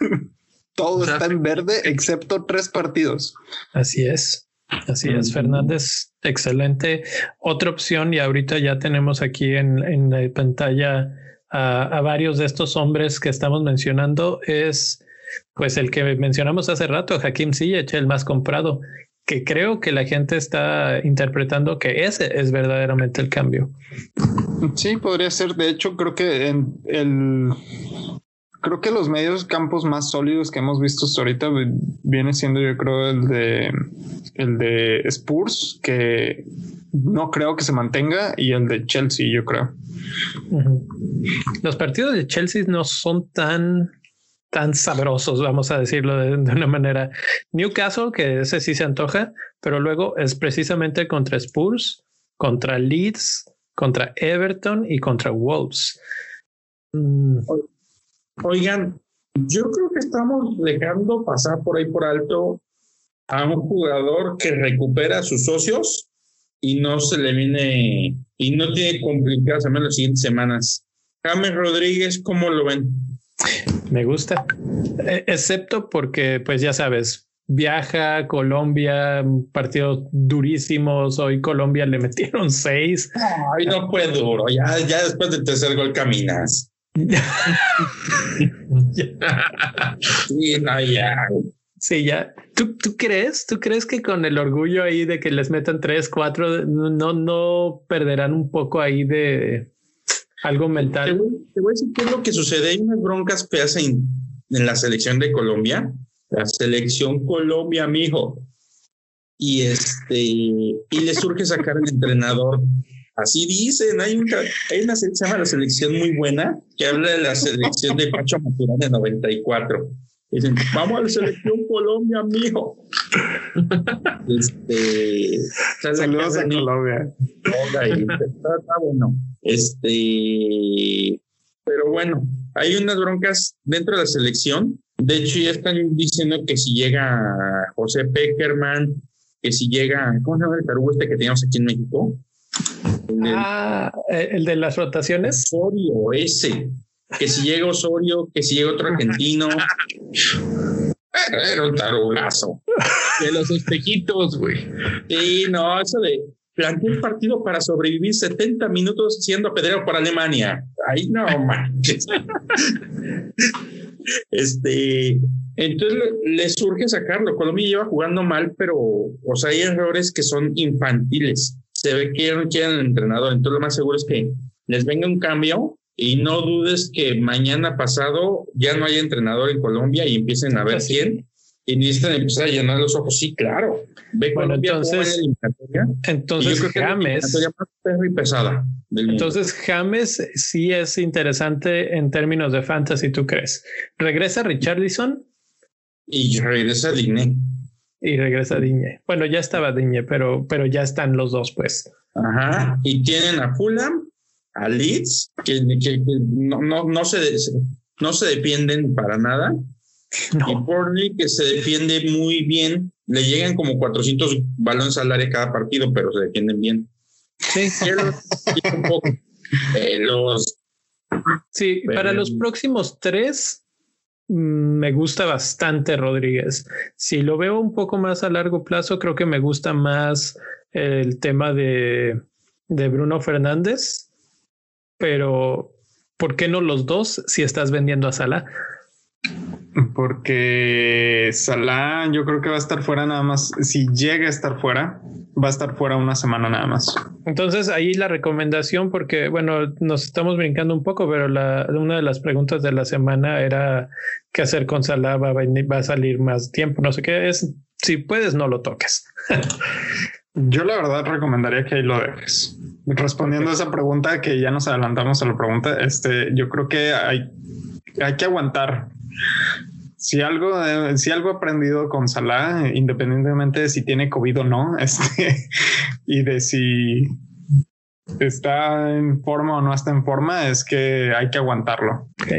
Todo 0.74 1.04
está 1.04 1.26
en 1.26 1.42
verde 1.42 1.82
excepto 1.84 2.44
tres 2.44 2.68
partidos. 2.68 3.34
Así 3.72 4.06
es. 4.06 4.48
Así 4.88 5.10
es, 5.10 5.34
Fernández, 5.34 6.12
excelente. 6.22 7.04
Otra 7.38 7.68
opción, 7.68 8.14
y 8.14 8.18
ahorita 8.18 8.58
ya 8.58 8.78
tenemos 8.78 9.20
aquí 9.20 9.54
en, 9.54 9.84
en 9.84 10.08
la 10.08 10.32
pantalla 10.32 11.14
a, 11.50 11.82
a, 11.82 12.00
varios 12.00 12.38
de 12.38 12.46
estos 12.46 12.74
hombres 12.76 13.20
que 13.20 13.28
estamos 13.28 13.62
mencionando, 13.62 14.40
es 14.46 15.04
pues 15.54 15.76
el 15.76 15.90
que 15.90 16.02
mencionamos 16.16 16.70
hace 16.70 16.86
rato, 16.86 17.20
Hakim 17.22 17.52
Ziyech, 17.52 17.92
el 17.92 18.06
más 18.06 18.24
comprado, 18.24 18.80
que 19.24 19.44
creo 19.44 19.80
que 19.80 19.92
la 19.92 20.04
gente 20.04 20.36
está 20.36 21.00
interpretando 21.04 21.78
que 21.78 22.04
ese 22.04 22.40
es 22.40 22.50
verdaderamente 22.52 23.20
el 23.20 23.28
cambio. 23.28 23.70
Sí, 24.74 24.96
podría 24.96 25.30
ser. 25.30 25.54
De 25.54 25.68
hecho, 25.68 25.96
creo 25.96 26.14
que 26.14 26.48
en 26.48 26.74
el 26.84 27.52
creo 28.60 28.80
que 28.80 28.92
los 28.92 29.08
medios 29.08 29.44
campos 29.44 29.84
más 29.84 30.10
sólidos 30.10 30.50
que 30.50 30.60
hemos 30.60 30.80
visto 30.80 31.04
hasta 31.04 31.20
ahorita 31.20 31.50
viene 32.04 32.32
siendo, 32.32 32.60
yo 32.60 32.76
creo, 32.76 33.10
el 33.10 33.26
de 33.26 33.72
el 34.34 34.58
de 34.58 35.00
Spurs, 35.08 35.80
que 35.82 36.44
no 36.92 37.30
creo 37.30 37.56
que 37.56 37.64
se 37.64 37.72
mantenga, 37.72 38.34
y 38.36 38.52
el 38.52 38.68
de 38.68 38.86
Chelsea, 38.86 39.26
yo 39.32 39.44
creo. 39.44 39.72
Los 41.62 41.76
partidos 41.76 42.14
de 42.14 42.26
Chelsea 42.26 42.64
no 42.66 42.84
son 42.84 43.28
tan 43.30 43.90
tan 44.52 44.74
sabrosos, 44.74 45.40
vamos 45.40 45.70
a 45.70 45.78
decirlo 45.78 46.16
de, 46.18 46.34
una 46.34 46.66
manera. 46.66 47.10
Newcastle, 47.52 48.12
que 48.14 48.40
ese 48.40 48.60
sí 48.60 48.74
se 48.74 48.84
antoja, 48.84 49.32
pero 49.60 49.80
luego 49.80 50.16
es 50.18 50.34
precisamente 50.34 51.08
contra 51.08 51.38
Spurs, 51.38 52.04
contra 52.36 52.78
Leeds, 52.78 53.50
contra 53.74 54.12
Everton 54.16 54.84
y 54.86 54.98
contra 54.98 55.30
Wolves. 55.30 55.98
Mm. 56.92 57.38
Oigan, 58.44 59.00
yo 59.34 59.70
creo 59.70 59.90
que 59.90 60.00
estamos 60.00 60.58
dejando 60.58 61.24
pasar 61.24 61.62
por 61.64 61.78
ahí 61.78 61.86
por 61.86 62.04
alto 62.04 62.60
a 63.28 63.44
un 63.46 63.58
jugador 63.62 64.36
que 64.36 64.50
recupera 64.50 65.20
a 65.20 65.22
sus 65.22 65.46
socios 65.46 66.10
y 66.60 66.78
no 66.78 67.00
se 67.00 67.16
le 67.16 67.32
viene 67.32 68.16
y 68.36 68.56
no 68.56 68.70
tiene 68.74 69.00
complicadas 69.00 69.64
en 69.64 69.82
las 69.82 69.94
siguientes 69.94 70.20
semanas. 70.20 70.84
James 71.24 71.54
Rodríguez, 71.54 72.22
¿cómo 72.22 72.50
lo 72.50 72.66
ven? 72.66 72.90
Me 73.92 74.04
gusta, 74.06 74.46
e, 75.06 75.24
excepto 75.26 75.90
porque, 75.90 76.40
pues 76.40 76.62
ya 76.62 76.72
sabes, 76.72 77.28
viaja 77.46 78.16
a 78.16 78.26
Colombia, 78.26 79.22
partidos 79.52 80.04
durísimos. 80.12 81.18
Hoy 81.18 81.42
Colombia 81.42 81.84
le 81.84 81.98
metieron 81.98 82.50
seis. 82.68 83.10
Ay, 83.54 83.66
no 83.66 83.90
fue 83.90 84.08
duro. 84.08 84.46
Ya, 84.48 84.78
ya 84.78 85.04
después 85.04 85.30
del 85.30 85.44
tercer 85.44 85.76
gol 85.76 85.92
caminas. 85.92 86.72
sí, 90.26 90.60
no, 90.60 90.80
ya. 90.80 91.28
Sí, 91.78 92.04
ya. 92.04 92.34
¿Tú, 92.54 92.78
¿Tú 92.78 92.96
crees? 92.96 93.44
¿Tú 93.44 93.60
crees 93.60 93.84
que 93.84 94.00
con 94.00 94.24
el 94.24 94.38
orgullo 94.38 94.84
ahí 94.84 95.04
de 95.04 95.20
que 95.20 95.30
les 95.30 95.50
metan 95.50 95.82
tres, 95.82 96.08
cuatro, 96.08 96.64
no, 96.64 97.12
no 97.12 97.82
perderán 97.88 98.32
un 98.32 98.50
poco 98.50 98.80
ahí 98.80 99.04
de, 99.04 99.70
algo 100.42 100.68
mental. 100.68 101.20
Te 101.54 101.60
voy, 101.60 101.70
a 101.70 101.74
decir 101.74 101.92
qué 101.94 102.04
es 102.04 102.10
lo 102.10 102.22
que 102.22 102.32
sucede. 102.32 102.70
Hay 102.70 102.78
unas 102.78 103.00
broncas 103.00 103.48
feas 103.48 103.76
en, 103.76 104.08
en 104.50 104.66
la 104.66 104.76
selección 104.76 105.18
de 105.18 105.32
Colombia. 105.32 105.92
La 106.30 106.46
selección 106.46 107.24
Colombia, 107.26 107.86
mijo. 107.86 108.40
Y 109.38 109.62
este, 109.62 110.20
y 110.20 110.76
le 110.90 111.14
surge 111.14 111.44
sacar 111.44 111.76
al 111.76 111.88
entrenador. 111.88 112.60
Así 113.16 113.46
dicen, 113.46 114.00
hay, 114.00 114.16
una, 114.16 114.38
hay 114.70 114.80
una 114.82 114.96
se 114.96 115.10
llama 115.12 115.38
la 115.38 115.44
selección 115.44 115.96
muy 115.96 116.16
buena 116.16 116.58
que 116.76 116.86
habla 116.86 117.10
de 117.10 117.18
la 117.18 117.34
selección 117.34 117.96
de 117.96 118.08
Pacho 118.08 118.38
Maturán 118.38 118.78
de 118.78 118.88
94. 118.88 119.90
Dicen, 120.32 120.54
vamos 120.74 120.98
a 120.98 121.02
la 121.02 121.08
selección 121.10 121.66
Colombia, 121.68 122.22
mijo. 122.22 122.78
este, 124.28 125.38
Saludos 125.82 126.38
a 126.38 126.48
Colombia. 126.48 127.14
Está, 127.44 128.74
bueno. 128.80 129.14
Este, 129.42 131.20
pero 131.64 131.90
bueno, 131.90 132.26
hay 132.54 132.76
unas 132.76 132.96
broncas 132.96 133.56
dentro 133.64 133.94
de 133.94 134.04
la 134.04 134.06
selección. 134.06 134.80
De 134.96 135.16
hecho, 135.16 135.38
ya 135.38 135.50
están 135.50 135.76
diciendo 135.96 136.38
que 136.46 136.56
si 136.56 136.72
llega 136.76 137.70
José 137.76 138.06
Peckerman, 138.06 139.02
que 139.42 139.52
si 139.52 139.68
llega, 139.68 140.18
¿cómo 140.22 140.38
se 140.38 140.44
llama 140.44 140.56
el 140.58 140.66
tarugo 140.66 140.92
este 140.92 141.08
que 141.08 141.16
teníamos 141.16 141.44
aquí 141.44 141.58
en 141.58 141.64
México? 141.64 142.18
ah, 143.26 143.92
el 144.08 144.46
de 144.46 144.56
las 144.56 144.76
rotaciones. 144.76 145.52
Osorio, 145.52 146.12
ese 146.14 146.70
que 147.18 147.28
si 147.28 147.42
llega 147.42 147.66
Osorio, 147.66 148.28
que 148.34 148.42
si 148.42 148.56
llega 148.56 148.72
otro 148.72 148.88
argentino. 148.88 149.48
Era 151.30 151.66
un 151.66 151.74
tarugazo. 151.74 152.62
De 153.20 153.32
los 153.32 153.50
espejitos, 153.50 154.38
güey. 154.38 154.66
Sí, 155.08 155.46
no, 155.50 155.80
eso 155.80 156.00
de 156.00 156.20
plantear 156.54 156.96
un 156.96 157.00
partido 157.00 157.42
para 157.42 157.60
sobrevivir 157.60 158.14
70 158.14 158.68
minutos 158.68 159.24
siendo 159.24 159.54
pedrero 159.54 159.84
para 159.84 159.98
Alemania. 159.98 160.64
Ahí 160.88 161.08
no 161.08 161.26
manches. 161.38 162.06
este, 164.30 165.20
entonces 165.56 165.98
le, 166.24 166.48
surge 166.50 166.88
sacarlo. 166.88 167.36
Colombia 167.36 167.66
lleva 167.66 167.84
jugando 167.84 168.22
mal, 168.22 168.54
pero, 168.56 168.76
o 168.76 169.36
sea, 169.36 169.50
hay 169.50 169.60
errores 169.60 170.12
que 170.12 170.22
son 170.22 170.52
infantiles. 170.54 171.58
Se 171.72 171.94
ve 171.94 172.12
que 172.12 172.34
no 172.34 172.48
quieren 172.48 172.72
el 172.72 172.86
entrenador. 172.86 173.32
Entonces 173.32 173.54
lo 173.54 173.60
más 173.60 173.74
seguro 173.74 173.96
es 173.96 174.04
que 174.04 174.30
les 174.66 174.84
venga 174.84 175.06
un 175.06 175.18
cambio 175.18 175.78
y 176.02 176.16
no 176.16 176.40
dudes 176.40 176.90
que 176.92 177.14
mañana 177.20 177.76
pasado 177.76 178.48
ya 178.54 178.76
no 178.76 178.86
haya 178.86 178.98
entrenador 178.98 179.50
en 179.50 179.60
Colombia 179.60 180.04
y 180.04 180.16
empiecen 180.16 180.58
a 180.58 180.64
ver 180.64 180.78
quién 180.84 181.28
y 181.64 181.76
necesitan 181.76 182.14
empezar 182.14 182.48
a 182.48 182.50
llenar 182.50 182.80
los 182.80 182.96
ojos. 182.96 183.20
Sí, 183.20 183.36
claro. 183.36 183.84
Ve 184.12 184.32
bueno, 184.34 184.54
entonces, 184.56 185.22
entonces 186.02 186.60
James. 186.74 187.32
pesada 188.16 188.66
entonces 188.90 189.52
James 189.52 190.28
sí 190.34 190.72
es 190.72 190.98
interesante 190.98 191.96
en 191.96 192.10
términos 192.10 192.52
de 192.52 192.62
fantasy, 192.62 193.12
¿tú 193.12 193.24
crees? 193.24 193.64
¿Regresa 193.96 194.42
Richardson? 194.42 195.24
Y 196.08 196.40
regresa 196.40 196.90
Digne. 196.90 197.36
Y 198.00 198.16
regresa 198.16 198.58
Digne. 198.58 199.02
Bueno, 199.06 199.24
ya 199.26 199.38
estaba 199.38 199.70
Digne, 199.70 200.02
pero, 200.02 200.48
pero 200.48 200.66
ya 200.66 200.82
están 200.82 201.16
los 201.16 201.30
dos, 201.30 201.52
pues. 201.52 201.88
Ajá. 202.16 202.80
Y 202.82 203.04
tienen 203.04 203.38
a 203.38 203.54
Fulham 203.54 204.11
a 204.54 204.68
Leeds, 204.68 205.32
que, 205.44 205.60
no, 205.60 206.60
no, 206.60 206.84
no, 206.84 207.04
se, 207.04 207.18
no 208.00 208.12
se 208.12 208.36
defienden 208.36 208.94
para 208.94 209.18
nada. 209.18 209.54
Y 210.46 210.54
Burnley, 210.54 211.16
que 211.16 211.26
se 211.26 211.42
defiende 211.42 212.04
muy 212.10 212.44
bien. 212.44 212.92
Le 213.06 213.24
llegan 213.24 213.54
como 213.54 213.78
400 213.78 214.40
balones 214.58 214.98
al 214.98 215.10
área 215.10 215.30
cada 215.30 215.50
partido, 215.50 215.90
pero 215.92 216.12
se 216.12 216.26
defienden 216.26 216.60
bien. 216.60 216.88
Sí. 217.38 217.68
los, 220.00 220.58
sí, 221.50 221.82
para 221.94 222.12
los 222.12 222.30
próximos 222.32 223.00
tres 223.00 223.64
mm, 224.28 224.34
me 224.34 224.92
gusta 224.92 225.24
bastante 225.24 225.96
Rodríguez. 225.96 226.66
Si 226.96 227.22
lo 227.22 227.38
veo 227.38 227.58
un 227.58 227.74
poco 227.74 227.96
más 227.96 228.22
a 228.22 228.30
largo 228.30 228.64
plazo, 228.64 228.98
creo 228.98 229.14
que 229.14 229.26
me 229.26 229.38
gusta 229.38 229.72
más 229.72 230.38
el 230.72 231.20
tema 231.20 231.54
de, 231.54 232.20
de 232.68 232.88
Bruno 232.88 233.20
Fernández 233.20 234.01
pero 235.02 235.72
¿por 236.16 236.36
qué 236.36 236.46
no 236.46 236.60
los 236.60 236.86
dos 236.86 237.24
si 237.26 237.42
estás 237.42 237.72
vendiendo 237.72 238.06
a 238.06 238.12
Salah? 238.12 238.44
Porque 239.96 241.30
Salah 241.32 242.08
yo 242.12 242.24
creo 242.24 242.40
que 242.40 242.50
va 242.50 242.54
a 242.54 242.58
estar 242.58 242.84
fuera 242.84 243.04
nada 243.04 243.24
más. 243.24 243.50
Si 243.62 243.88
llega 243.88 244.26
a 244.26 244.30
estar 244.30 244.60
fuera, 244.60 245.02
va 245.36 245.48
a 245.48 245.50
estar 245.50 245.74
fuera 245.74 245.96
una 245.96 246.14
semana 246.14 246.48
nada 246.48 246.68
más. 246.68 246.94
Entonces 247.26 247.68
ahí 247.68 247.94
la 247.94 248.06
recomendación, 248.06 248.92
porque 248.92 249.26
bueno, 249.26 249.74
nos 249.80 250.04
estamos 250.04 250.36
brincando 250.36 250.72
un 250.72 250.84
poco, 250.84 251.10
pero 251.10 251.26
la, 251.26 251.66
una 251.68 251.96
de 251.96 252.02
las 252.02 252.20
preguntas 252.20 252.62
de 252.62 252.70
la 252.70 252.84
semana 252.84 253.40
era 253.40 253.88
qué 254.32 254.42
hacer 254.42 254.66
con 254.66 254.84
Salah, 254.84 255.16
va 255.16 255.30
a, 255.30 255.34
va 255.34 255.78
a 255.78 255.82
salir 255.82 256.20
más 256.20 256.52
tiempo, 256.52 256.80
no 256.80 256.92
sé 256.92 257.02
qué 257.02 257.28
es. 257.28 257.52
Si 257.78 257.96
puedes, 257.96 258.36
no 258.36 258.46
lo 258.46 258.60
toques. 258.60 259.04
Yo 260.34 260.62
la 260.62 260.76
verdad 260.76 261.04
recomendaría 261.06 261.64
que 261.64 261.74
ahí 261.74 261.82
lo 261.82 261.98
dejes. 261.98 262.61
Respondiendo 262.86 263.50
a 263.50 263.52
esa 263.52 263.70
pregunta, 263.70 264.20
que 264.20 264.40
ya 264.40 264.50
nos 264.50 264.66
adelantamos 264.66 265.22
a 265.22 265.26
la 265.26 265.36
pregunta, 265.36 265.78
este, 265.80 266.30
yo 266.34 266.48
creo 266.48 266.68
que 266.68 266.92
hay, 266.92 267.30
hay 268.02 268.16
que 268.16 268.24
aguantar. 268.24 268.88
Si 269.96 270.20
algo, 270.20 270.52
si 270.96 271.10
algo 271.12 271.30
aprendido 271.30 271.88
con 271.88 272.08
Salah, 272.08 272.68
independientemente 272.74 273.60
de 273.60 273.68
si 273.68 273.84
tiene 273.84 274.10
COVID 274.10 274.40
o 274.40 274.44
no, 274.44 274.76
este, 274.78 275.48
y 276.06 276.22
de 276.22 276.40
si 276.40 277.06
está 278.18 278.90
en 278.96 279.22
forma 279.22 279.58
o 279.58 279.60
no 279.60 279.72
está 279.72 279.92
en 279.92 280.04
forma, 280.04 280.48
es 280.48 280.64
que 280.64 281.12
hay 281.16 281.30
que 281.30 281.38
aguantarlo. 281.38 282.08
Ok. 282.20 282.32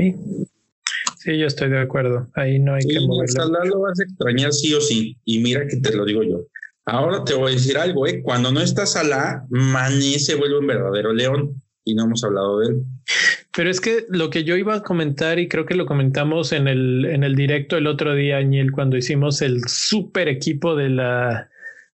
Sí, 1.24 1.38
yo 1.38 1.48
estoy 1.48 1.70
de 1.70 1.80
acuerdo. 1.80 2.28
Ahí 2.36 2.60
no 2.60 2.74
hay 2.74 2.86
que 2.86 3.00
moverlo. 3.00 3.32
Salah 3.32 3.64
lo 3.64 3.80
vas 3.80 3.98
a 3.98 4.04
extrañar 4.04 4.52
sí 4.52 4.74
o 4.74 4.82
sí. 4.82 5.18
Y 5.24 5.40
mira 5.42 5.66
que 5.68 5.78
te 5.78 5.96
lo 5.96 6.04
digo 6.04 6.22
yo. 6.22 6.42
Ahora 6.86 7.24
te 7.24 7.34
voy 7.34 7.52
a 7.52 7.56
decir 7.56 7.78
algo, 7.78 8.06
¿eh? 8.08 8.22
Cuando 8.22 8.52
no 8.52 8.60
está 8.60 8.86
Salah, 8.86 9.46
Mané 9.50 10.20
se 10.20 10.36
vuelve 10.36 10.60
un 10.60 10.68
verdadero 10.68 11.14
león 11.14 11.62
y 11.86 11.96
no 11.96 12.04
hemos 12.04 12.24
hablado 12.24 12.60
de 12.60 12.68
él. 12.68 12.84
Pero 13.56 13.70
es 13.70 13.80
que 13.80 14.06
lo 14.10 14.30
que 14.30 14.44
yo 14.44 14.58
iba 14.58 14.76
a 14.76 14.84
comentar, 14.84 15.40
y 15.40 15.48
creo 15.48 15.66
que 15.66 15.76
lo 15.76 15.86
comentamos 15.86 16.52
en 16.52 16.68
el, 16.68 17.06
en 17.06 17.24
el 17.24 17.36
directo 17.36 17.78
el 17.78 17.88
otro 17.88 18.16
día, 18.16 18.38
Añel, 18.38 18.72
cuando 18.72 18.98
hicimos 18.98 19.42
el 19.42 19.62
super 19.68 20.28
equipo 20.28 20.76
de 20.76 20.90
la, 20.90 21.50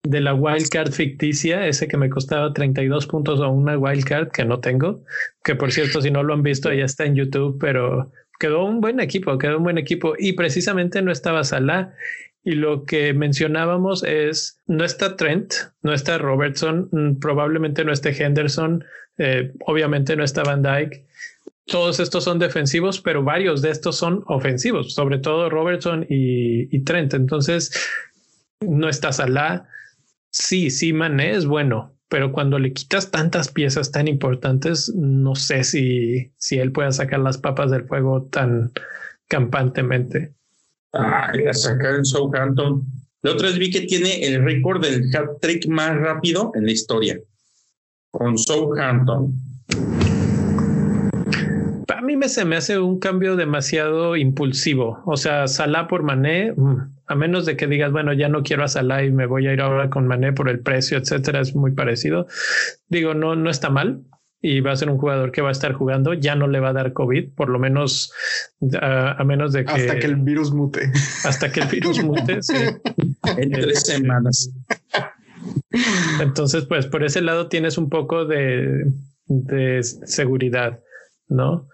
de 0.04 0.22
la 0.22 0.34
wildcard 0.34 0.92
ficticia, 0.92 1.66
ese 1.66 1.88
que 1.88 1.98
me 1.98 2.10
costaba 2.10 2.54
32 2.54 3.08
puntos 3.08 3.40
o 3.40 3.50
una 3.50 3.78
wildcard 3.78 4.32
que 4.32 4.46
no 4.46 4.60
tengo, 4.60 5.04
que 5.44 5.56
por 5.56 5.72
cierto, 5.72 6.02
si 6.02 6.12
no 6.12 6.24
lo 6.24 6.34
han 6.34 6.44
visto, 6.44 6.72
ya 6.74 6.86
está 6.86 7.06
en 7.06 7.16
YouTube, 7.16 7.58
pero 7.60 8.12
quedó 8.40 8.66
un 8.66 8.82
buen 8.82 9.00
equipo, 9.00 9.38
quedó 9.38 9.58
un 9.58 9.64
buen 9.64 9.78
equipo 9.78 10.14
y 10.18 10.34
precisamente 10.34 11.02
no 11.02 11.12
estaba 11.12 11.44
Salah. 11.44 11.94
Y 12.48 12.52
lo 12.52 12.86
que 12.86 13.12
mencionábamos 13.16 14.04
es, 14.04 14.62
no 14.68 14.86
está 14.86 15.16
Trent, 15.16 15.52
no 15.82 15.94
está 15.94 16.20
Robertson, 16.20 16.88
mm, 16.92 17.20
probablemente 17.20 17.84
no 17.84 17.92
esté 17.92 18.12
Henderson, 18.12 18.86
eh, 19.18 19.52
obviamente 19.66 20.16
no 20.16 20.24
está 20.24 20.44
Van 20.44 20.62
Dyke. 20.62 21.08
Todos 21.66 22.00
estos 22.00 22.24
son 22.24 22.38
defensivos, 22.38 23.02
pero 23.02 23.24
varios 23.24 23.64
de 23.64 23.72
estos 23.72 23.96
son 23.98 24.24
ofensivos, 24.28 24.94
sobre 24.94 25.18
todo 25.18 25.50
Robertson 25.50 26.06
y, 26.08 26.80
Trent. 26.84 27.16
Entonces, 27.16 27.74
no 28.62 28.90
está 28.90 29.12
Salah, 29.12 29.68
sí, 30.30 30.70
sí, 30.70 30.94
Mané 30.94 31.32
es 31.32 31.48
bueno, 31.48 31.98
pero 32.10 32.32
cuando 32.32 32.60
le 32.60 32.74
quitas 32.74 33.10
tantas 33.10 33.50
piezas 33.52 33.92
tan 33.92 34.08
importantes, 34.08 34.94
no 34.94 35.34
sé 35.34 35.64
si, 35.64 36.32
si 36.38 36.60
él 36.60 36.72
pueda 36.72 36.92
sacar 36.92 37.22
las 37.22 37.40
papas 37.40 37.72
del 37.72 37.88
fuego 37.88 38.28
tan 38.28 38.72
campantemente. 39.28 40.36
Ah, 40.98 41.30
la 41.34 41.54
sacar 41.54 41.96
en 41.96 42.06
Southampton. 42.06 42.86
La 43.22 43.32
otra 43.32 43.50
vez 43.50 43.60
vi 43.60 43.70
que 43.70 43.82
tiene 43.82 44.26
el 44.26 44.44
récord 44.44 44.82
del 44.82 45.14
hat 45.14 45.40
trick 45.42 45.68
más 45.68 45.96
rápido 45.98 46.52
en 46.56 46.66
la 46.66 46.72
historia 46.72 47.20
con 48.12 48.38
Southampton. 48.38 49.34
A 51.94 52.02
mí 52.02 52.16
me, 52.16 52.30
se 52.30 52.46
me 52.46 52.56
hace 52.56 52.80
un 52.80 53.00
cambio 53.00 53.36
demasiado 53.36 54.16
impulsivo. 54.16 55.02
O 55.06 55.18
sea, 55.18 55.48
Salah 55.48 55.88
por 55.88 56.04
Mané, 56.04 56.54
mm, 56.56 56.76
a 57.08 57.16
menos 57.16 57.46
de 57.46 57.58
que 57.58 57.68
digas, 57.68 57.92
bueno, 57.92 58.14
ya 58.14 58.30
no 58.30 58.44
quiero 58.44 58.64
a 58.64 58.68
Salah 58.70 59.04
y 59.04 59.12
me 59.12 59.26
voy 59.26 59.48
a 59.48 59.54
ir 59.54 59.60
ahora 59.60 59.90
con 59.90 60.08
Mané 60.08 60.32
por 60.32 60.48
el 60.48 60.60
precio, 60.60 60.98
etcétera, 60.98 61.42
es 61.42 61.56
muy 61.56 61.72
parecido. 61.72 62.28
Digo, 62.88 63.16
no, 63.16 63.36
no 63.36 63.50
está 63.50 63.70
mal 63.70 64.02
y 64.42 64.60
va 64.62 64.72
a 64.72 64.76
ser 64.76 64.90
un 64.90 64.98
jugador 64.98 65.32
que 65.32 65.42
va 65.42 65.50
a 65.50 65.54
estar 65.54 65.74
jugando, 65.74 66.14
ya 66.14 66.36
no 66.36 66.48
le 66.48 66.60
va 66.60 66.70
a 66.70 66.74
dar 66.74 66.94
COVID, 66.94 67.34
por 67.34 67.50
lo 67.50 67.60
menos 67.60 68.12
a, 68.80 69.24
menos 69.26 69.54
de 69.54 69.66
que 69.66 69.72
hasta 69.72 70.00
que 70.00 70.06
el 70.06 70.18
virus 70.18 70.52
mute, 70.52 70.92
hasta 71.24 71.52
que 71.52 71.62
el 71.62 71.68
virus 71.68 72.04
mute, 72.04 72.42
sí. 72.42 72.54
en 73.38 73.52
tres 73.52 73.82
semanas. 73.82 74.52
Entonces, 76.22 76.66
pues 76.66 76.86
por 76.86 77.04
ese 77.04 77.22
lado 77.22 77.48
tienes 77.48 77.78
un 77.78 77.90
poco 77.90 78.26
de, 78.26 78.86
de 79.28 79.84
seguridad, 79.84 80.80
¿no? 81.28 81.68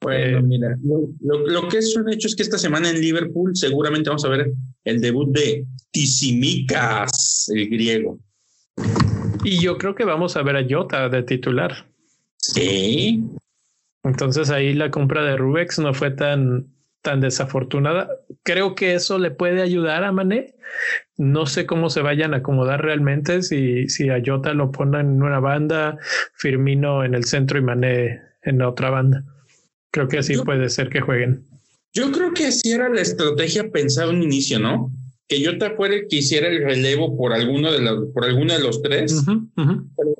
Bueno, 0.00 0.38
eh, 0.38 0.42
mira, 0.42 0.76
lo, 0.82 1.68
que 1.68 1.78
es 1.78 1.96
un 1.96 2.12
hecho 2.12 2.28
es 2.28 2.36
que 2.36 2.42
esta 2.42 2.58
semana 2.58 2.88
en 2.88 3.00
Liverpool 3.00 3.56
seguramente 3.56 4.10
vamos 4.10 4.24
a 4.24 4.28
ver 4.28 4.52
el 4.84 5.00
debut 5.00 5.30
de 5.32 5.66
Tisimicas, 5.90 7.50
el 7.52 7.68
griego. 7.68 8.20
Y 9.42 9.60
yo 9.60 9.76
creo 9.76 9.94
que 9.94 10.04
vamos 10.04 10.36
a 10.36 10.42
ver 10.42 10.56
a 10.56 10.66
Jota 10.68 11.08
de 11.08 11.22
titular. 11.24 11.88
Sí. 12.38 13.24
Entonces 14.04 14.50
ahí 14.50 14.72
la 14.72 14.90
compra 14.90 15.22
de 15.24 15.36
Rubex 15.36 15.78
no 15.78 15.92
fue 15.92 16.10
tan, 16.10 16.66
tan 17.02 17.20
desafortunada. 17.20 18.08
Creo 18.42 18.74
que 18.74 18.94
eso 18.94 19.18
le 19.18 19.30
puede 19.30 19.62
ayudar 19.62 20.04
a 20.04 20.12
Mané. 20.12 20.54
No 21.16 21.46
sé 21.46 21.66
cómo 21.66 21.90
se 21.90 22.00
vayan 22.00 22.34
a 22.34 22.38
acomodar 22.38 22.82
realmente 22.82 23.42
si, 23.42 23.88
si 23.88 24.08
a 24.08 24.22
Jota 24.24 24.54
lo 24.54 24.70
ponen 24.70 25.00
en 25.00 25.22
una 25.22 25.40
banda, 25.40 25.98
Firmino 26.34 27.04
en 27.04 27.14
el 27.14 27.24
centro 27.24 27.58
y 27.58 27.62
Mané 27.62 28.20
en 28.42 28.62
otra 28.62 28.90
banda. 28.90 29.24
Creo 29.90 30.08
que 30.08 30.18
así 30.18 30.36
puede 30.38 30.68
ser 30.68 30.90
que 30.90 31.00
jueguen. 31.00 31.44
Yo 31.92 32.12
creo 32.12 32.32
que 32.32 32.46
así 32.46 32.70
era 32.70 32.88
la 32.88 33.00
estrategia 33.00 33.70
pensada 33.70 34.12
en 34.12 34.22
inicio, 34.22 34.58
¿no? 34.58 34.92
Que 35.26 35.40
yo 35.40 35.58
te 35.58 35.70
fuera 35.70 35.96
que 36.08 36.16
hiciera 36.16 36.48
el 36.48 36.62
relevo 36.62 37.16
por 37.16 37.32
alguno 37.32 37.72
de 37.72 37.80
los, 37.80 38.12
por 38.12 38.24
alguno 38.24 38.52
de 38.54 38.60
los 38.60 38.82
tres, 38.82 39.24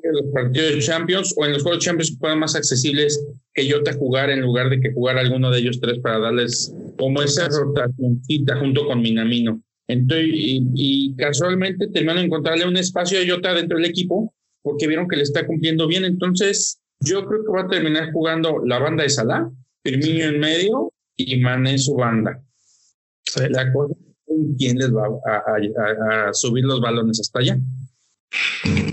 en 0.09 0.15
los 0.15 0.33
partidos 0.33 0.73
de 0.73 0.79
Champions 0.79 1.33
o 1.37 1.45
en 1.45 1.53
los 1.53 1.63
juegos 1.63 1.83
Champions 1.83 2.17
fueran 2.17 2.39
más 2.39 2.55
accesibles 2.55 3.23
que 3.53 3.67
yo 3.67 3.83
te 3.83 3.93
jugara 3.93 4.33
en 4.33 4.41
lugar 4.41 4.69
de 4.69 4.79
que 4.79 4.91
jugara 4.91 5.21
alguno 5.21 5.51
de 5.51 5.59
ellos 5.59 5.79
tres 5.79 5.99
para 5.99 6.19
darles 6.19 6.73
como 6.97 7.21
esa 7.21 7.47
rotacióncita 7.47 8.57
junto 8.57 8.85
con 8.85 9.01
Minamino. 9.01 9.61
Entonces, 9.87 10.27
y, 10.31 10.63
y 10.75 11.15
casualmente 11.15 11.87
terminaron 11.87 12.21
de 12.21 12.25
encontrarle 12.27 12.67
un 12.67 12.77
espacio 12.77 13.19
a 13.19 13.23
Jota 13.27 13.53
dentro 13.53 13.77
del 13.77 13.87
equipo 13.87 14.33
porque 14.61 14.87
vieron 14.87 15.07
que 15.07 15.15
le 15.15 15.23
está 15.23 15.47
cumpliendo 15.47 15.87
bien. 15.87 16.05
Entonces, 16.05 16.79
yo 16.99 17.25
creo 17.25 17.43
que 17.43 17.51
va 17.51 17.61
a 17.61 17.67
terminar 17.67 18.11
jugando 18.11 18.61
la 18.65 18.79
banda 18.79 19.03
de 19.03 19.09
Salah, 19.09 19.49
Firmino 19.83 20.25
en 20.25 20.39
medio 20.39 20.93
y 21.15 21.37
Mané 21.37 21.71
en 21.71 21.79
su 21.79 21.95
banda. 21.95 22.41
La 23.49 23.71
cosa 23.71 23.95
quién 24.57 24.77
les 24.77 24.91
va 24.91 25.07
a, 25.25 26.33
subir 26.33 26.63
los 26.63 26.81
balones 26.81 27.19
hasta 27.19 27.39
allá. 27.39 27.59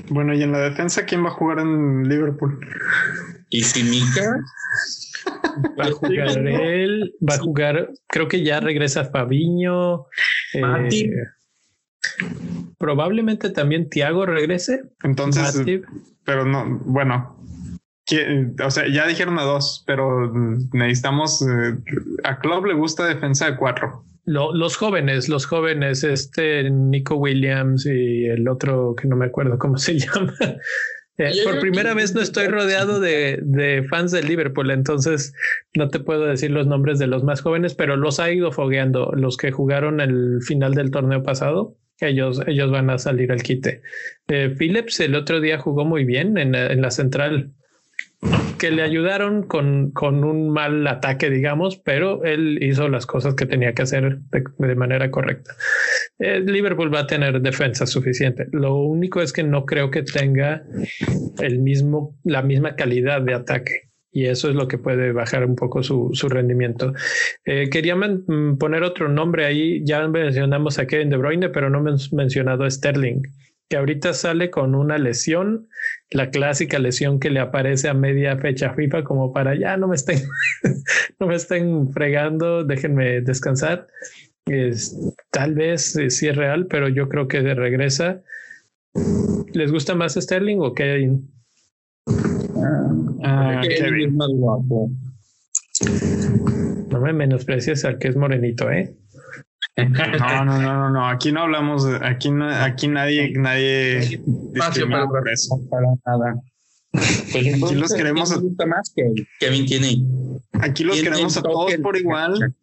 Bueno, 0.09 0.34
y 0.34 0.43
en 0.43 0.53
la 0.53 0.59
defensa, 0.61 1.05
¿quién 1.05 1.24
va 1.24 1.28
a 1.28 1.32
jugar 1.32 1.59
en 1.59 2.09
Liverpool? 2.09 2.59
¿Y 3.51 3.62
Simica? 3.62 4.41
Va 5.78 5.87
a 5.87 5.93
jugar 5.93 6.39
él, 6.39 7.14
va 7.28 7.34
a 7.34 7.39
jugar, 7.39 7.91
creo 8.09 8.28
que 8.28 8.43
ya 8.43 8.61
regresa 8.61 9.07
Fabiño. 9.07 10.07
Eh, 10.55 11.11
probablemente 12.78 13.51
también 13.51 13.89
Tiago 13.89 14.26
regrese. 14.26 14.82
Entonces, 15.03 15.62
pero 16.24 16.45
no, 16.45 16.80
bueno, 16.84 17.37
o 18.64 18.70
sea, 18.70 18.89
ya 18.89 19.07
dijeron 19.07 19.39
a 19.39 19.43
dos, 19.43 19.82
pero 19.87 20.32
necesitamos. 20.72 21.43
Eh, 21.43 21.76
a 22.24 22.39
Club 22.39 22.66
le 22.66 22.74
gusta 22.74 23.05
defensa 23.05 23.51
de 23.51 23.57
cuatro. 23.57 24.05
Los 24.27 24.77
jóvenes, 24.77 25.29
los 25.29 25.47
jóvenes, 25.47 26.03
este 26.05 26.68
Nico 26.70 27.14
Williams 27.14 27.87
y 27.87 28.27
el 28.27 28.49
otro 28.49 28.95
que 29.01 29.07
no 29.09 29.16
me 29.16 29.27
acuerdo 29.27 29.59
cómo 29.59 29.79
se 29.79 29.99
llama. 29.99 30.35
Eh, 31.18 31.33
por 31.45 31.61
primera 31.61 31.95
vez 31.95 32.14
no 32.14 32.20
estoy 32.20 32.49
rodeado 32.49 33.01
de, 33.01 33.39
de, 33.43 33.85
fans 33.85 34.12
del 34.12 34.27
Liverpool, 34.27 34.70
entonces 34.70 35.33
no 35.74 35.89
te 35.89 35.99
puedo 35.99 36.27
decir 36.27 36.51
los 36.51 36.66
nombres 36.66 36.99
de 36.99 37.07
los 37.07 37.24
más 37.24 37.41
jóvenes, 37.41 37.74
pero 37.74 37.97
los 37.97 38.20
ha 38.20 38.31
ido 38.31 38.53
fogueando. 38.53 39.12
Los 39.16 39.39
que 39.39 39.51
jugaron 39.51 40.01
el 40.01 40.43
final 40.43 40.74
del 40.74 40.91
torneo 40.91 41.22
pasado, 41.22 41.79
ellos, 42.01 42.43
ellos 42.47 42.70
van 42.70 42.91
a 42.91 42.99
salir 42.99 43.33
al 43.33 43.43
quite. 43.43 43.81
Eh, 44.29 44.55
Phillips 44.59 45.01
el 45.01 45.14
otro 45.14 45.41
día 45.41 45.59
jugó 45.59 45.87
muy 45.87 46.05
bien 46.05 46.37
en, 46.37 46.55
en 46.55 46.83
la 46.83 46.91
central 46.91 47.55
que 48.59 48.70
le 48.70 48.83
ayudaron 48.83 49.43
con, 49.43 49.91
con, 49.91 50.24
un 50.24 50.51
mal 50.51 50.87
ataque, 50.87 51.31
digamos, 51.31 51.77
pero 51.77 52.24
él 52.24 52.59
hizo 52.62 52.89
las 52.89 53.07
cosas 53.07 53.35
que 53.35 53.47
tenía 53.47 53.74
que 53.74 53.83
hacer 53.83 54.18
de, 54.59 54.74
manera 54.74 55.11
correcta. 55.11 55.55
Eh, 56.18 56.41
Liverpool 56.41 56.93
va 56.93 57.01
a 57.01 57.07
tener 57.07 57.41
defensa 57.41 57.87
suficiente. 57.87 58.47
Lo 58.53 58.77
único 58.77 59.20
es 59.20 59.33
que 59.33 59.43
no 59.43 59.66
creo 59.66 59.91
que 59.91 60.03
tenga 60.03 60.64
el 61.41 61.59
mismo, 61.61 62.16
la 62.24 62.43
misma 62.43 62.77
calidad 62.77 63.22
de 63.22 63.35
ataque. 63.35 63.91
Y 64.11 64.27
eso 64.27 64.49
es 64.49 64.55
lo 64.55 64.66
que 64.66 64.79
puede 64.79 65.12
bajar 65.12 65.45
un 65.45 65.57
poco 65.57 65.83
su, 65.83 66.09
su 66.14 66.31
rendimiento. 66.31 66.95
Eh, 67.45 67.68
quería 67.70 67.97
poner 68.59 68.83
otro 68.83 69.09
nombre 69.11 69.45
ahí. 69.45 69.83
Ya 69.85 70.09
mencionamos 70.09 70.79
a 70.79 70.87
Kevin 70.87 71.11
De 71.11 71.18
Bruyne, 71.18 71.51
pero 71.51 71.68
no 71.68 71.81
hemos 71.81 72.14
mencionado 72.14 72.64
a 72.64 72.70
Sterling 72.70 73.20
que 73.69 73.77
ahorita 73.77 74.14
sale 74.14 74.51
con 74.51 74.75
una 74.75 74.99
lesión, 74.99 75.69
la 76.11 76.31
clásica 76.31 76.79
lesión 76.79 77.19
que 77.19 77.31
le 77.31 77.41
aparece 77.41 77.89
a 77.89 77.95
media 77.95 78.37
fecha 78.39 78.75
FIFA 78.75 79.03
como 79.05 79.33
para 79.33 79.59
ya 79.59 79.77
no 79.77 79.89
me 79.89 79.97
estén, 79.97 80.21
no 81.21 81.27
me 81.27 81.35
estén 81.35 81.93
fregando, 81.93 82.64
déjenme 82.64 83.21
descansar. 83.23 83.89
Es, 84.47 84.97
tal 85.31 85.55
vez 85.55 85.97
eh, 85.97 86.11
sí 86.11 86.29
es 86.29 86.37
real, 86.37 86.67
pero 86.67 86.89
yo 86.89 87.09
creo 87.09 87.27
que 87.27 87.43
de 87.43 87.55
regresa. 87.55 88.23
¿Les 89.53 89.73
gusta 89.73 89.95
más 89.95 90.14
Sterling 90.14 90.59
o 90.61 90.73
Kevin? 90.73 91.29
Ah, 93.25 93.61
Kevin 93.62 94.09
es 94.09 94.12
más 94.14 94.29
guapo. 94.29 94.91
No 96.91 97.01
me 97.01 97.12
menosprecies 97.12 97.85
al 97.85 97.99
que 97.99 98.09
es 98.09 98.17
morenito, 98.17 98.71
¿eh? 98.71 98.95
No, 99.77 100.45
no, 100.45 100.59
no, 100.59 100.91
no, 100.91 101.09
Aquí 101.09 101.33
no 101.33 101.43
hablamos, 101.43 101.85
aquí 102.01 102.31
no, 102.31 102.49
aquí 102.49 102.89
nadie, 102.89 103.33
nadie 103.37 103.99
espacio 103.99 104.89
para, 104.89 105.33
eso. 105.33 105.61
para 105.70 105.87
nada. 106.07 106.43
aquí 106.95 107.74
los 107.74 107.93
queremos 107.93 108.33
a, 108.33 108.66
más 108.66 108.91
que 108.97 109.12
Kevin 109.39 109.66
tiene. 109.66 110.03
Aquí 110.53 110.83
los 110.83 111.01
queremos 111.03 111.37
a 111.37 111.43
todos 111.43 111.74
por 111.74 111.97
igual. 111.99 112.55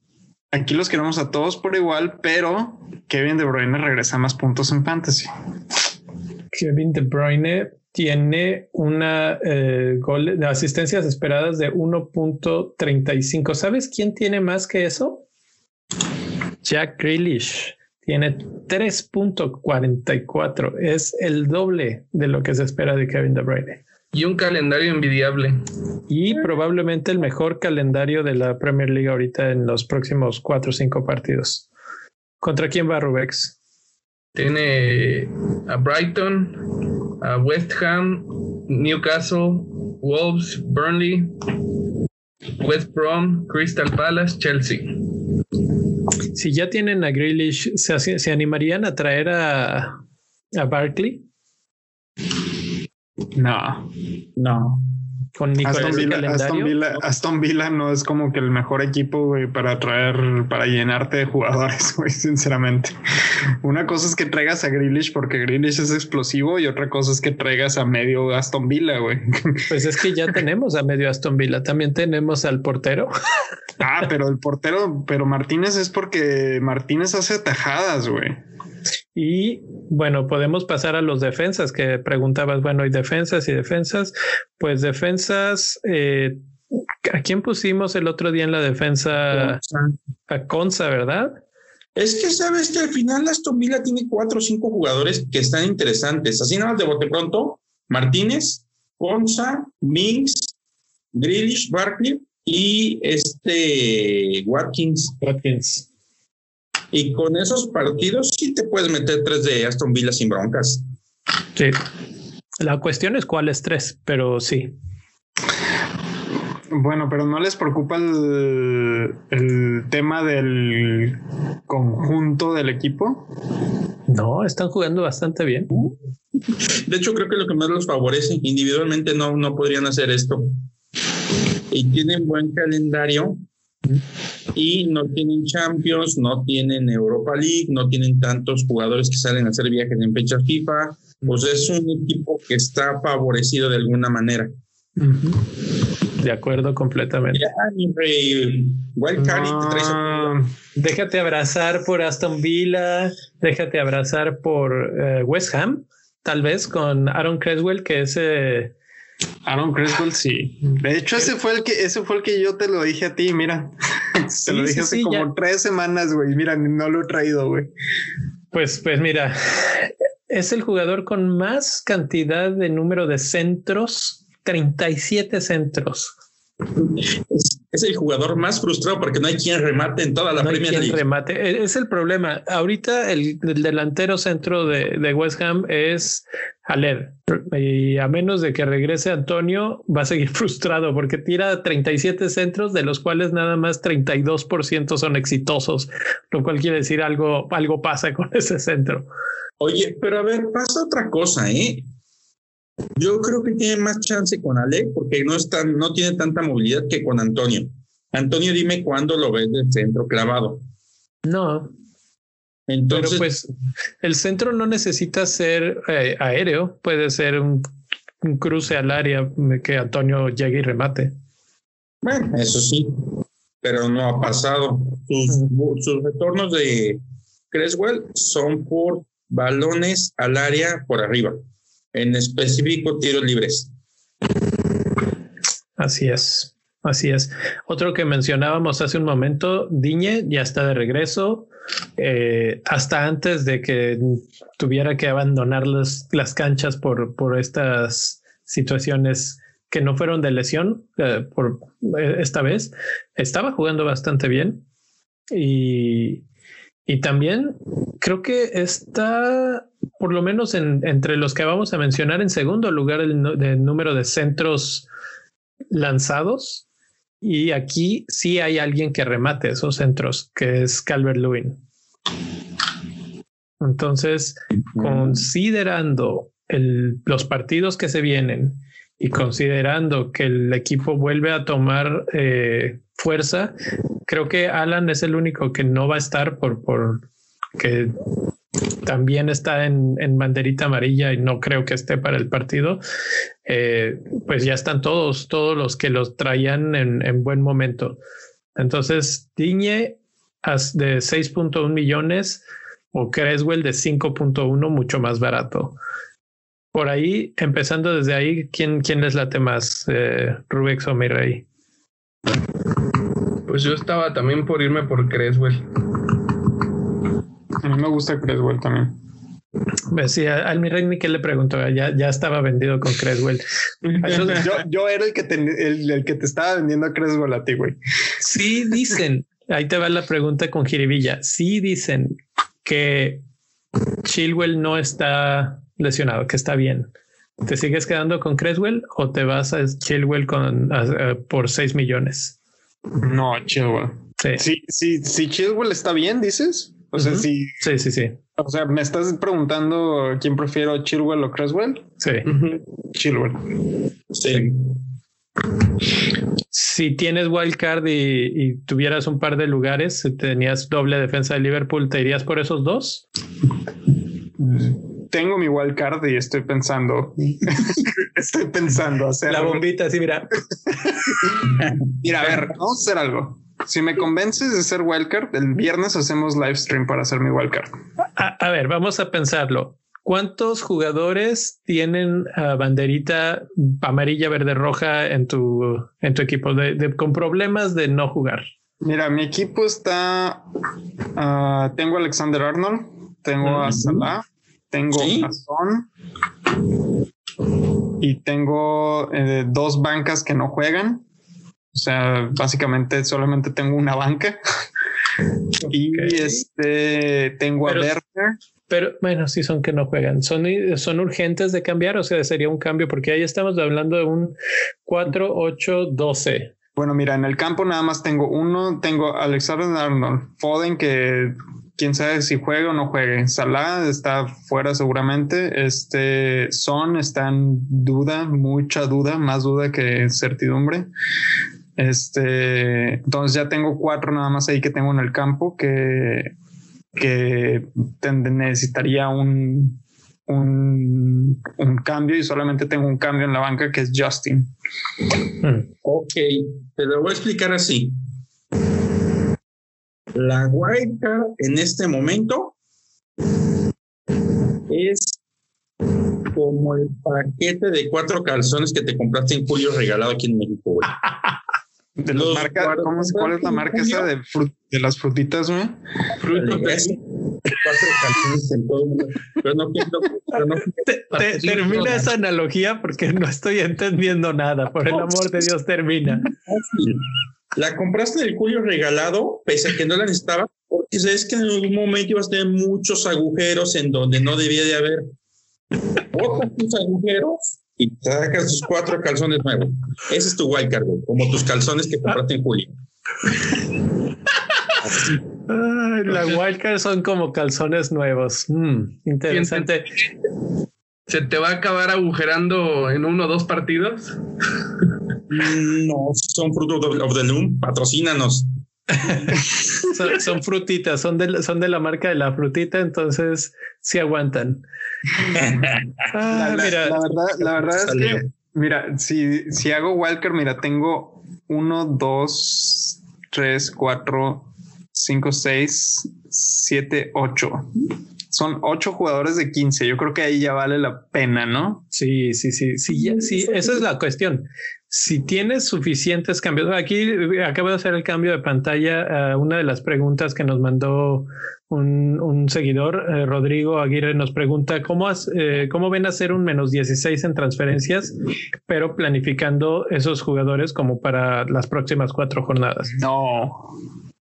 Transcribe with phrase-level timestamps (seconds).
[0.49, 4.83] Aquí los queremos a todos por igual, pero Kevin De Bruyne regresa más puntos en
[4.83, 5.27] fantasy.
[6.51, 13.53] Kevin De Bruyne tiene una eh, gol de asistencias esperadas de 1.35.
[13.53, 15.27] ¿Sabes quién tiene más que eso?
[16.63, 20.79] Jack Grealish tiene 3.44.
[20.79, 23.85] Es el doble de lo que se espera de Kevin De Bruyne.
[24.11, 25.53] Y un calendario envidiable.
[26.07, 30.73] Y probablemente el mejor calendario de la Premier League ahorita en los próximos cuatro o
[30.73, 31.69] cinco partidos.
[32.39, 33.59] ¿Contra quién va Rubex?
[34.35, 35.27] Tiene
[35.67, 38.25] a Brighton, a West Ham,
[38.67, 39.61] Newcastle,
[40.01, 41.27] Wolves, Burnley,
[42.67, 44.81] West Brom, Crystal Palace, Chelsea.
[46.33, 50.05] Si ya tienen a Grealish, ¿se, se animarían a traer a,
[50.57, 51.23] a Barkley?
[53.35, 53.91] No.
[54.35, 54.81] No.
[55.35, 56.45] Con Nicolás Aston Villa, calendario.
[56.45, 60.67] Aston, Villa, Aston Villa no es como que el mejor equipo, güey, para traer, para
[60.67, 62.91] llenarte de jugadores, güey, sinceramente.
[63.63, 67.19] Una cosa es que traigas a Grealish porque Grealish es explosivo y otra cosa es
[67.19, 69.19] que traigas a medio Aston Villa, güey.
[69.69, 71.63] Pues es que ya tenemos a medio Aston Villa.
[71.63, 73.09] También tenemos al portero.
[73.79, 78.37] Ah, pero el portero, pero Martínez es porque Martínez hace atajadas, güey.
[79.15, 82.61] Y bueno, podemos pasar a los defensas que preguntabas.
[82.61, 84.13] Bueno, hay defensas y defensas.
[84.57, 86.37] Pues defensas, eh,
[87.11, 89.59] ¿a quién pusimos el otro día en la defensa?
[90.27, 91.33] A Conza, ¿verdad?
[91.95, 95.65] Es que sabes que al final Aston Villa tiene cuatro o cinco jugadores que están
[95.65, 96.41] interesantes.
[96.41, 97.59] Así nada más de bote pronto,
[97.89, 98.65] Martínez,
[98.97, 100.33] Ponza, Minks,
[101.11, 105.15] Grealish, Barkley y este Watkins.
[105.21, 105.92] Watkins.
[106.93, 110.83] Y con esos partidos sí te puedes meter tres de Aston Villa sin broncas.
[111.55, 111.71] Sí.
[112.59, 114.75] La cuestión es cuáles tres, pero sí.
[116.69, 121.17] Bueno, pero no les preocupa el, el tema del
[121.65, 123.27] conjunto del equipo.
[124.07, 125.67] No, están jugando bastante bien.
[126.31, 130.43] De hecho, creo que lo que más los favorece, individualmente no, no podrían hacer esto.
[131.71, 133.35] Y tienen buen calendario
[134.55, 139.49] y no tienen Champions, no tienen Europa League, no tienen tantos jugadores que salen a
[139.49, 140.89] hacer viajes en fecha FIFA.
[141.25, 144.49] Pues es un equipo que está favorecido de alguna manera.
[144.95, 147.39] De acuerdo, completamente.
[147.39, 147.47] No,
[150.75, 155.85] Déjate abrazar por Aston Villa, déjate abrazar por eh, West Ham,
[156.23, 158.73] tal vez con Aaron Creswell, que es eh,
[159.45, 160.57] Aaron Creswell sí.
[160.61, 163.15] De hecho, ese fue el que, ese fue el que yo te lo dije a
[163.15, 163.69] ti, mira.
[164.27, 165.33] Sí, te lo dije sí, hace sí, como ya.
[165.35, 166.35] tres semanas, güey.
[166.35, 167.69] Mira, no lo he traído, güey.
[168.51, 169.35] Pues, pues mira,
[170.27, 176.15] es el jugador con más cantidad de número de centros, 37 centros.
[177.73, 180.59] Es, el jugador más frustrado porque no hay quien remate en toda la no hay
[180.59, 180.95] quien League.
[180.95, 181.33] remate.
[181.33, 182.43] E- Es el problema.
[182.47, 186.25] Ahorita el, el delantero centro de, de West Ham es
[186.65, 187.13] Haller.
[187.51, 192.73] Y a menos de que regrese Antonio, va a seguir frustrado porque tira 37 centros,
[192.73, 195.89] de los cuales nada más 32% son exitosos,
[196.31, 199.05] lo cual quiere decir algo, algo pasa con ese centro.
[199.57, 201.83] Oye, pero a ver, pasa otra cosa, ¿eh?
[202.99, 206.83] Yo creo que tiene más chance con Ale porque no, está, no tiene tanta movilidad
[206.89, 207.69] que con Antonio.
[208.11, 210.59] Antonio, dime cuándo lo ves del centro clavado.
[211.23, 211.71] No,
[212.67, 213.47] Entonces, pero pues
[214.01, 217.63] el centro no necesita ser eh, aéreo, puede ser un,
[218.21, 219.29] un cruce al área
[219.63, 221.13] que Antonio llegue y remate.
[222.01, 222.87] bueno, eso sí,
[223.61, 224.79] pero no ha pasado.
[225.07, 226.99] Sus, sus retornos de
[227.49, 231.33] Creswell son por balones al área por arriba,
[231.93, 233.71] en específico tiros libres.
[235.75, 237.31] Así es, así es.
[237.67, 241.47] Otro que mencionábamos hace un momento, Diñe ya está de regreso,
[241.97, 243.99] eh, hasta antes de que
[244.57, 249.39] tuviera que abandonar las, las canchas por, por estas situaciones
[249.69, 251.59] que no fueron de lesión eh, por
[251.97, 252.71] eh, esta vez.
[253.15, 254.65] Estaba jugando bastante bien
[255.31, 256.25] y,
[256.85, 257.55] y también
[257.99, 259.67] creo que está
[259.99, 263.21] por lo menos en, entre los que vamos a mencionar en segundo lugar el,
[263.63, 264.87] número de centros
[265.69, 266.67] lanzados
[267.21, 271.57] y aquí sí hay alguien que remate esos centros, que es Calvert Lewin.
[273.61, 274.35] Entonces,
[274.75, 278.51] considerando los partidos que se vienen
[278.99, 283.55] y considerando que el equipo vuelve a tomar eh, fuerza,
[284.05, 287.09] creo que Alan es el único que no va a estar por, por
[287.57, 287.89] que
[288.85, 292.79] también está en, en banderita amarilla y no creo que esté para el partido.
[293.45, 297.97] Eh, pues ya están todos, todos los que los traían en, en buen momento.
[298.55, 299.97] Entonces, Diñe
[300.73, 302.45] de 6.1 millones
[302.91, 305.75] o Creswell de 5.1, mucho más barato.
[306.71, 309.85] Por ahí, empezando desde ahí, ¿quién, quién les late más?
[309.87, 311.47] Eh, Rubex o mi rey.
[313.47, 315.63] Pues yo estaba también por irme por Creswell.
[317.63, 318.91] A mí me gusta Creswell también.
[320.07, 323.39] Sí, al mi rey ni que le preguntó, ya, ya estaba vendido con Creswell.
[323.81, 327.45] Yo, yo era el que, te, el, el que te estaba vendiendo a Creswell a
[327.45, 327.75] ti, güey.
[328.19, 332.17] Sí dicen, ahí te va la pregunta con jiribilla, sí dicen
[332.63, 333.21] que
[334.03, 336.87] Chilwell no está lesionado, que está bien.
[337.47, 340.69] ¿Te sigues quedando con Creswell o te vas a Chilwell con,
[341.29, 342.39] por 6 millones?
[342.83, 343.91] No, Chilwell.
[344.21, 344.63] Sí.
[344.69, 346.73] Sí, sí, Chilwell está bien, dices.
[346.93, 347.47] O sea, sí.
[347.59, 348.11] Sí, sí, sí.
[348.37, 351.83] O sea, me estás preguntando quién prefiero, Chilwell o Creswell.
[351.97, 352.11] Sí.
[352.91, 353.31] Chilwell.
[354.11, 354.51] Sí.
[356.51, 361.39] Si tienes wildcard y, y tuvieras un par de lugares, si tenías doble defensa de
[361.39, 363.09] Liverpool, ¿te irías por esos dos?
[365.13, 367.13] tengo mi wildcard y estoy pensando,
[368.15, 369.87] estoy pensando hacer la bombita.
[369.89, 370.27] Sí, mira,
[372.03, 373.42] mira, a ver, vamos a hacer algo.
[373.65, 377.69] Si me convences de ser wildcard, el viernes hacemos live stream para hacer mi wildcard.
[378.15, 379.77] A, a ver, vamos a pensarlo.
[380.03, 383.43] ¿Cuántos jugadores tienen uh, banderita
[383.81, 388.43] amarilla, verde, roja en tu, en tu equipo de, de, con problemas de no jugar?
[388.79, 390.43] Mira, mi equipo está.
[390.53, 392.81] Uh, tengo a Alexander Arnold,
[393.21, 393.67] tengo uh -huh.
[393.67, 394.25] a Salah,
[394.69, 395.23] tengo ¿Sí?
[395.23, 395.89] a Son
[398.01, 401.05] y tengo eh, dos bancas que no juegan.
[401.75, 404.39] O sea, básicamente solamente tengo una banca.
[405.71, 408.37] y este tengo Pero, a Werner.
[408.67, 410.23] Pero bueno, sí son que no juegan.
[410.23, 410.45] Son,
[410.77, 414.35] son urgentes de cambiar, o sea, sería un cambio porque ahí estamos hablando de un
[414.85, 416.55] 4, 8, 12.
[416.75, 421.33] Bueno, mira, en el campo nada más tengo uno, tengo Alexander Arnold, Foden que
[421.77, 423.27] quién sabe si juega o no juegue.
[423.27, 425.65] Salah está fuera seguramente.
[425.65, 430.87] Este Son está en duda, mucha duda, más duda que certidumbre.
[431.75, 436.35] Este, entonces ya tengo cuatro nada más ahí que tengo en el campo que,
[436.93, 437.67] que
[438.11, 439.81] necesitaría un,
[440.27, 444.45] un, un, cambio y solamente tengo un cambio en la banca que es Justin.
[445.81, 446.13] Ok,
[446.75, 447.91] te lo voy a explicar así.
[450.13, 452.55] La wildcard en este momento
[454.69, 455.19] es
[456.35, 460.77] como el paquete de cuatro calzones que te compraste en julio regalado aquí en México.
[461.95, 465.69] De los marca, ¿cómo, ¿Cuál es la marca esa de, frut, de las frutitas, güey?
[466.19, 466.59] Frutos
[467.63, 469.07] cuatro calzones en todo el mundo.
[469.35, 469.89] Pero no quiero.
[470.31, 474.71] Pero no te, te, termina esa analogía porque no estoy entendiendo nada.
[474.71, 476.21] Por el amor de Dios, termina.
[477.55, 481.43] La compraste del Julio regalado, pese a que no la necesitaba, porque sabes que en
[481.43, 484.99] algún momento ibas a tener muchos agujeros en donde no debía de haber.
[486.11, 489.69] Botas tus agujeros y sacas tus cuatro calzones nuevos.
[490.11, 492.69] Ese es tu wildcard, como tus calzones que compraste en Julio.
[495.49, 498.45] Ay, la wildcard son como calzones nuevos.
[498.49, 499.85] Mm, interesante.
[501.07, 504.17] ¿Se te va a acabar agujerando en uno o dos partidos?
[505.29, 508.45] No, son frutos of the loom, patrocínanos.
[509.95, 514.65] son, son, frutitas, son de, son de la marca de la frutita, entonces sí aguantan.
[516.13, 520.59] ah, la, mira, la, verdad, la verdad es que, mira, si, si hago Walker, mira,
[520.59, 524.45] tengo uno, dos, tres, cuatro,
[524.91, 527.69] cinco, seis, siete, ocho
[528.33, 529.87] son ocho jugadores de 15.
[529.87, 531.85] Yo creo que ahí ya vale la pena, ¿no?
[531.89, 534.49] Sí, sí, sí, sí, ya, sí, esa es la cuestión.
[534.95, 537.09] Si tienes suficientes cambios, aquí
[537.43, 539.35] acabo de hacer el cambio de pantalla.
[539.35, 541.25] Una de las preguntas que nos mandó
[541.69, 546.43] un, un seguidor, eh, Rodrigo Aguirre, nos pregunta cómo, has, eh, cómo ven hacer un
[546.43, 548.15] menos 16 en transferencias,
[548.67, 552.91] pero planificando esos jugadores como para las próximas cuatro jornadas.
[552.99, 553.69] No.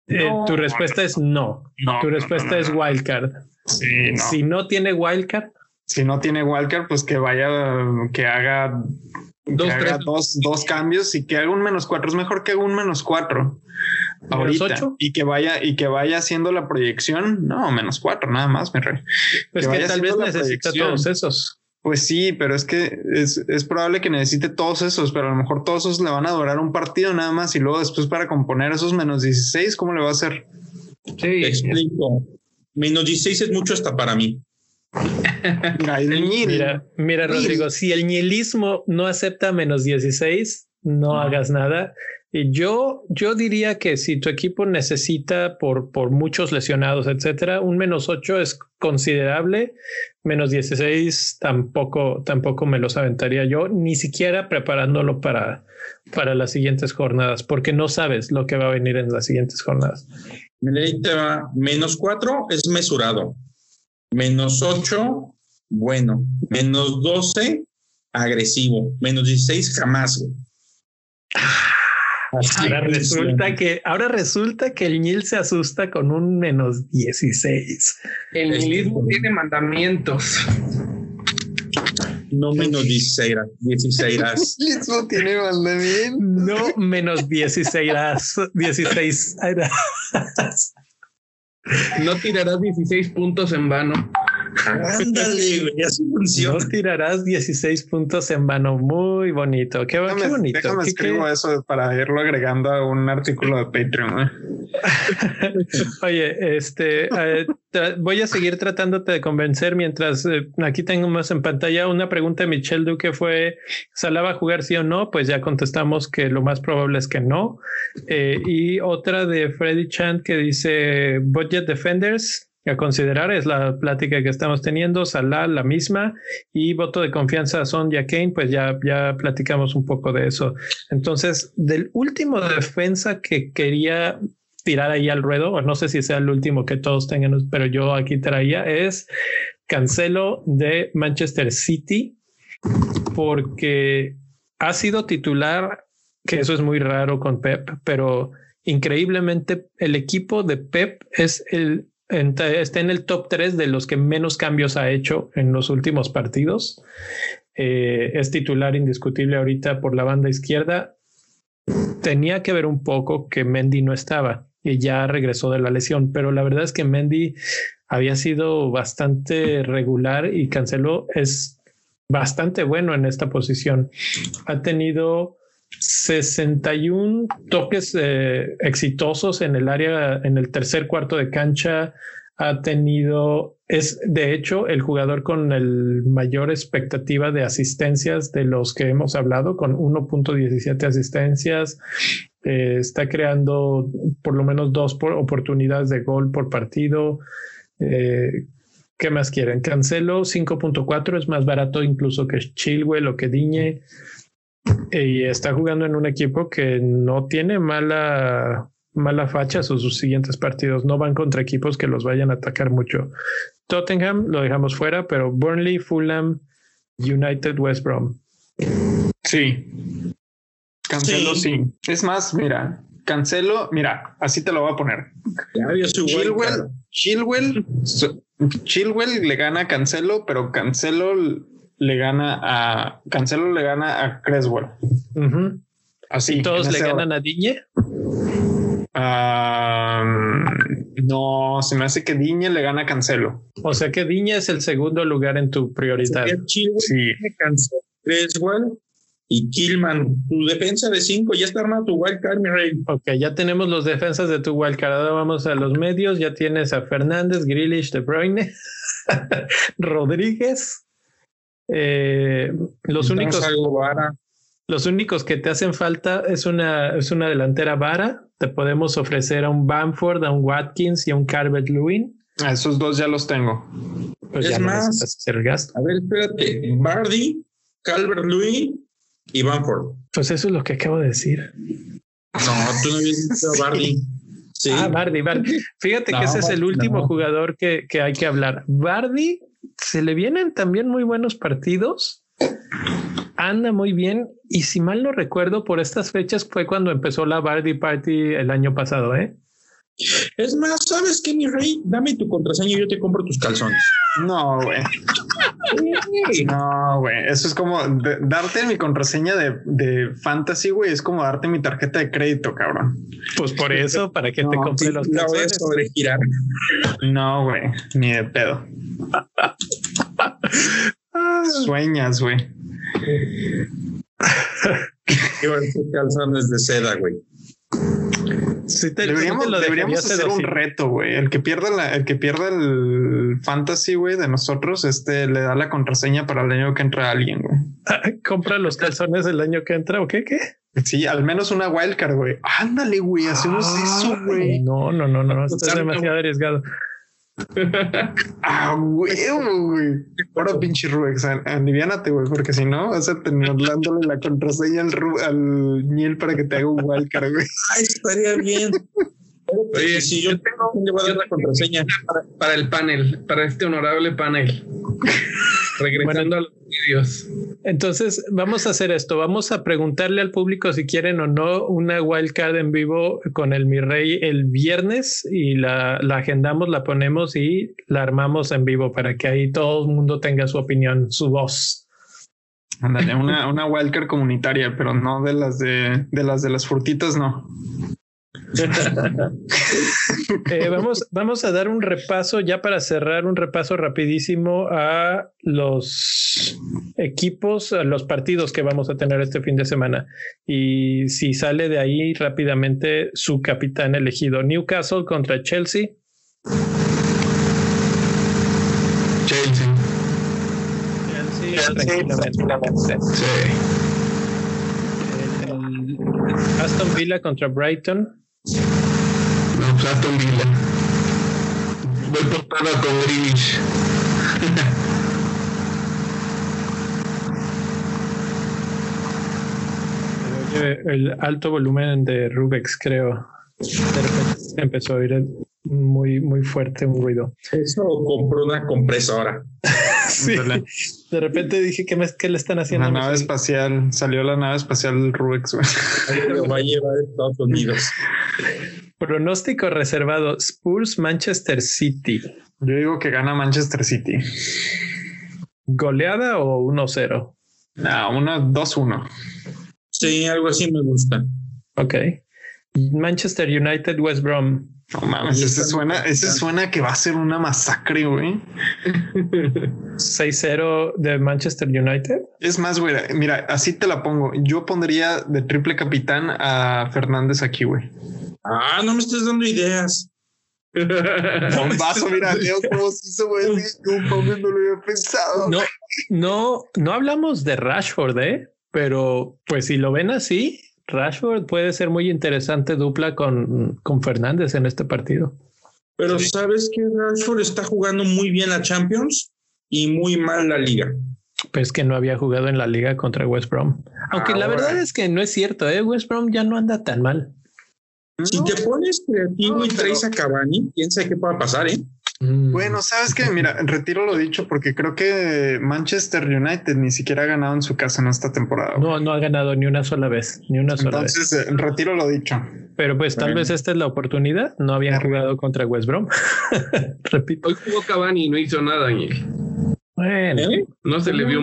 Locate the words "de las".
385.24-385.58, 386.12-386.44, 386.44-386.68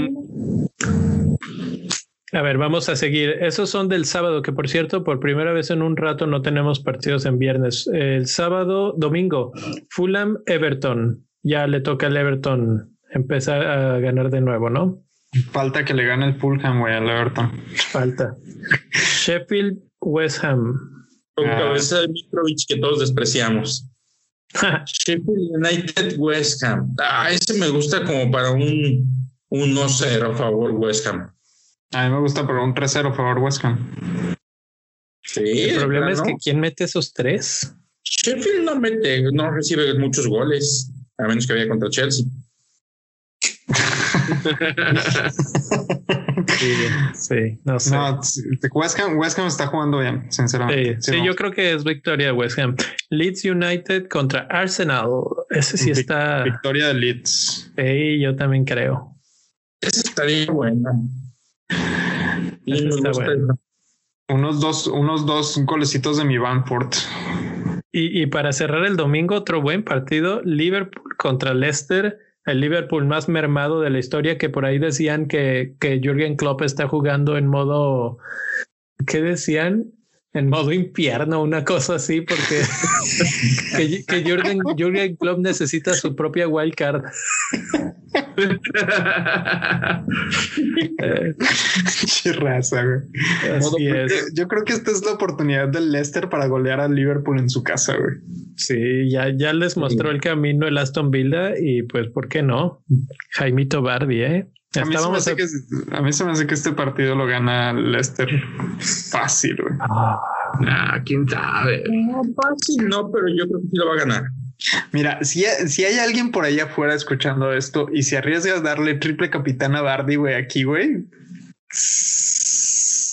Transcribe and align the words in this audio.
A 2.34 2.42
ver, 2.42 2.58
vamos 2.58 2.88
a 2.88 2.96
seguir. 2.96 3.30
Esos 3.40 3.70
son 3.70 3.88
del 3.88 4.04
sábado, 4.04 4.42
que 4.42 4.52
por 4.52 4.68
cierto, 4.68 5.04
por 5.04 5.20
primera 5.20 5.52
vez 5.52 5.70
en 5.70 5.82
un 5.82 5.96
rato 5.96 6.26
no 6.26 6.42
tenemos 6.42 6.80
partidos 6.80 7.24
en 7.26 7.38
viernes. 7.38 7.86
El 7.92 8.26
sábado, 8.26 8.94
domingo, 8.96 9.52
Fulham, 9.90 10.38
Everton. 10.46 11.24
Ya 11.42 11.66
le 11.66 11.80
toca 11.80 12.06
al 12.06 12.16
Everton 12.16 12.96
empezar 13.12 13.64
a 13.66 13.98
ganar 14.00 14.30
de 14.30 14.40
nuevo, 14.40 14.70
¿no? 14.70 15.00
Falta 15.50 15.84
que 15.84 15.94
le 15.94 16.04
gane 16.04 16.26
el 16.26 16.34
Fulham, 16.40 16.80
güey, 16.80 16.94
al 16.94 17.08
Everton. 17.08 17.52
Falta. 17.90 18.34
Sheffield, 19.24 19.78
West 20.00 20.42
Ham. 20.44 20.74
Con 21.34 21.48
Ah. 21.48 21.58
cabeza 21.58 22.00
de 22.00 22.08
Mitrovic 22.08 22.58
que 22.68 22.76
todos 22.76 23.00
despreciamos. 23.00 23.88
Sheffield 25.06 25.56
United 25.56 26.14
West 26.18 26.62
Ham. 26.62 26.94
Ah, 27.00 27.28
ese 27.30 27.54
me 27.58 27.68
gusta 27.68 28.04
como 28.04 28.30
para 28.30 28.52
un, 28.52 28.62
un 29.48 29.74
1-0 29.74 30.30
a 30.30 30.34
favor 30.34 30.70
West 30.72 31.06
Ham. 31.08 31.30
A 31.94 32.08
mí 32.08 32.14
me 32.14 32.20
gusta, 32.20 32.46
pero 32.46 32.64
un 32.64 32.74
3-0 32.74 33.12
a 33.12 33.14
favor 33.14 33.38
West 33.38 33.64
Ham. 33.64 33.78
Sí, 35.22 35.62
El 35.62 35.76
problema 35.78 36.10
es 36.12 36.18
¿no? 36.18 36.24
que 36.24 36.34
¿quién 36.42 36.60
mete 36.60 36.84
esos 36.84 37.12
tres? 37.12 37.74
Sheffield 38.04 38.64
no 38.64 38.78
mete, 38.78 39.22
no 39.32 39.50
recibe 39.50 39.98
muchos 39.98 40.26
goles, 40.26 40.90
a 41.18 41.26
menos 41.26 41.46
que 41.46 41.54
vaya 41.54 41.68
contra 41.68 41.88
Chelsea. 41.88 42.26
Sí, 47.14 47.58
no 47.64 47.78
sé. 47.80 47.90
No, 47.94 48.22
sí, 48.22 48.42
West 48.72 48.98
Ham, 48.98 49.18
West 49.18 49.38
Ham 49.38 49.46
está 49.46 49.66
jugando 49.66 49.98
bien, 49.98 50.22
Sí, 50.30 50.36
sinceramente. 50.36 50.96
sí, 51.00 51.24
yo 51.24 51.34
creo 51.34 51.50
que 51.52 51.72
es 51.72 51.84
victoria 51.84 52.26
de 52.26 52.32
West 52.32 52.58
Ham. 52.58 52.76
Leeds 53.10 53.44
United 53.44 54.08
contra 54.08 54.46
Arsenal. 54.50 55.08
Ese 55.50 55.76
sí 55.78 55.90
está. 55.90 56.42
Victoria 56.44 56.88
de 56.88 56.94
Leeds. 56.94 57.72
Sí, 57.76 58.20
yo 58.20 58.34
también 58.36 58.64
creo. 58.64 59.16
Ese 59.80 60.00
estaría 60.00 60.46
bueno. 60.50 60.90
Y 62.64 62.88
bueno. 62.88 63.58
Unos 64.28 64.60
dos, 64.60 64.86
unos 64.86 65.26
dos 65.26 65.60
golecitos 65.64 66.16
de 66.16 66.24
mi 66.24 66.38
Banford. 66.38 66.94
Y, 67.92 68.22
y 68.22 68.26
para 68.26 68.52
cerrar 68.52 68.84
el 68.86 68.96
domingo, 68.96 69.34
otro 69.36 69.60
buen 69.60 69.84
partido: 69.84 70.40
Liverpool 70.42 71.16
contra 71.16 71.54
Leicester. 71.54 72.18
El 72.46 72.60
Liverpool 72.60 73.06
más 73.06 73.28
mermado 73.28 73.80
de 73.80 73.88
la 73.88 73.98
historia, 73.98 74.36
que 74.36 74.50
por 74.50 74.66
ahí 74.66 74.78
decían 74.78 75.28
que, 75.28 75.76
que 75.80 76.00
Jürgen 76.02 76.36
Klopp 76.36 76.60
está 76.62 76.88
jugando 76.88 77.38
en 77.38 77.46
modo. 77.46 78.18
¿Qué 79.06 79.22
decían? 79.22 79.92
En 80.34 80.48
modo 80.48 80.72
infierno, 80.72 81.40
una 81.42 81.64
cosa 81.64 81.94
así, 81.94 82.20
porque 82.20 82.62
que, 83.76 84.04
que 84.04 84.22
Jürgen, 84.24 84.58
Jürgen 84.76 85.14
Klopp 85.14 85.38
necesita 85.38 85.94
su 85.94 86.16
propia 86.16 86.48
wild 86.48 86.74
card. 86.74 87.04
Eh, 91.02 91.34
Chirraza, 92.06 92.84
güey. 92.84 93.00
así 93.56 93.86
es. 93.88 94.32
Yo 94.34 94.48
creo 94.48 94.64
que 94.64 94.72
esta 94.72 94.90
es 94.90 95.04
la 95.04 95.12
oportunidad 95.12 95.68
del 95.68 95.92
Leicester 95.92 96.28
para 96.28 96.46
golear 96.46 96.80
al 96.80 96.94
Liverpool 96.94 97.38
en 97.38 97.48
su 97.48 97.62
casa, 97.62 97.96
güey. 97.96 98.16
Sí, 98.56 99.10
ya, 99.10 99.30
ya 99.36 99.52
les 99.52 99.76
mostró 99.76 100.10
el 100.10 100.20
camino 100.20 100.66
el 100.66 100.78
Aston 100.78 101.10
Villa 101.10 101.52
y 101.58 101.82
pues, 101.82 102.08
¿por 102.08 102.28
qué 102.28 102.42
no? 102.42 102.82
Jaimito 103.30 103.82
Bardi, 103.82 104.22
¿eh? 104.22 104.48
A 104.80 104.84
mí, 104.84 104.96
se 104.96 105.08
me 105.10 105.16
hace 105.18 105.30
a- 105.32 105.36
que, 105.36 105.44
a 105.92 106.02
mí 106.02 106.12
se 106.12 106.24
me 106.24 106.32
hace 106.32 106.46
que 106.46 106.54
este 106.54 106.72
partido 106.72 107.14
lo 107.14 107.26
gana 107.26 107.72
Leicester 107.72 108.28
fácil, 109.10 109.56
güey. 109.62 109.74
Ah, 109.80 111.00
quién 111.04 111.28
sabe. 111.28 111.84
No, 111.90 112.22
fácil, 112.34 112.88
no, 112.88 113.10
pero 113.10 113.26
yo 113.28 113.46
creo 113.46 113.60
que 113.60 113.68
sí 113.68 113.76
lo 113.76 113.86
va 113.88 113.94
a 113.94 113.98
ganar. 113.98 114.24
Mira, 114.92 115.18
si, 115.22 115.44
si 115.66 115.84
hay 115.84 115.98
alguien 115.98 116.30
por 116.30 116.44
allá 116.44 116.64
afuera 116.64 116.94
escuchando 116.94 117.52
esto 117.52 117.88
y 117.92 118.02
se 118.04 118.16
arriesga 118.16 118.56
a 118.56 118.60
darle 118.60 118.94
triple 118.94 119.28
capitán 119.30 119.74
a 119.76 119.82
Bardi, 119.82 120.16
güey, 120.16 120.34
aquí, 120.34 120.62
güey. 120.64 121.04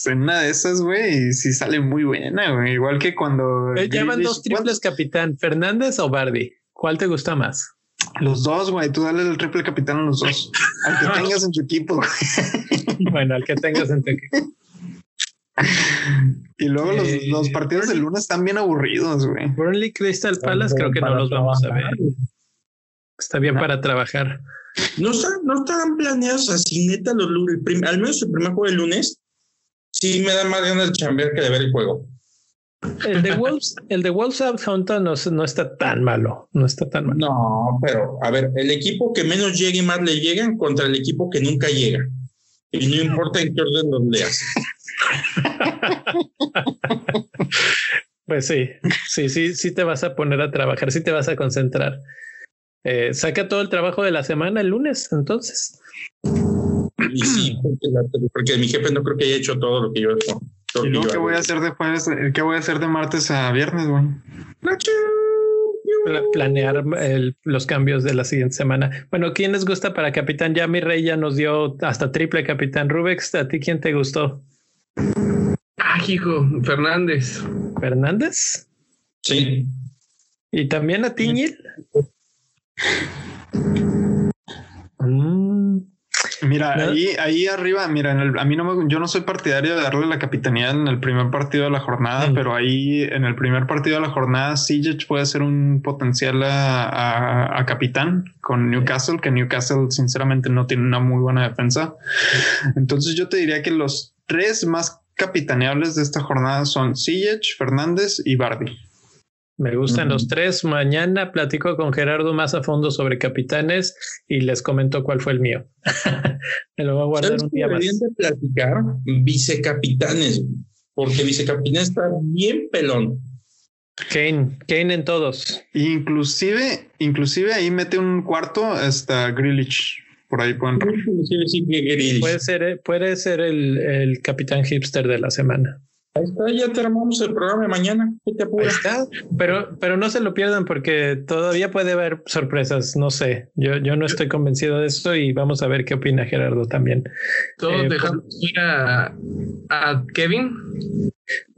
En 0.05 0.21
una 0.23 0.39
de 0.39 0.49
esas, 0.49 0.81
güey, 0.81 1.31
sí 1.33 1.53
sale 1.53 1.79
muy 1.79 2.03
buena, 2.03 2.51
güey. 2.51 2.73
Igual 2.73 2.97
que 2.99 3.13
cuando. 3.13 3.73
eh, 3.75 3.87
Llevan 3.89 4.19
Grealish- 4.19 4.23
dos 4.23 4.41
triples 4.41 4.79
capitán, 4.79 5.37
Fernández 5.37 5.99
o 5.99 6.09
Bardi. 6.09 6.53
¿Cuál 6.73 6.97
te 6.97 7.05
gusta 7.07 7.35
más? 7.35 7.71
Los 8.19 8.43
dos, 8.43 8.71
güey. 8.71 8.91
Tú 8.91 9.03
dale 9.03 9.21
el 9.21 9.37
triple 9.37 9.63
capitán 9.63 9.97
a 9.99 10.01
los 10.03 10.19
dos. 10.19 10.51
Al 10.85 10.99
que 10.99 11.19
tengas 11.21 11.43
en 11.43 11.51
tu 11.51 11.61
equipo. 11.61 12.01
bueno, 13.11 13.35
al 13.35 13.43
que 13.43 13.55
tengas 13.55 13.89
en 13.89 14.03
tu 14.03 14.11
equipo. 14.11 14.51
Y 16.57 16.65
luego 16.65 16.91
los, 16.93 17.07
eh, 17.07 17.21
los, 17.27 17.49
partidos 17.49 17.87
del 17.87 17.99
lunes 17.99 18.21
están 18.21 18.43
bien 18.43 18.57
aburridos, 18.57 19.27
güey. 19.27 19.47
Burnley 19.47 19.93
Crystal 19.93 20.37
Palace 20.41 20.75
creo 20.75 20.91
que 20.91 21.01
no 21.01 21.15
los 21.15 21.29
vamos 21.29 21.63
a 21.63 21.73
ver. 21.73 21.85
Está 23.17 23.39
bien 23.39 23.55
para 23.55 23.79
trabajar. 23.81 24.41
No 24.97 25.11
están, 25.11 25.33
no 25.43 25.59
están 25.59 25.97
planeados 25.97 26.49
así, 26.49 26.87
neta, 26.87 27.13
los 27.13 27.29
lunes. 27.29 27.59
al 27.83 27.99
menos 27.99 28.21
el 28.23 28.31
primer 28.31 28.53
juego 28.53 28.67
del 28.67 28.75
lunes 28.75 29.19
sí 29.91 30.23
me 30.25 30.33
da 30.33 30.45
más 30.45 30.61
ganas 30.61 30.87
de 30.87 30.93
chambear 30.93 31.31
que 31.33 31.41
de 31.41 31.49
ver 31.49 31.61
el 31.61 31.71
juego. 31.71 32.07
El 33.07 33.21
de 33.21 33.35
Wolves, 33.35 33.75
el 33.89 34.01
de 34.01 34.09
Wolves 34.09 34.37
Southampton 34.37 35.03
no, 35.03 35.13
no 35.31 35.43
está 35.43 35.77
tan 35.77 36.03
malo, 36.03 36.49
no 36.53 36.65
está 36.65 36.89
tan 36.89 37.05
malo. 37.05 37.19
No, 37.19 37.79
pero 37.81 38.17
a 38.23 38.31
ver, 38.31 38.51
el 38.55 38.71
equipo 38.71 39.13
que 39.13 39.23
menos 39.23 39.57
llegue 39.57 39.83
más 39.83 40.01
le 40.01 40.19
llegan 40.19 40.57
contra 40.57 40.87
el 40.87 40.95
equipo 40.95 41.29
que 41.29 41.41
nunca 41.41 41.67
llega. 41.67 42.07
Y 42.71 42.87
no 42.87 43.03
importa 43.03 43.41
en 43.41 43.53
qué 43.53 43.61
orden 43.61 43.91
los 43.91 44.03
leas. 44.05 44.41
pues 48.25 48.47
sí, 48.47 48.69
sí, 49.07 49.29
sí, 49.29 49.53
sí 49.53 49.71
te 49.73 49.83
vas 49.83 50.03
a 50.03 50.15
poner 50.15 50.41
a 50.41 50.51
trabajar, 50.51 50.91
sí 50.91 51.03
te 51.03 51.11
vas 51.11 51.27
a 51.27 51.35
concentrar. 51.35 51.99
Eh, 52.83 53.13
saca 53.13 53.47
todo 53.47 53.61
el 53.61 53.69
trabajo 53.69 54.03
de 54.03 54.11
la 54.11 54.23
semana 54.23 54.61
el 54.61 54.67
lunes, 54.67 55.09
entonces. 55.11 55.79
Y 57.13 57.19
sí, 57.19 57.57
porque, 58.33 58.57
mi 58.57 58.67
jefe 58.67 58.91
no 58.91 59.03
creo 59.03 59.17
que 59.17 59.25
haya 59.25 59.35
hecho 59.35 59.59
todo 59.59 59.83
lo 59.83 59.93
que 59.93 60.01
yo 60.01 60.11
he 60.11 60.13
hecho. 60.13 60.39
¿Y 60.83 61.07
qué 61.07 61.17
voy 61.17 61.33
a 61.33 61.39
hacer 61.39 61.59
después? 61.59 62.09
¿Qué 62.33 62.41
voy 62.41 62.55
a 62.55 62.59
hacer 62.59 62.79
de 62.79 62.87
martes 62.87 63.29
a 63.31 63.51
viernes, 63.51 63.87
güey? 63.87 64.05
planear 66.33 66.83
los 67.43 67.65
cambios 67.65 68.03
de 68.03 68.13
la 68.13 68.23
siguiente 68.23 68.55
semana. 68.55 69.07
Bueno, 69.11 69.33
¿quién 69.33 69.51
les 69.51 69.65
gusta 69.65 69.93
para 69.93 70.11
capitán? 70.11 70.55
Ya 70.55 70.67
mi 70.67 70.79
rey 70.79 71.03
ya 71.03 71.17
nos 71.17 71.35
dio 71.35 71.77
hasta 71.81 72.11
triple 72.11 72.43
capitán 72.43 72.89
Rubex. 72.89 73.35
¿A 73.35 73.47
ti 73.47 73.59
quién 73.59 73.79
te 73.79 73.93
gustó? 73.93 74.41
Ah, 75.77 76.01
hijo, 76.07 76.47
Fernández. 76.63 77.43
¿Fernández? 77.79 78.67
Sí. 79.21 79.67
¿Y 80.51 80.67
también 80.67 81.05
a 81.05 81.13
Tiñil? 81.13 81.57
Mira, 86.43 86.73
ahí, 86.73 87.09
ahí 87.19 87.47
arriba, 87.47 87.87
mira, 87.87 88.11
en 88.11 88.19
el, 88.19 88.39
a 88.39 88.45
mí 88.45 88.55
no 88.55 88.63
me, 88.63 88.89
yo 88.89 88.99
no 88.99 89.07
soy 89.07 89.21
partidario 89.21 89.75
de 89.75 89.81
darle 89.81 90.07
la 90.07 90.19
capitanía 90.19 90.71
en 90.71 90.87
el 90.87 90.99
primer 90.99 91.29
partido 91.29 91.65
de 91.65 91.69
la 91.69 91.79
jornada, 91.79 92.31
pero 92.33 92.55
ahí 92.55 93.03
en 93.03 93.25
el 93.25 93.35
primer 93.35 93.67
partido 93.67 93.97
de 93.97 94.01
la 94.01 94.09
jornada, 94.09 94.57
Sijic 94.57 95.07
puede 95.07 95.25
ser 95.25 95.41
un 95.41 95.81
potencial 95.83 96.41
a, 96.43 97.59
a, 97.59 97.65
capitán 97.65 98.25
con 98.41 98.69
Newcastle, 98.69 99.19
que 99.21 99.31
Newcastle 99.31 99.87
sinceramente 99.89 100.49
no 100.49 100.67
tiene 100.67 100.83
una 100.83 100.99
muy 100.99 101.19
buena 101.19 101.47
defensa. 101.47 101.93
Entonces 102.75 103.15
yo 103.15 103.29
te 103.29 103.37
diría 103.37 103.61
que 103.61 103.71
los 103.71 104.13
tres 104.25 104.65
más 104.65 104.99
capitaneables 105.15 105.95
de 105.95 106.03
esta 106.03 106.21
jornada 106.21 106.65
son 106.65 106.95
Sijic, 106.95 107.57
Fernández 107.57 108.21
y 108.25 108.35
Bardi. 108.35 108.77
Me 109.61 109.75
gustan 109.75 110.09
los 110.09 110.27
tres. 110.27 110.63
Mañana 110.63 111.31
platico 111.31 111.77
con 111.77 111.93
Gerardo 111.93 112.33
más 112.33 112.55
a 112.55 112.63
fondo 112.63 112.89
sobre 112.89 113.19
capitanes 113.19 113.95
y 114.27 114.41
les 114.41 114.63
comento 114.63 115.03
cuál 115.03 115.21
fue 115.21 115.33
el 115.33 115.39
mío. 115.39 115.67
Me 116.77 116.83
lo 116.83 116.95
voy 116.95 117.03
a 117.03 117.05
guardar 117.05 117.37
un 117.43 117.49
día 117.49 117.67
más. 117.67 117.79
de 117.79 118.09
platicar 118.17 118.77
vicecapitanes, 119.05 120.43
porque 120.95 121.23
vicecapitán 121.23 121.83
está 121.83 122.09
bien 122.23 122.69
pelón. 122.71 123.19
Kane, 124.09 124.57
Kane 124.67 124.95
en 124.95 125.05
todos. 125.05 125.61
Inclusive, 125.75 126.89
inclusive 126.97 127.53
ahí 127.53 127.69
mete 127.69 127.99
un 127.99 128.23
cuarto 128.23 128.65
hasta 128.65 129.29
Grilich. 129.29 129.99
Por 130.27 130.41
ahí 130.41 130.55
pueden. 130.55 130.79
Puede 132.19 132.39
ser, 132.39 132.63
eh, 132.63 132.77
puede 132.77 133.15
ser 133.15 133.41
el, 133.41 133.77
el 133.77 134.21
capitán 134.23 134.63
hipster 134.63 135.07
de 135.07 135.19
la 135.19 135.29
semana. 135.29 135.79
Ahí 136.13 136.23
está, 136.25 136.43
ya 136.51 136.73
terminamos 136.73 137.21
el 137.21 137.33
programa 137.33 137.61
de 137.63 137.67
mañana. 137.69 138.13
Ahí 138.25 138.33
está, 138.67 139.05
pero, 139.37 139.77
pero 139.79 139.95
no 139.95 140.09
se 140.09 140.19
lo 140.19 140.33
pierdan 140.33 140.65
porque 140.65 141.15
todavía 141.15 141.71
puede 141.71 141.93
haber 141.93 142.21
sorpresas. 142.25 142.97
No 142.97 143.09
sé, 143.09 143.49
yo, 143.55 143.77
yo 143.77 143.95
no 143.95 144.05
estoy 144.05 144.27
convencido 144.27 144.79
de 144.79 144.87
eso 144.87 145.15
y 145.15 145.31
vamos 145.31 145.61
a 145.61 145.67
ver 145.67 145.85
qué 145.85 145.93
opina 145.93 146.25
Gerardo 146.25 146.65
también. 146.65 147.03
Todos 147.57 147.83
eh, 147.83 147.89
dejamos 147.89 148.25
ir 148.41 148.59
a, 148.59 149.15
a 149.69 150.03
Kevin. 150.13 150.51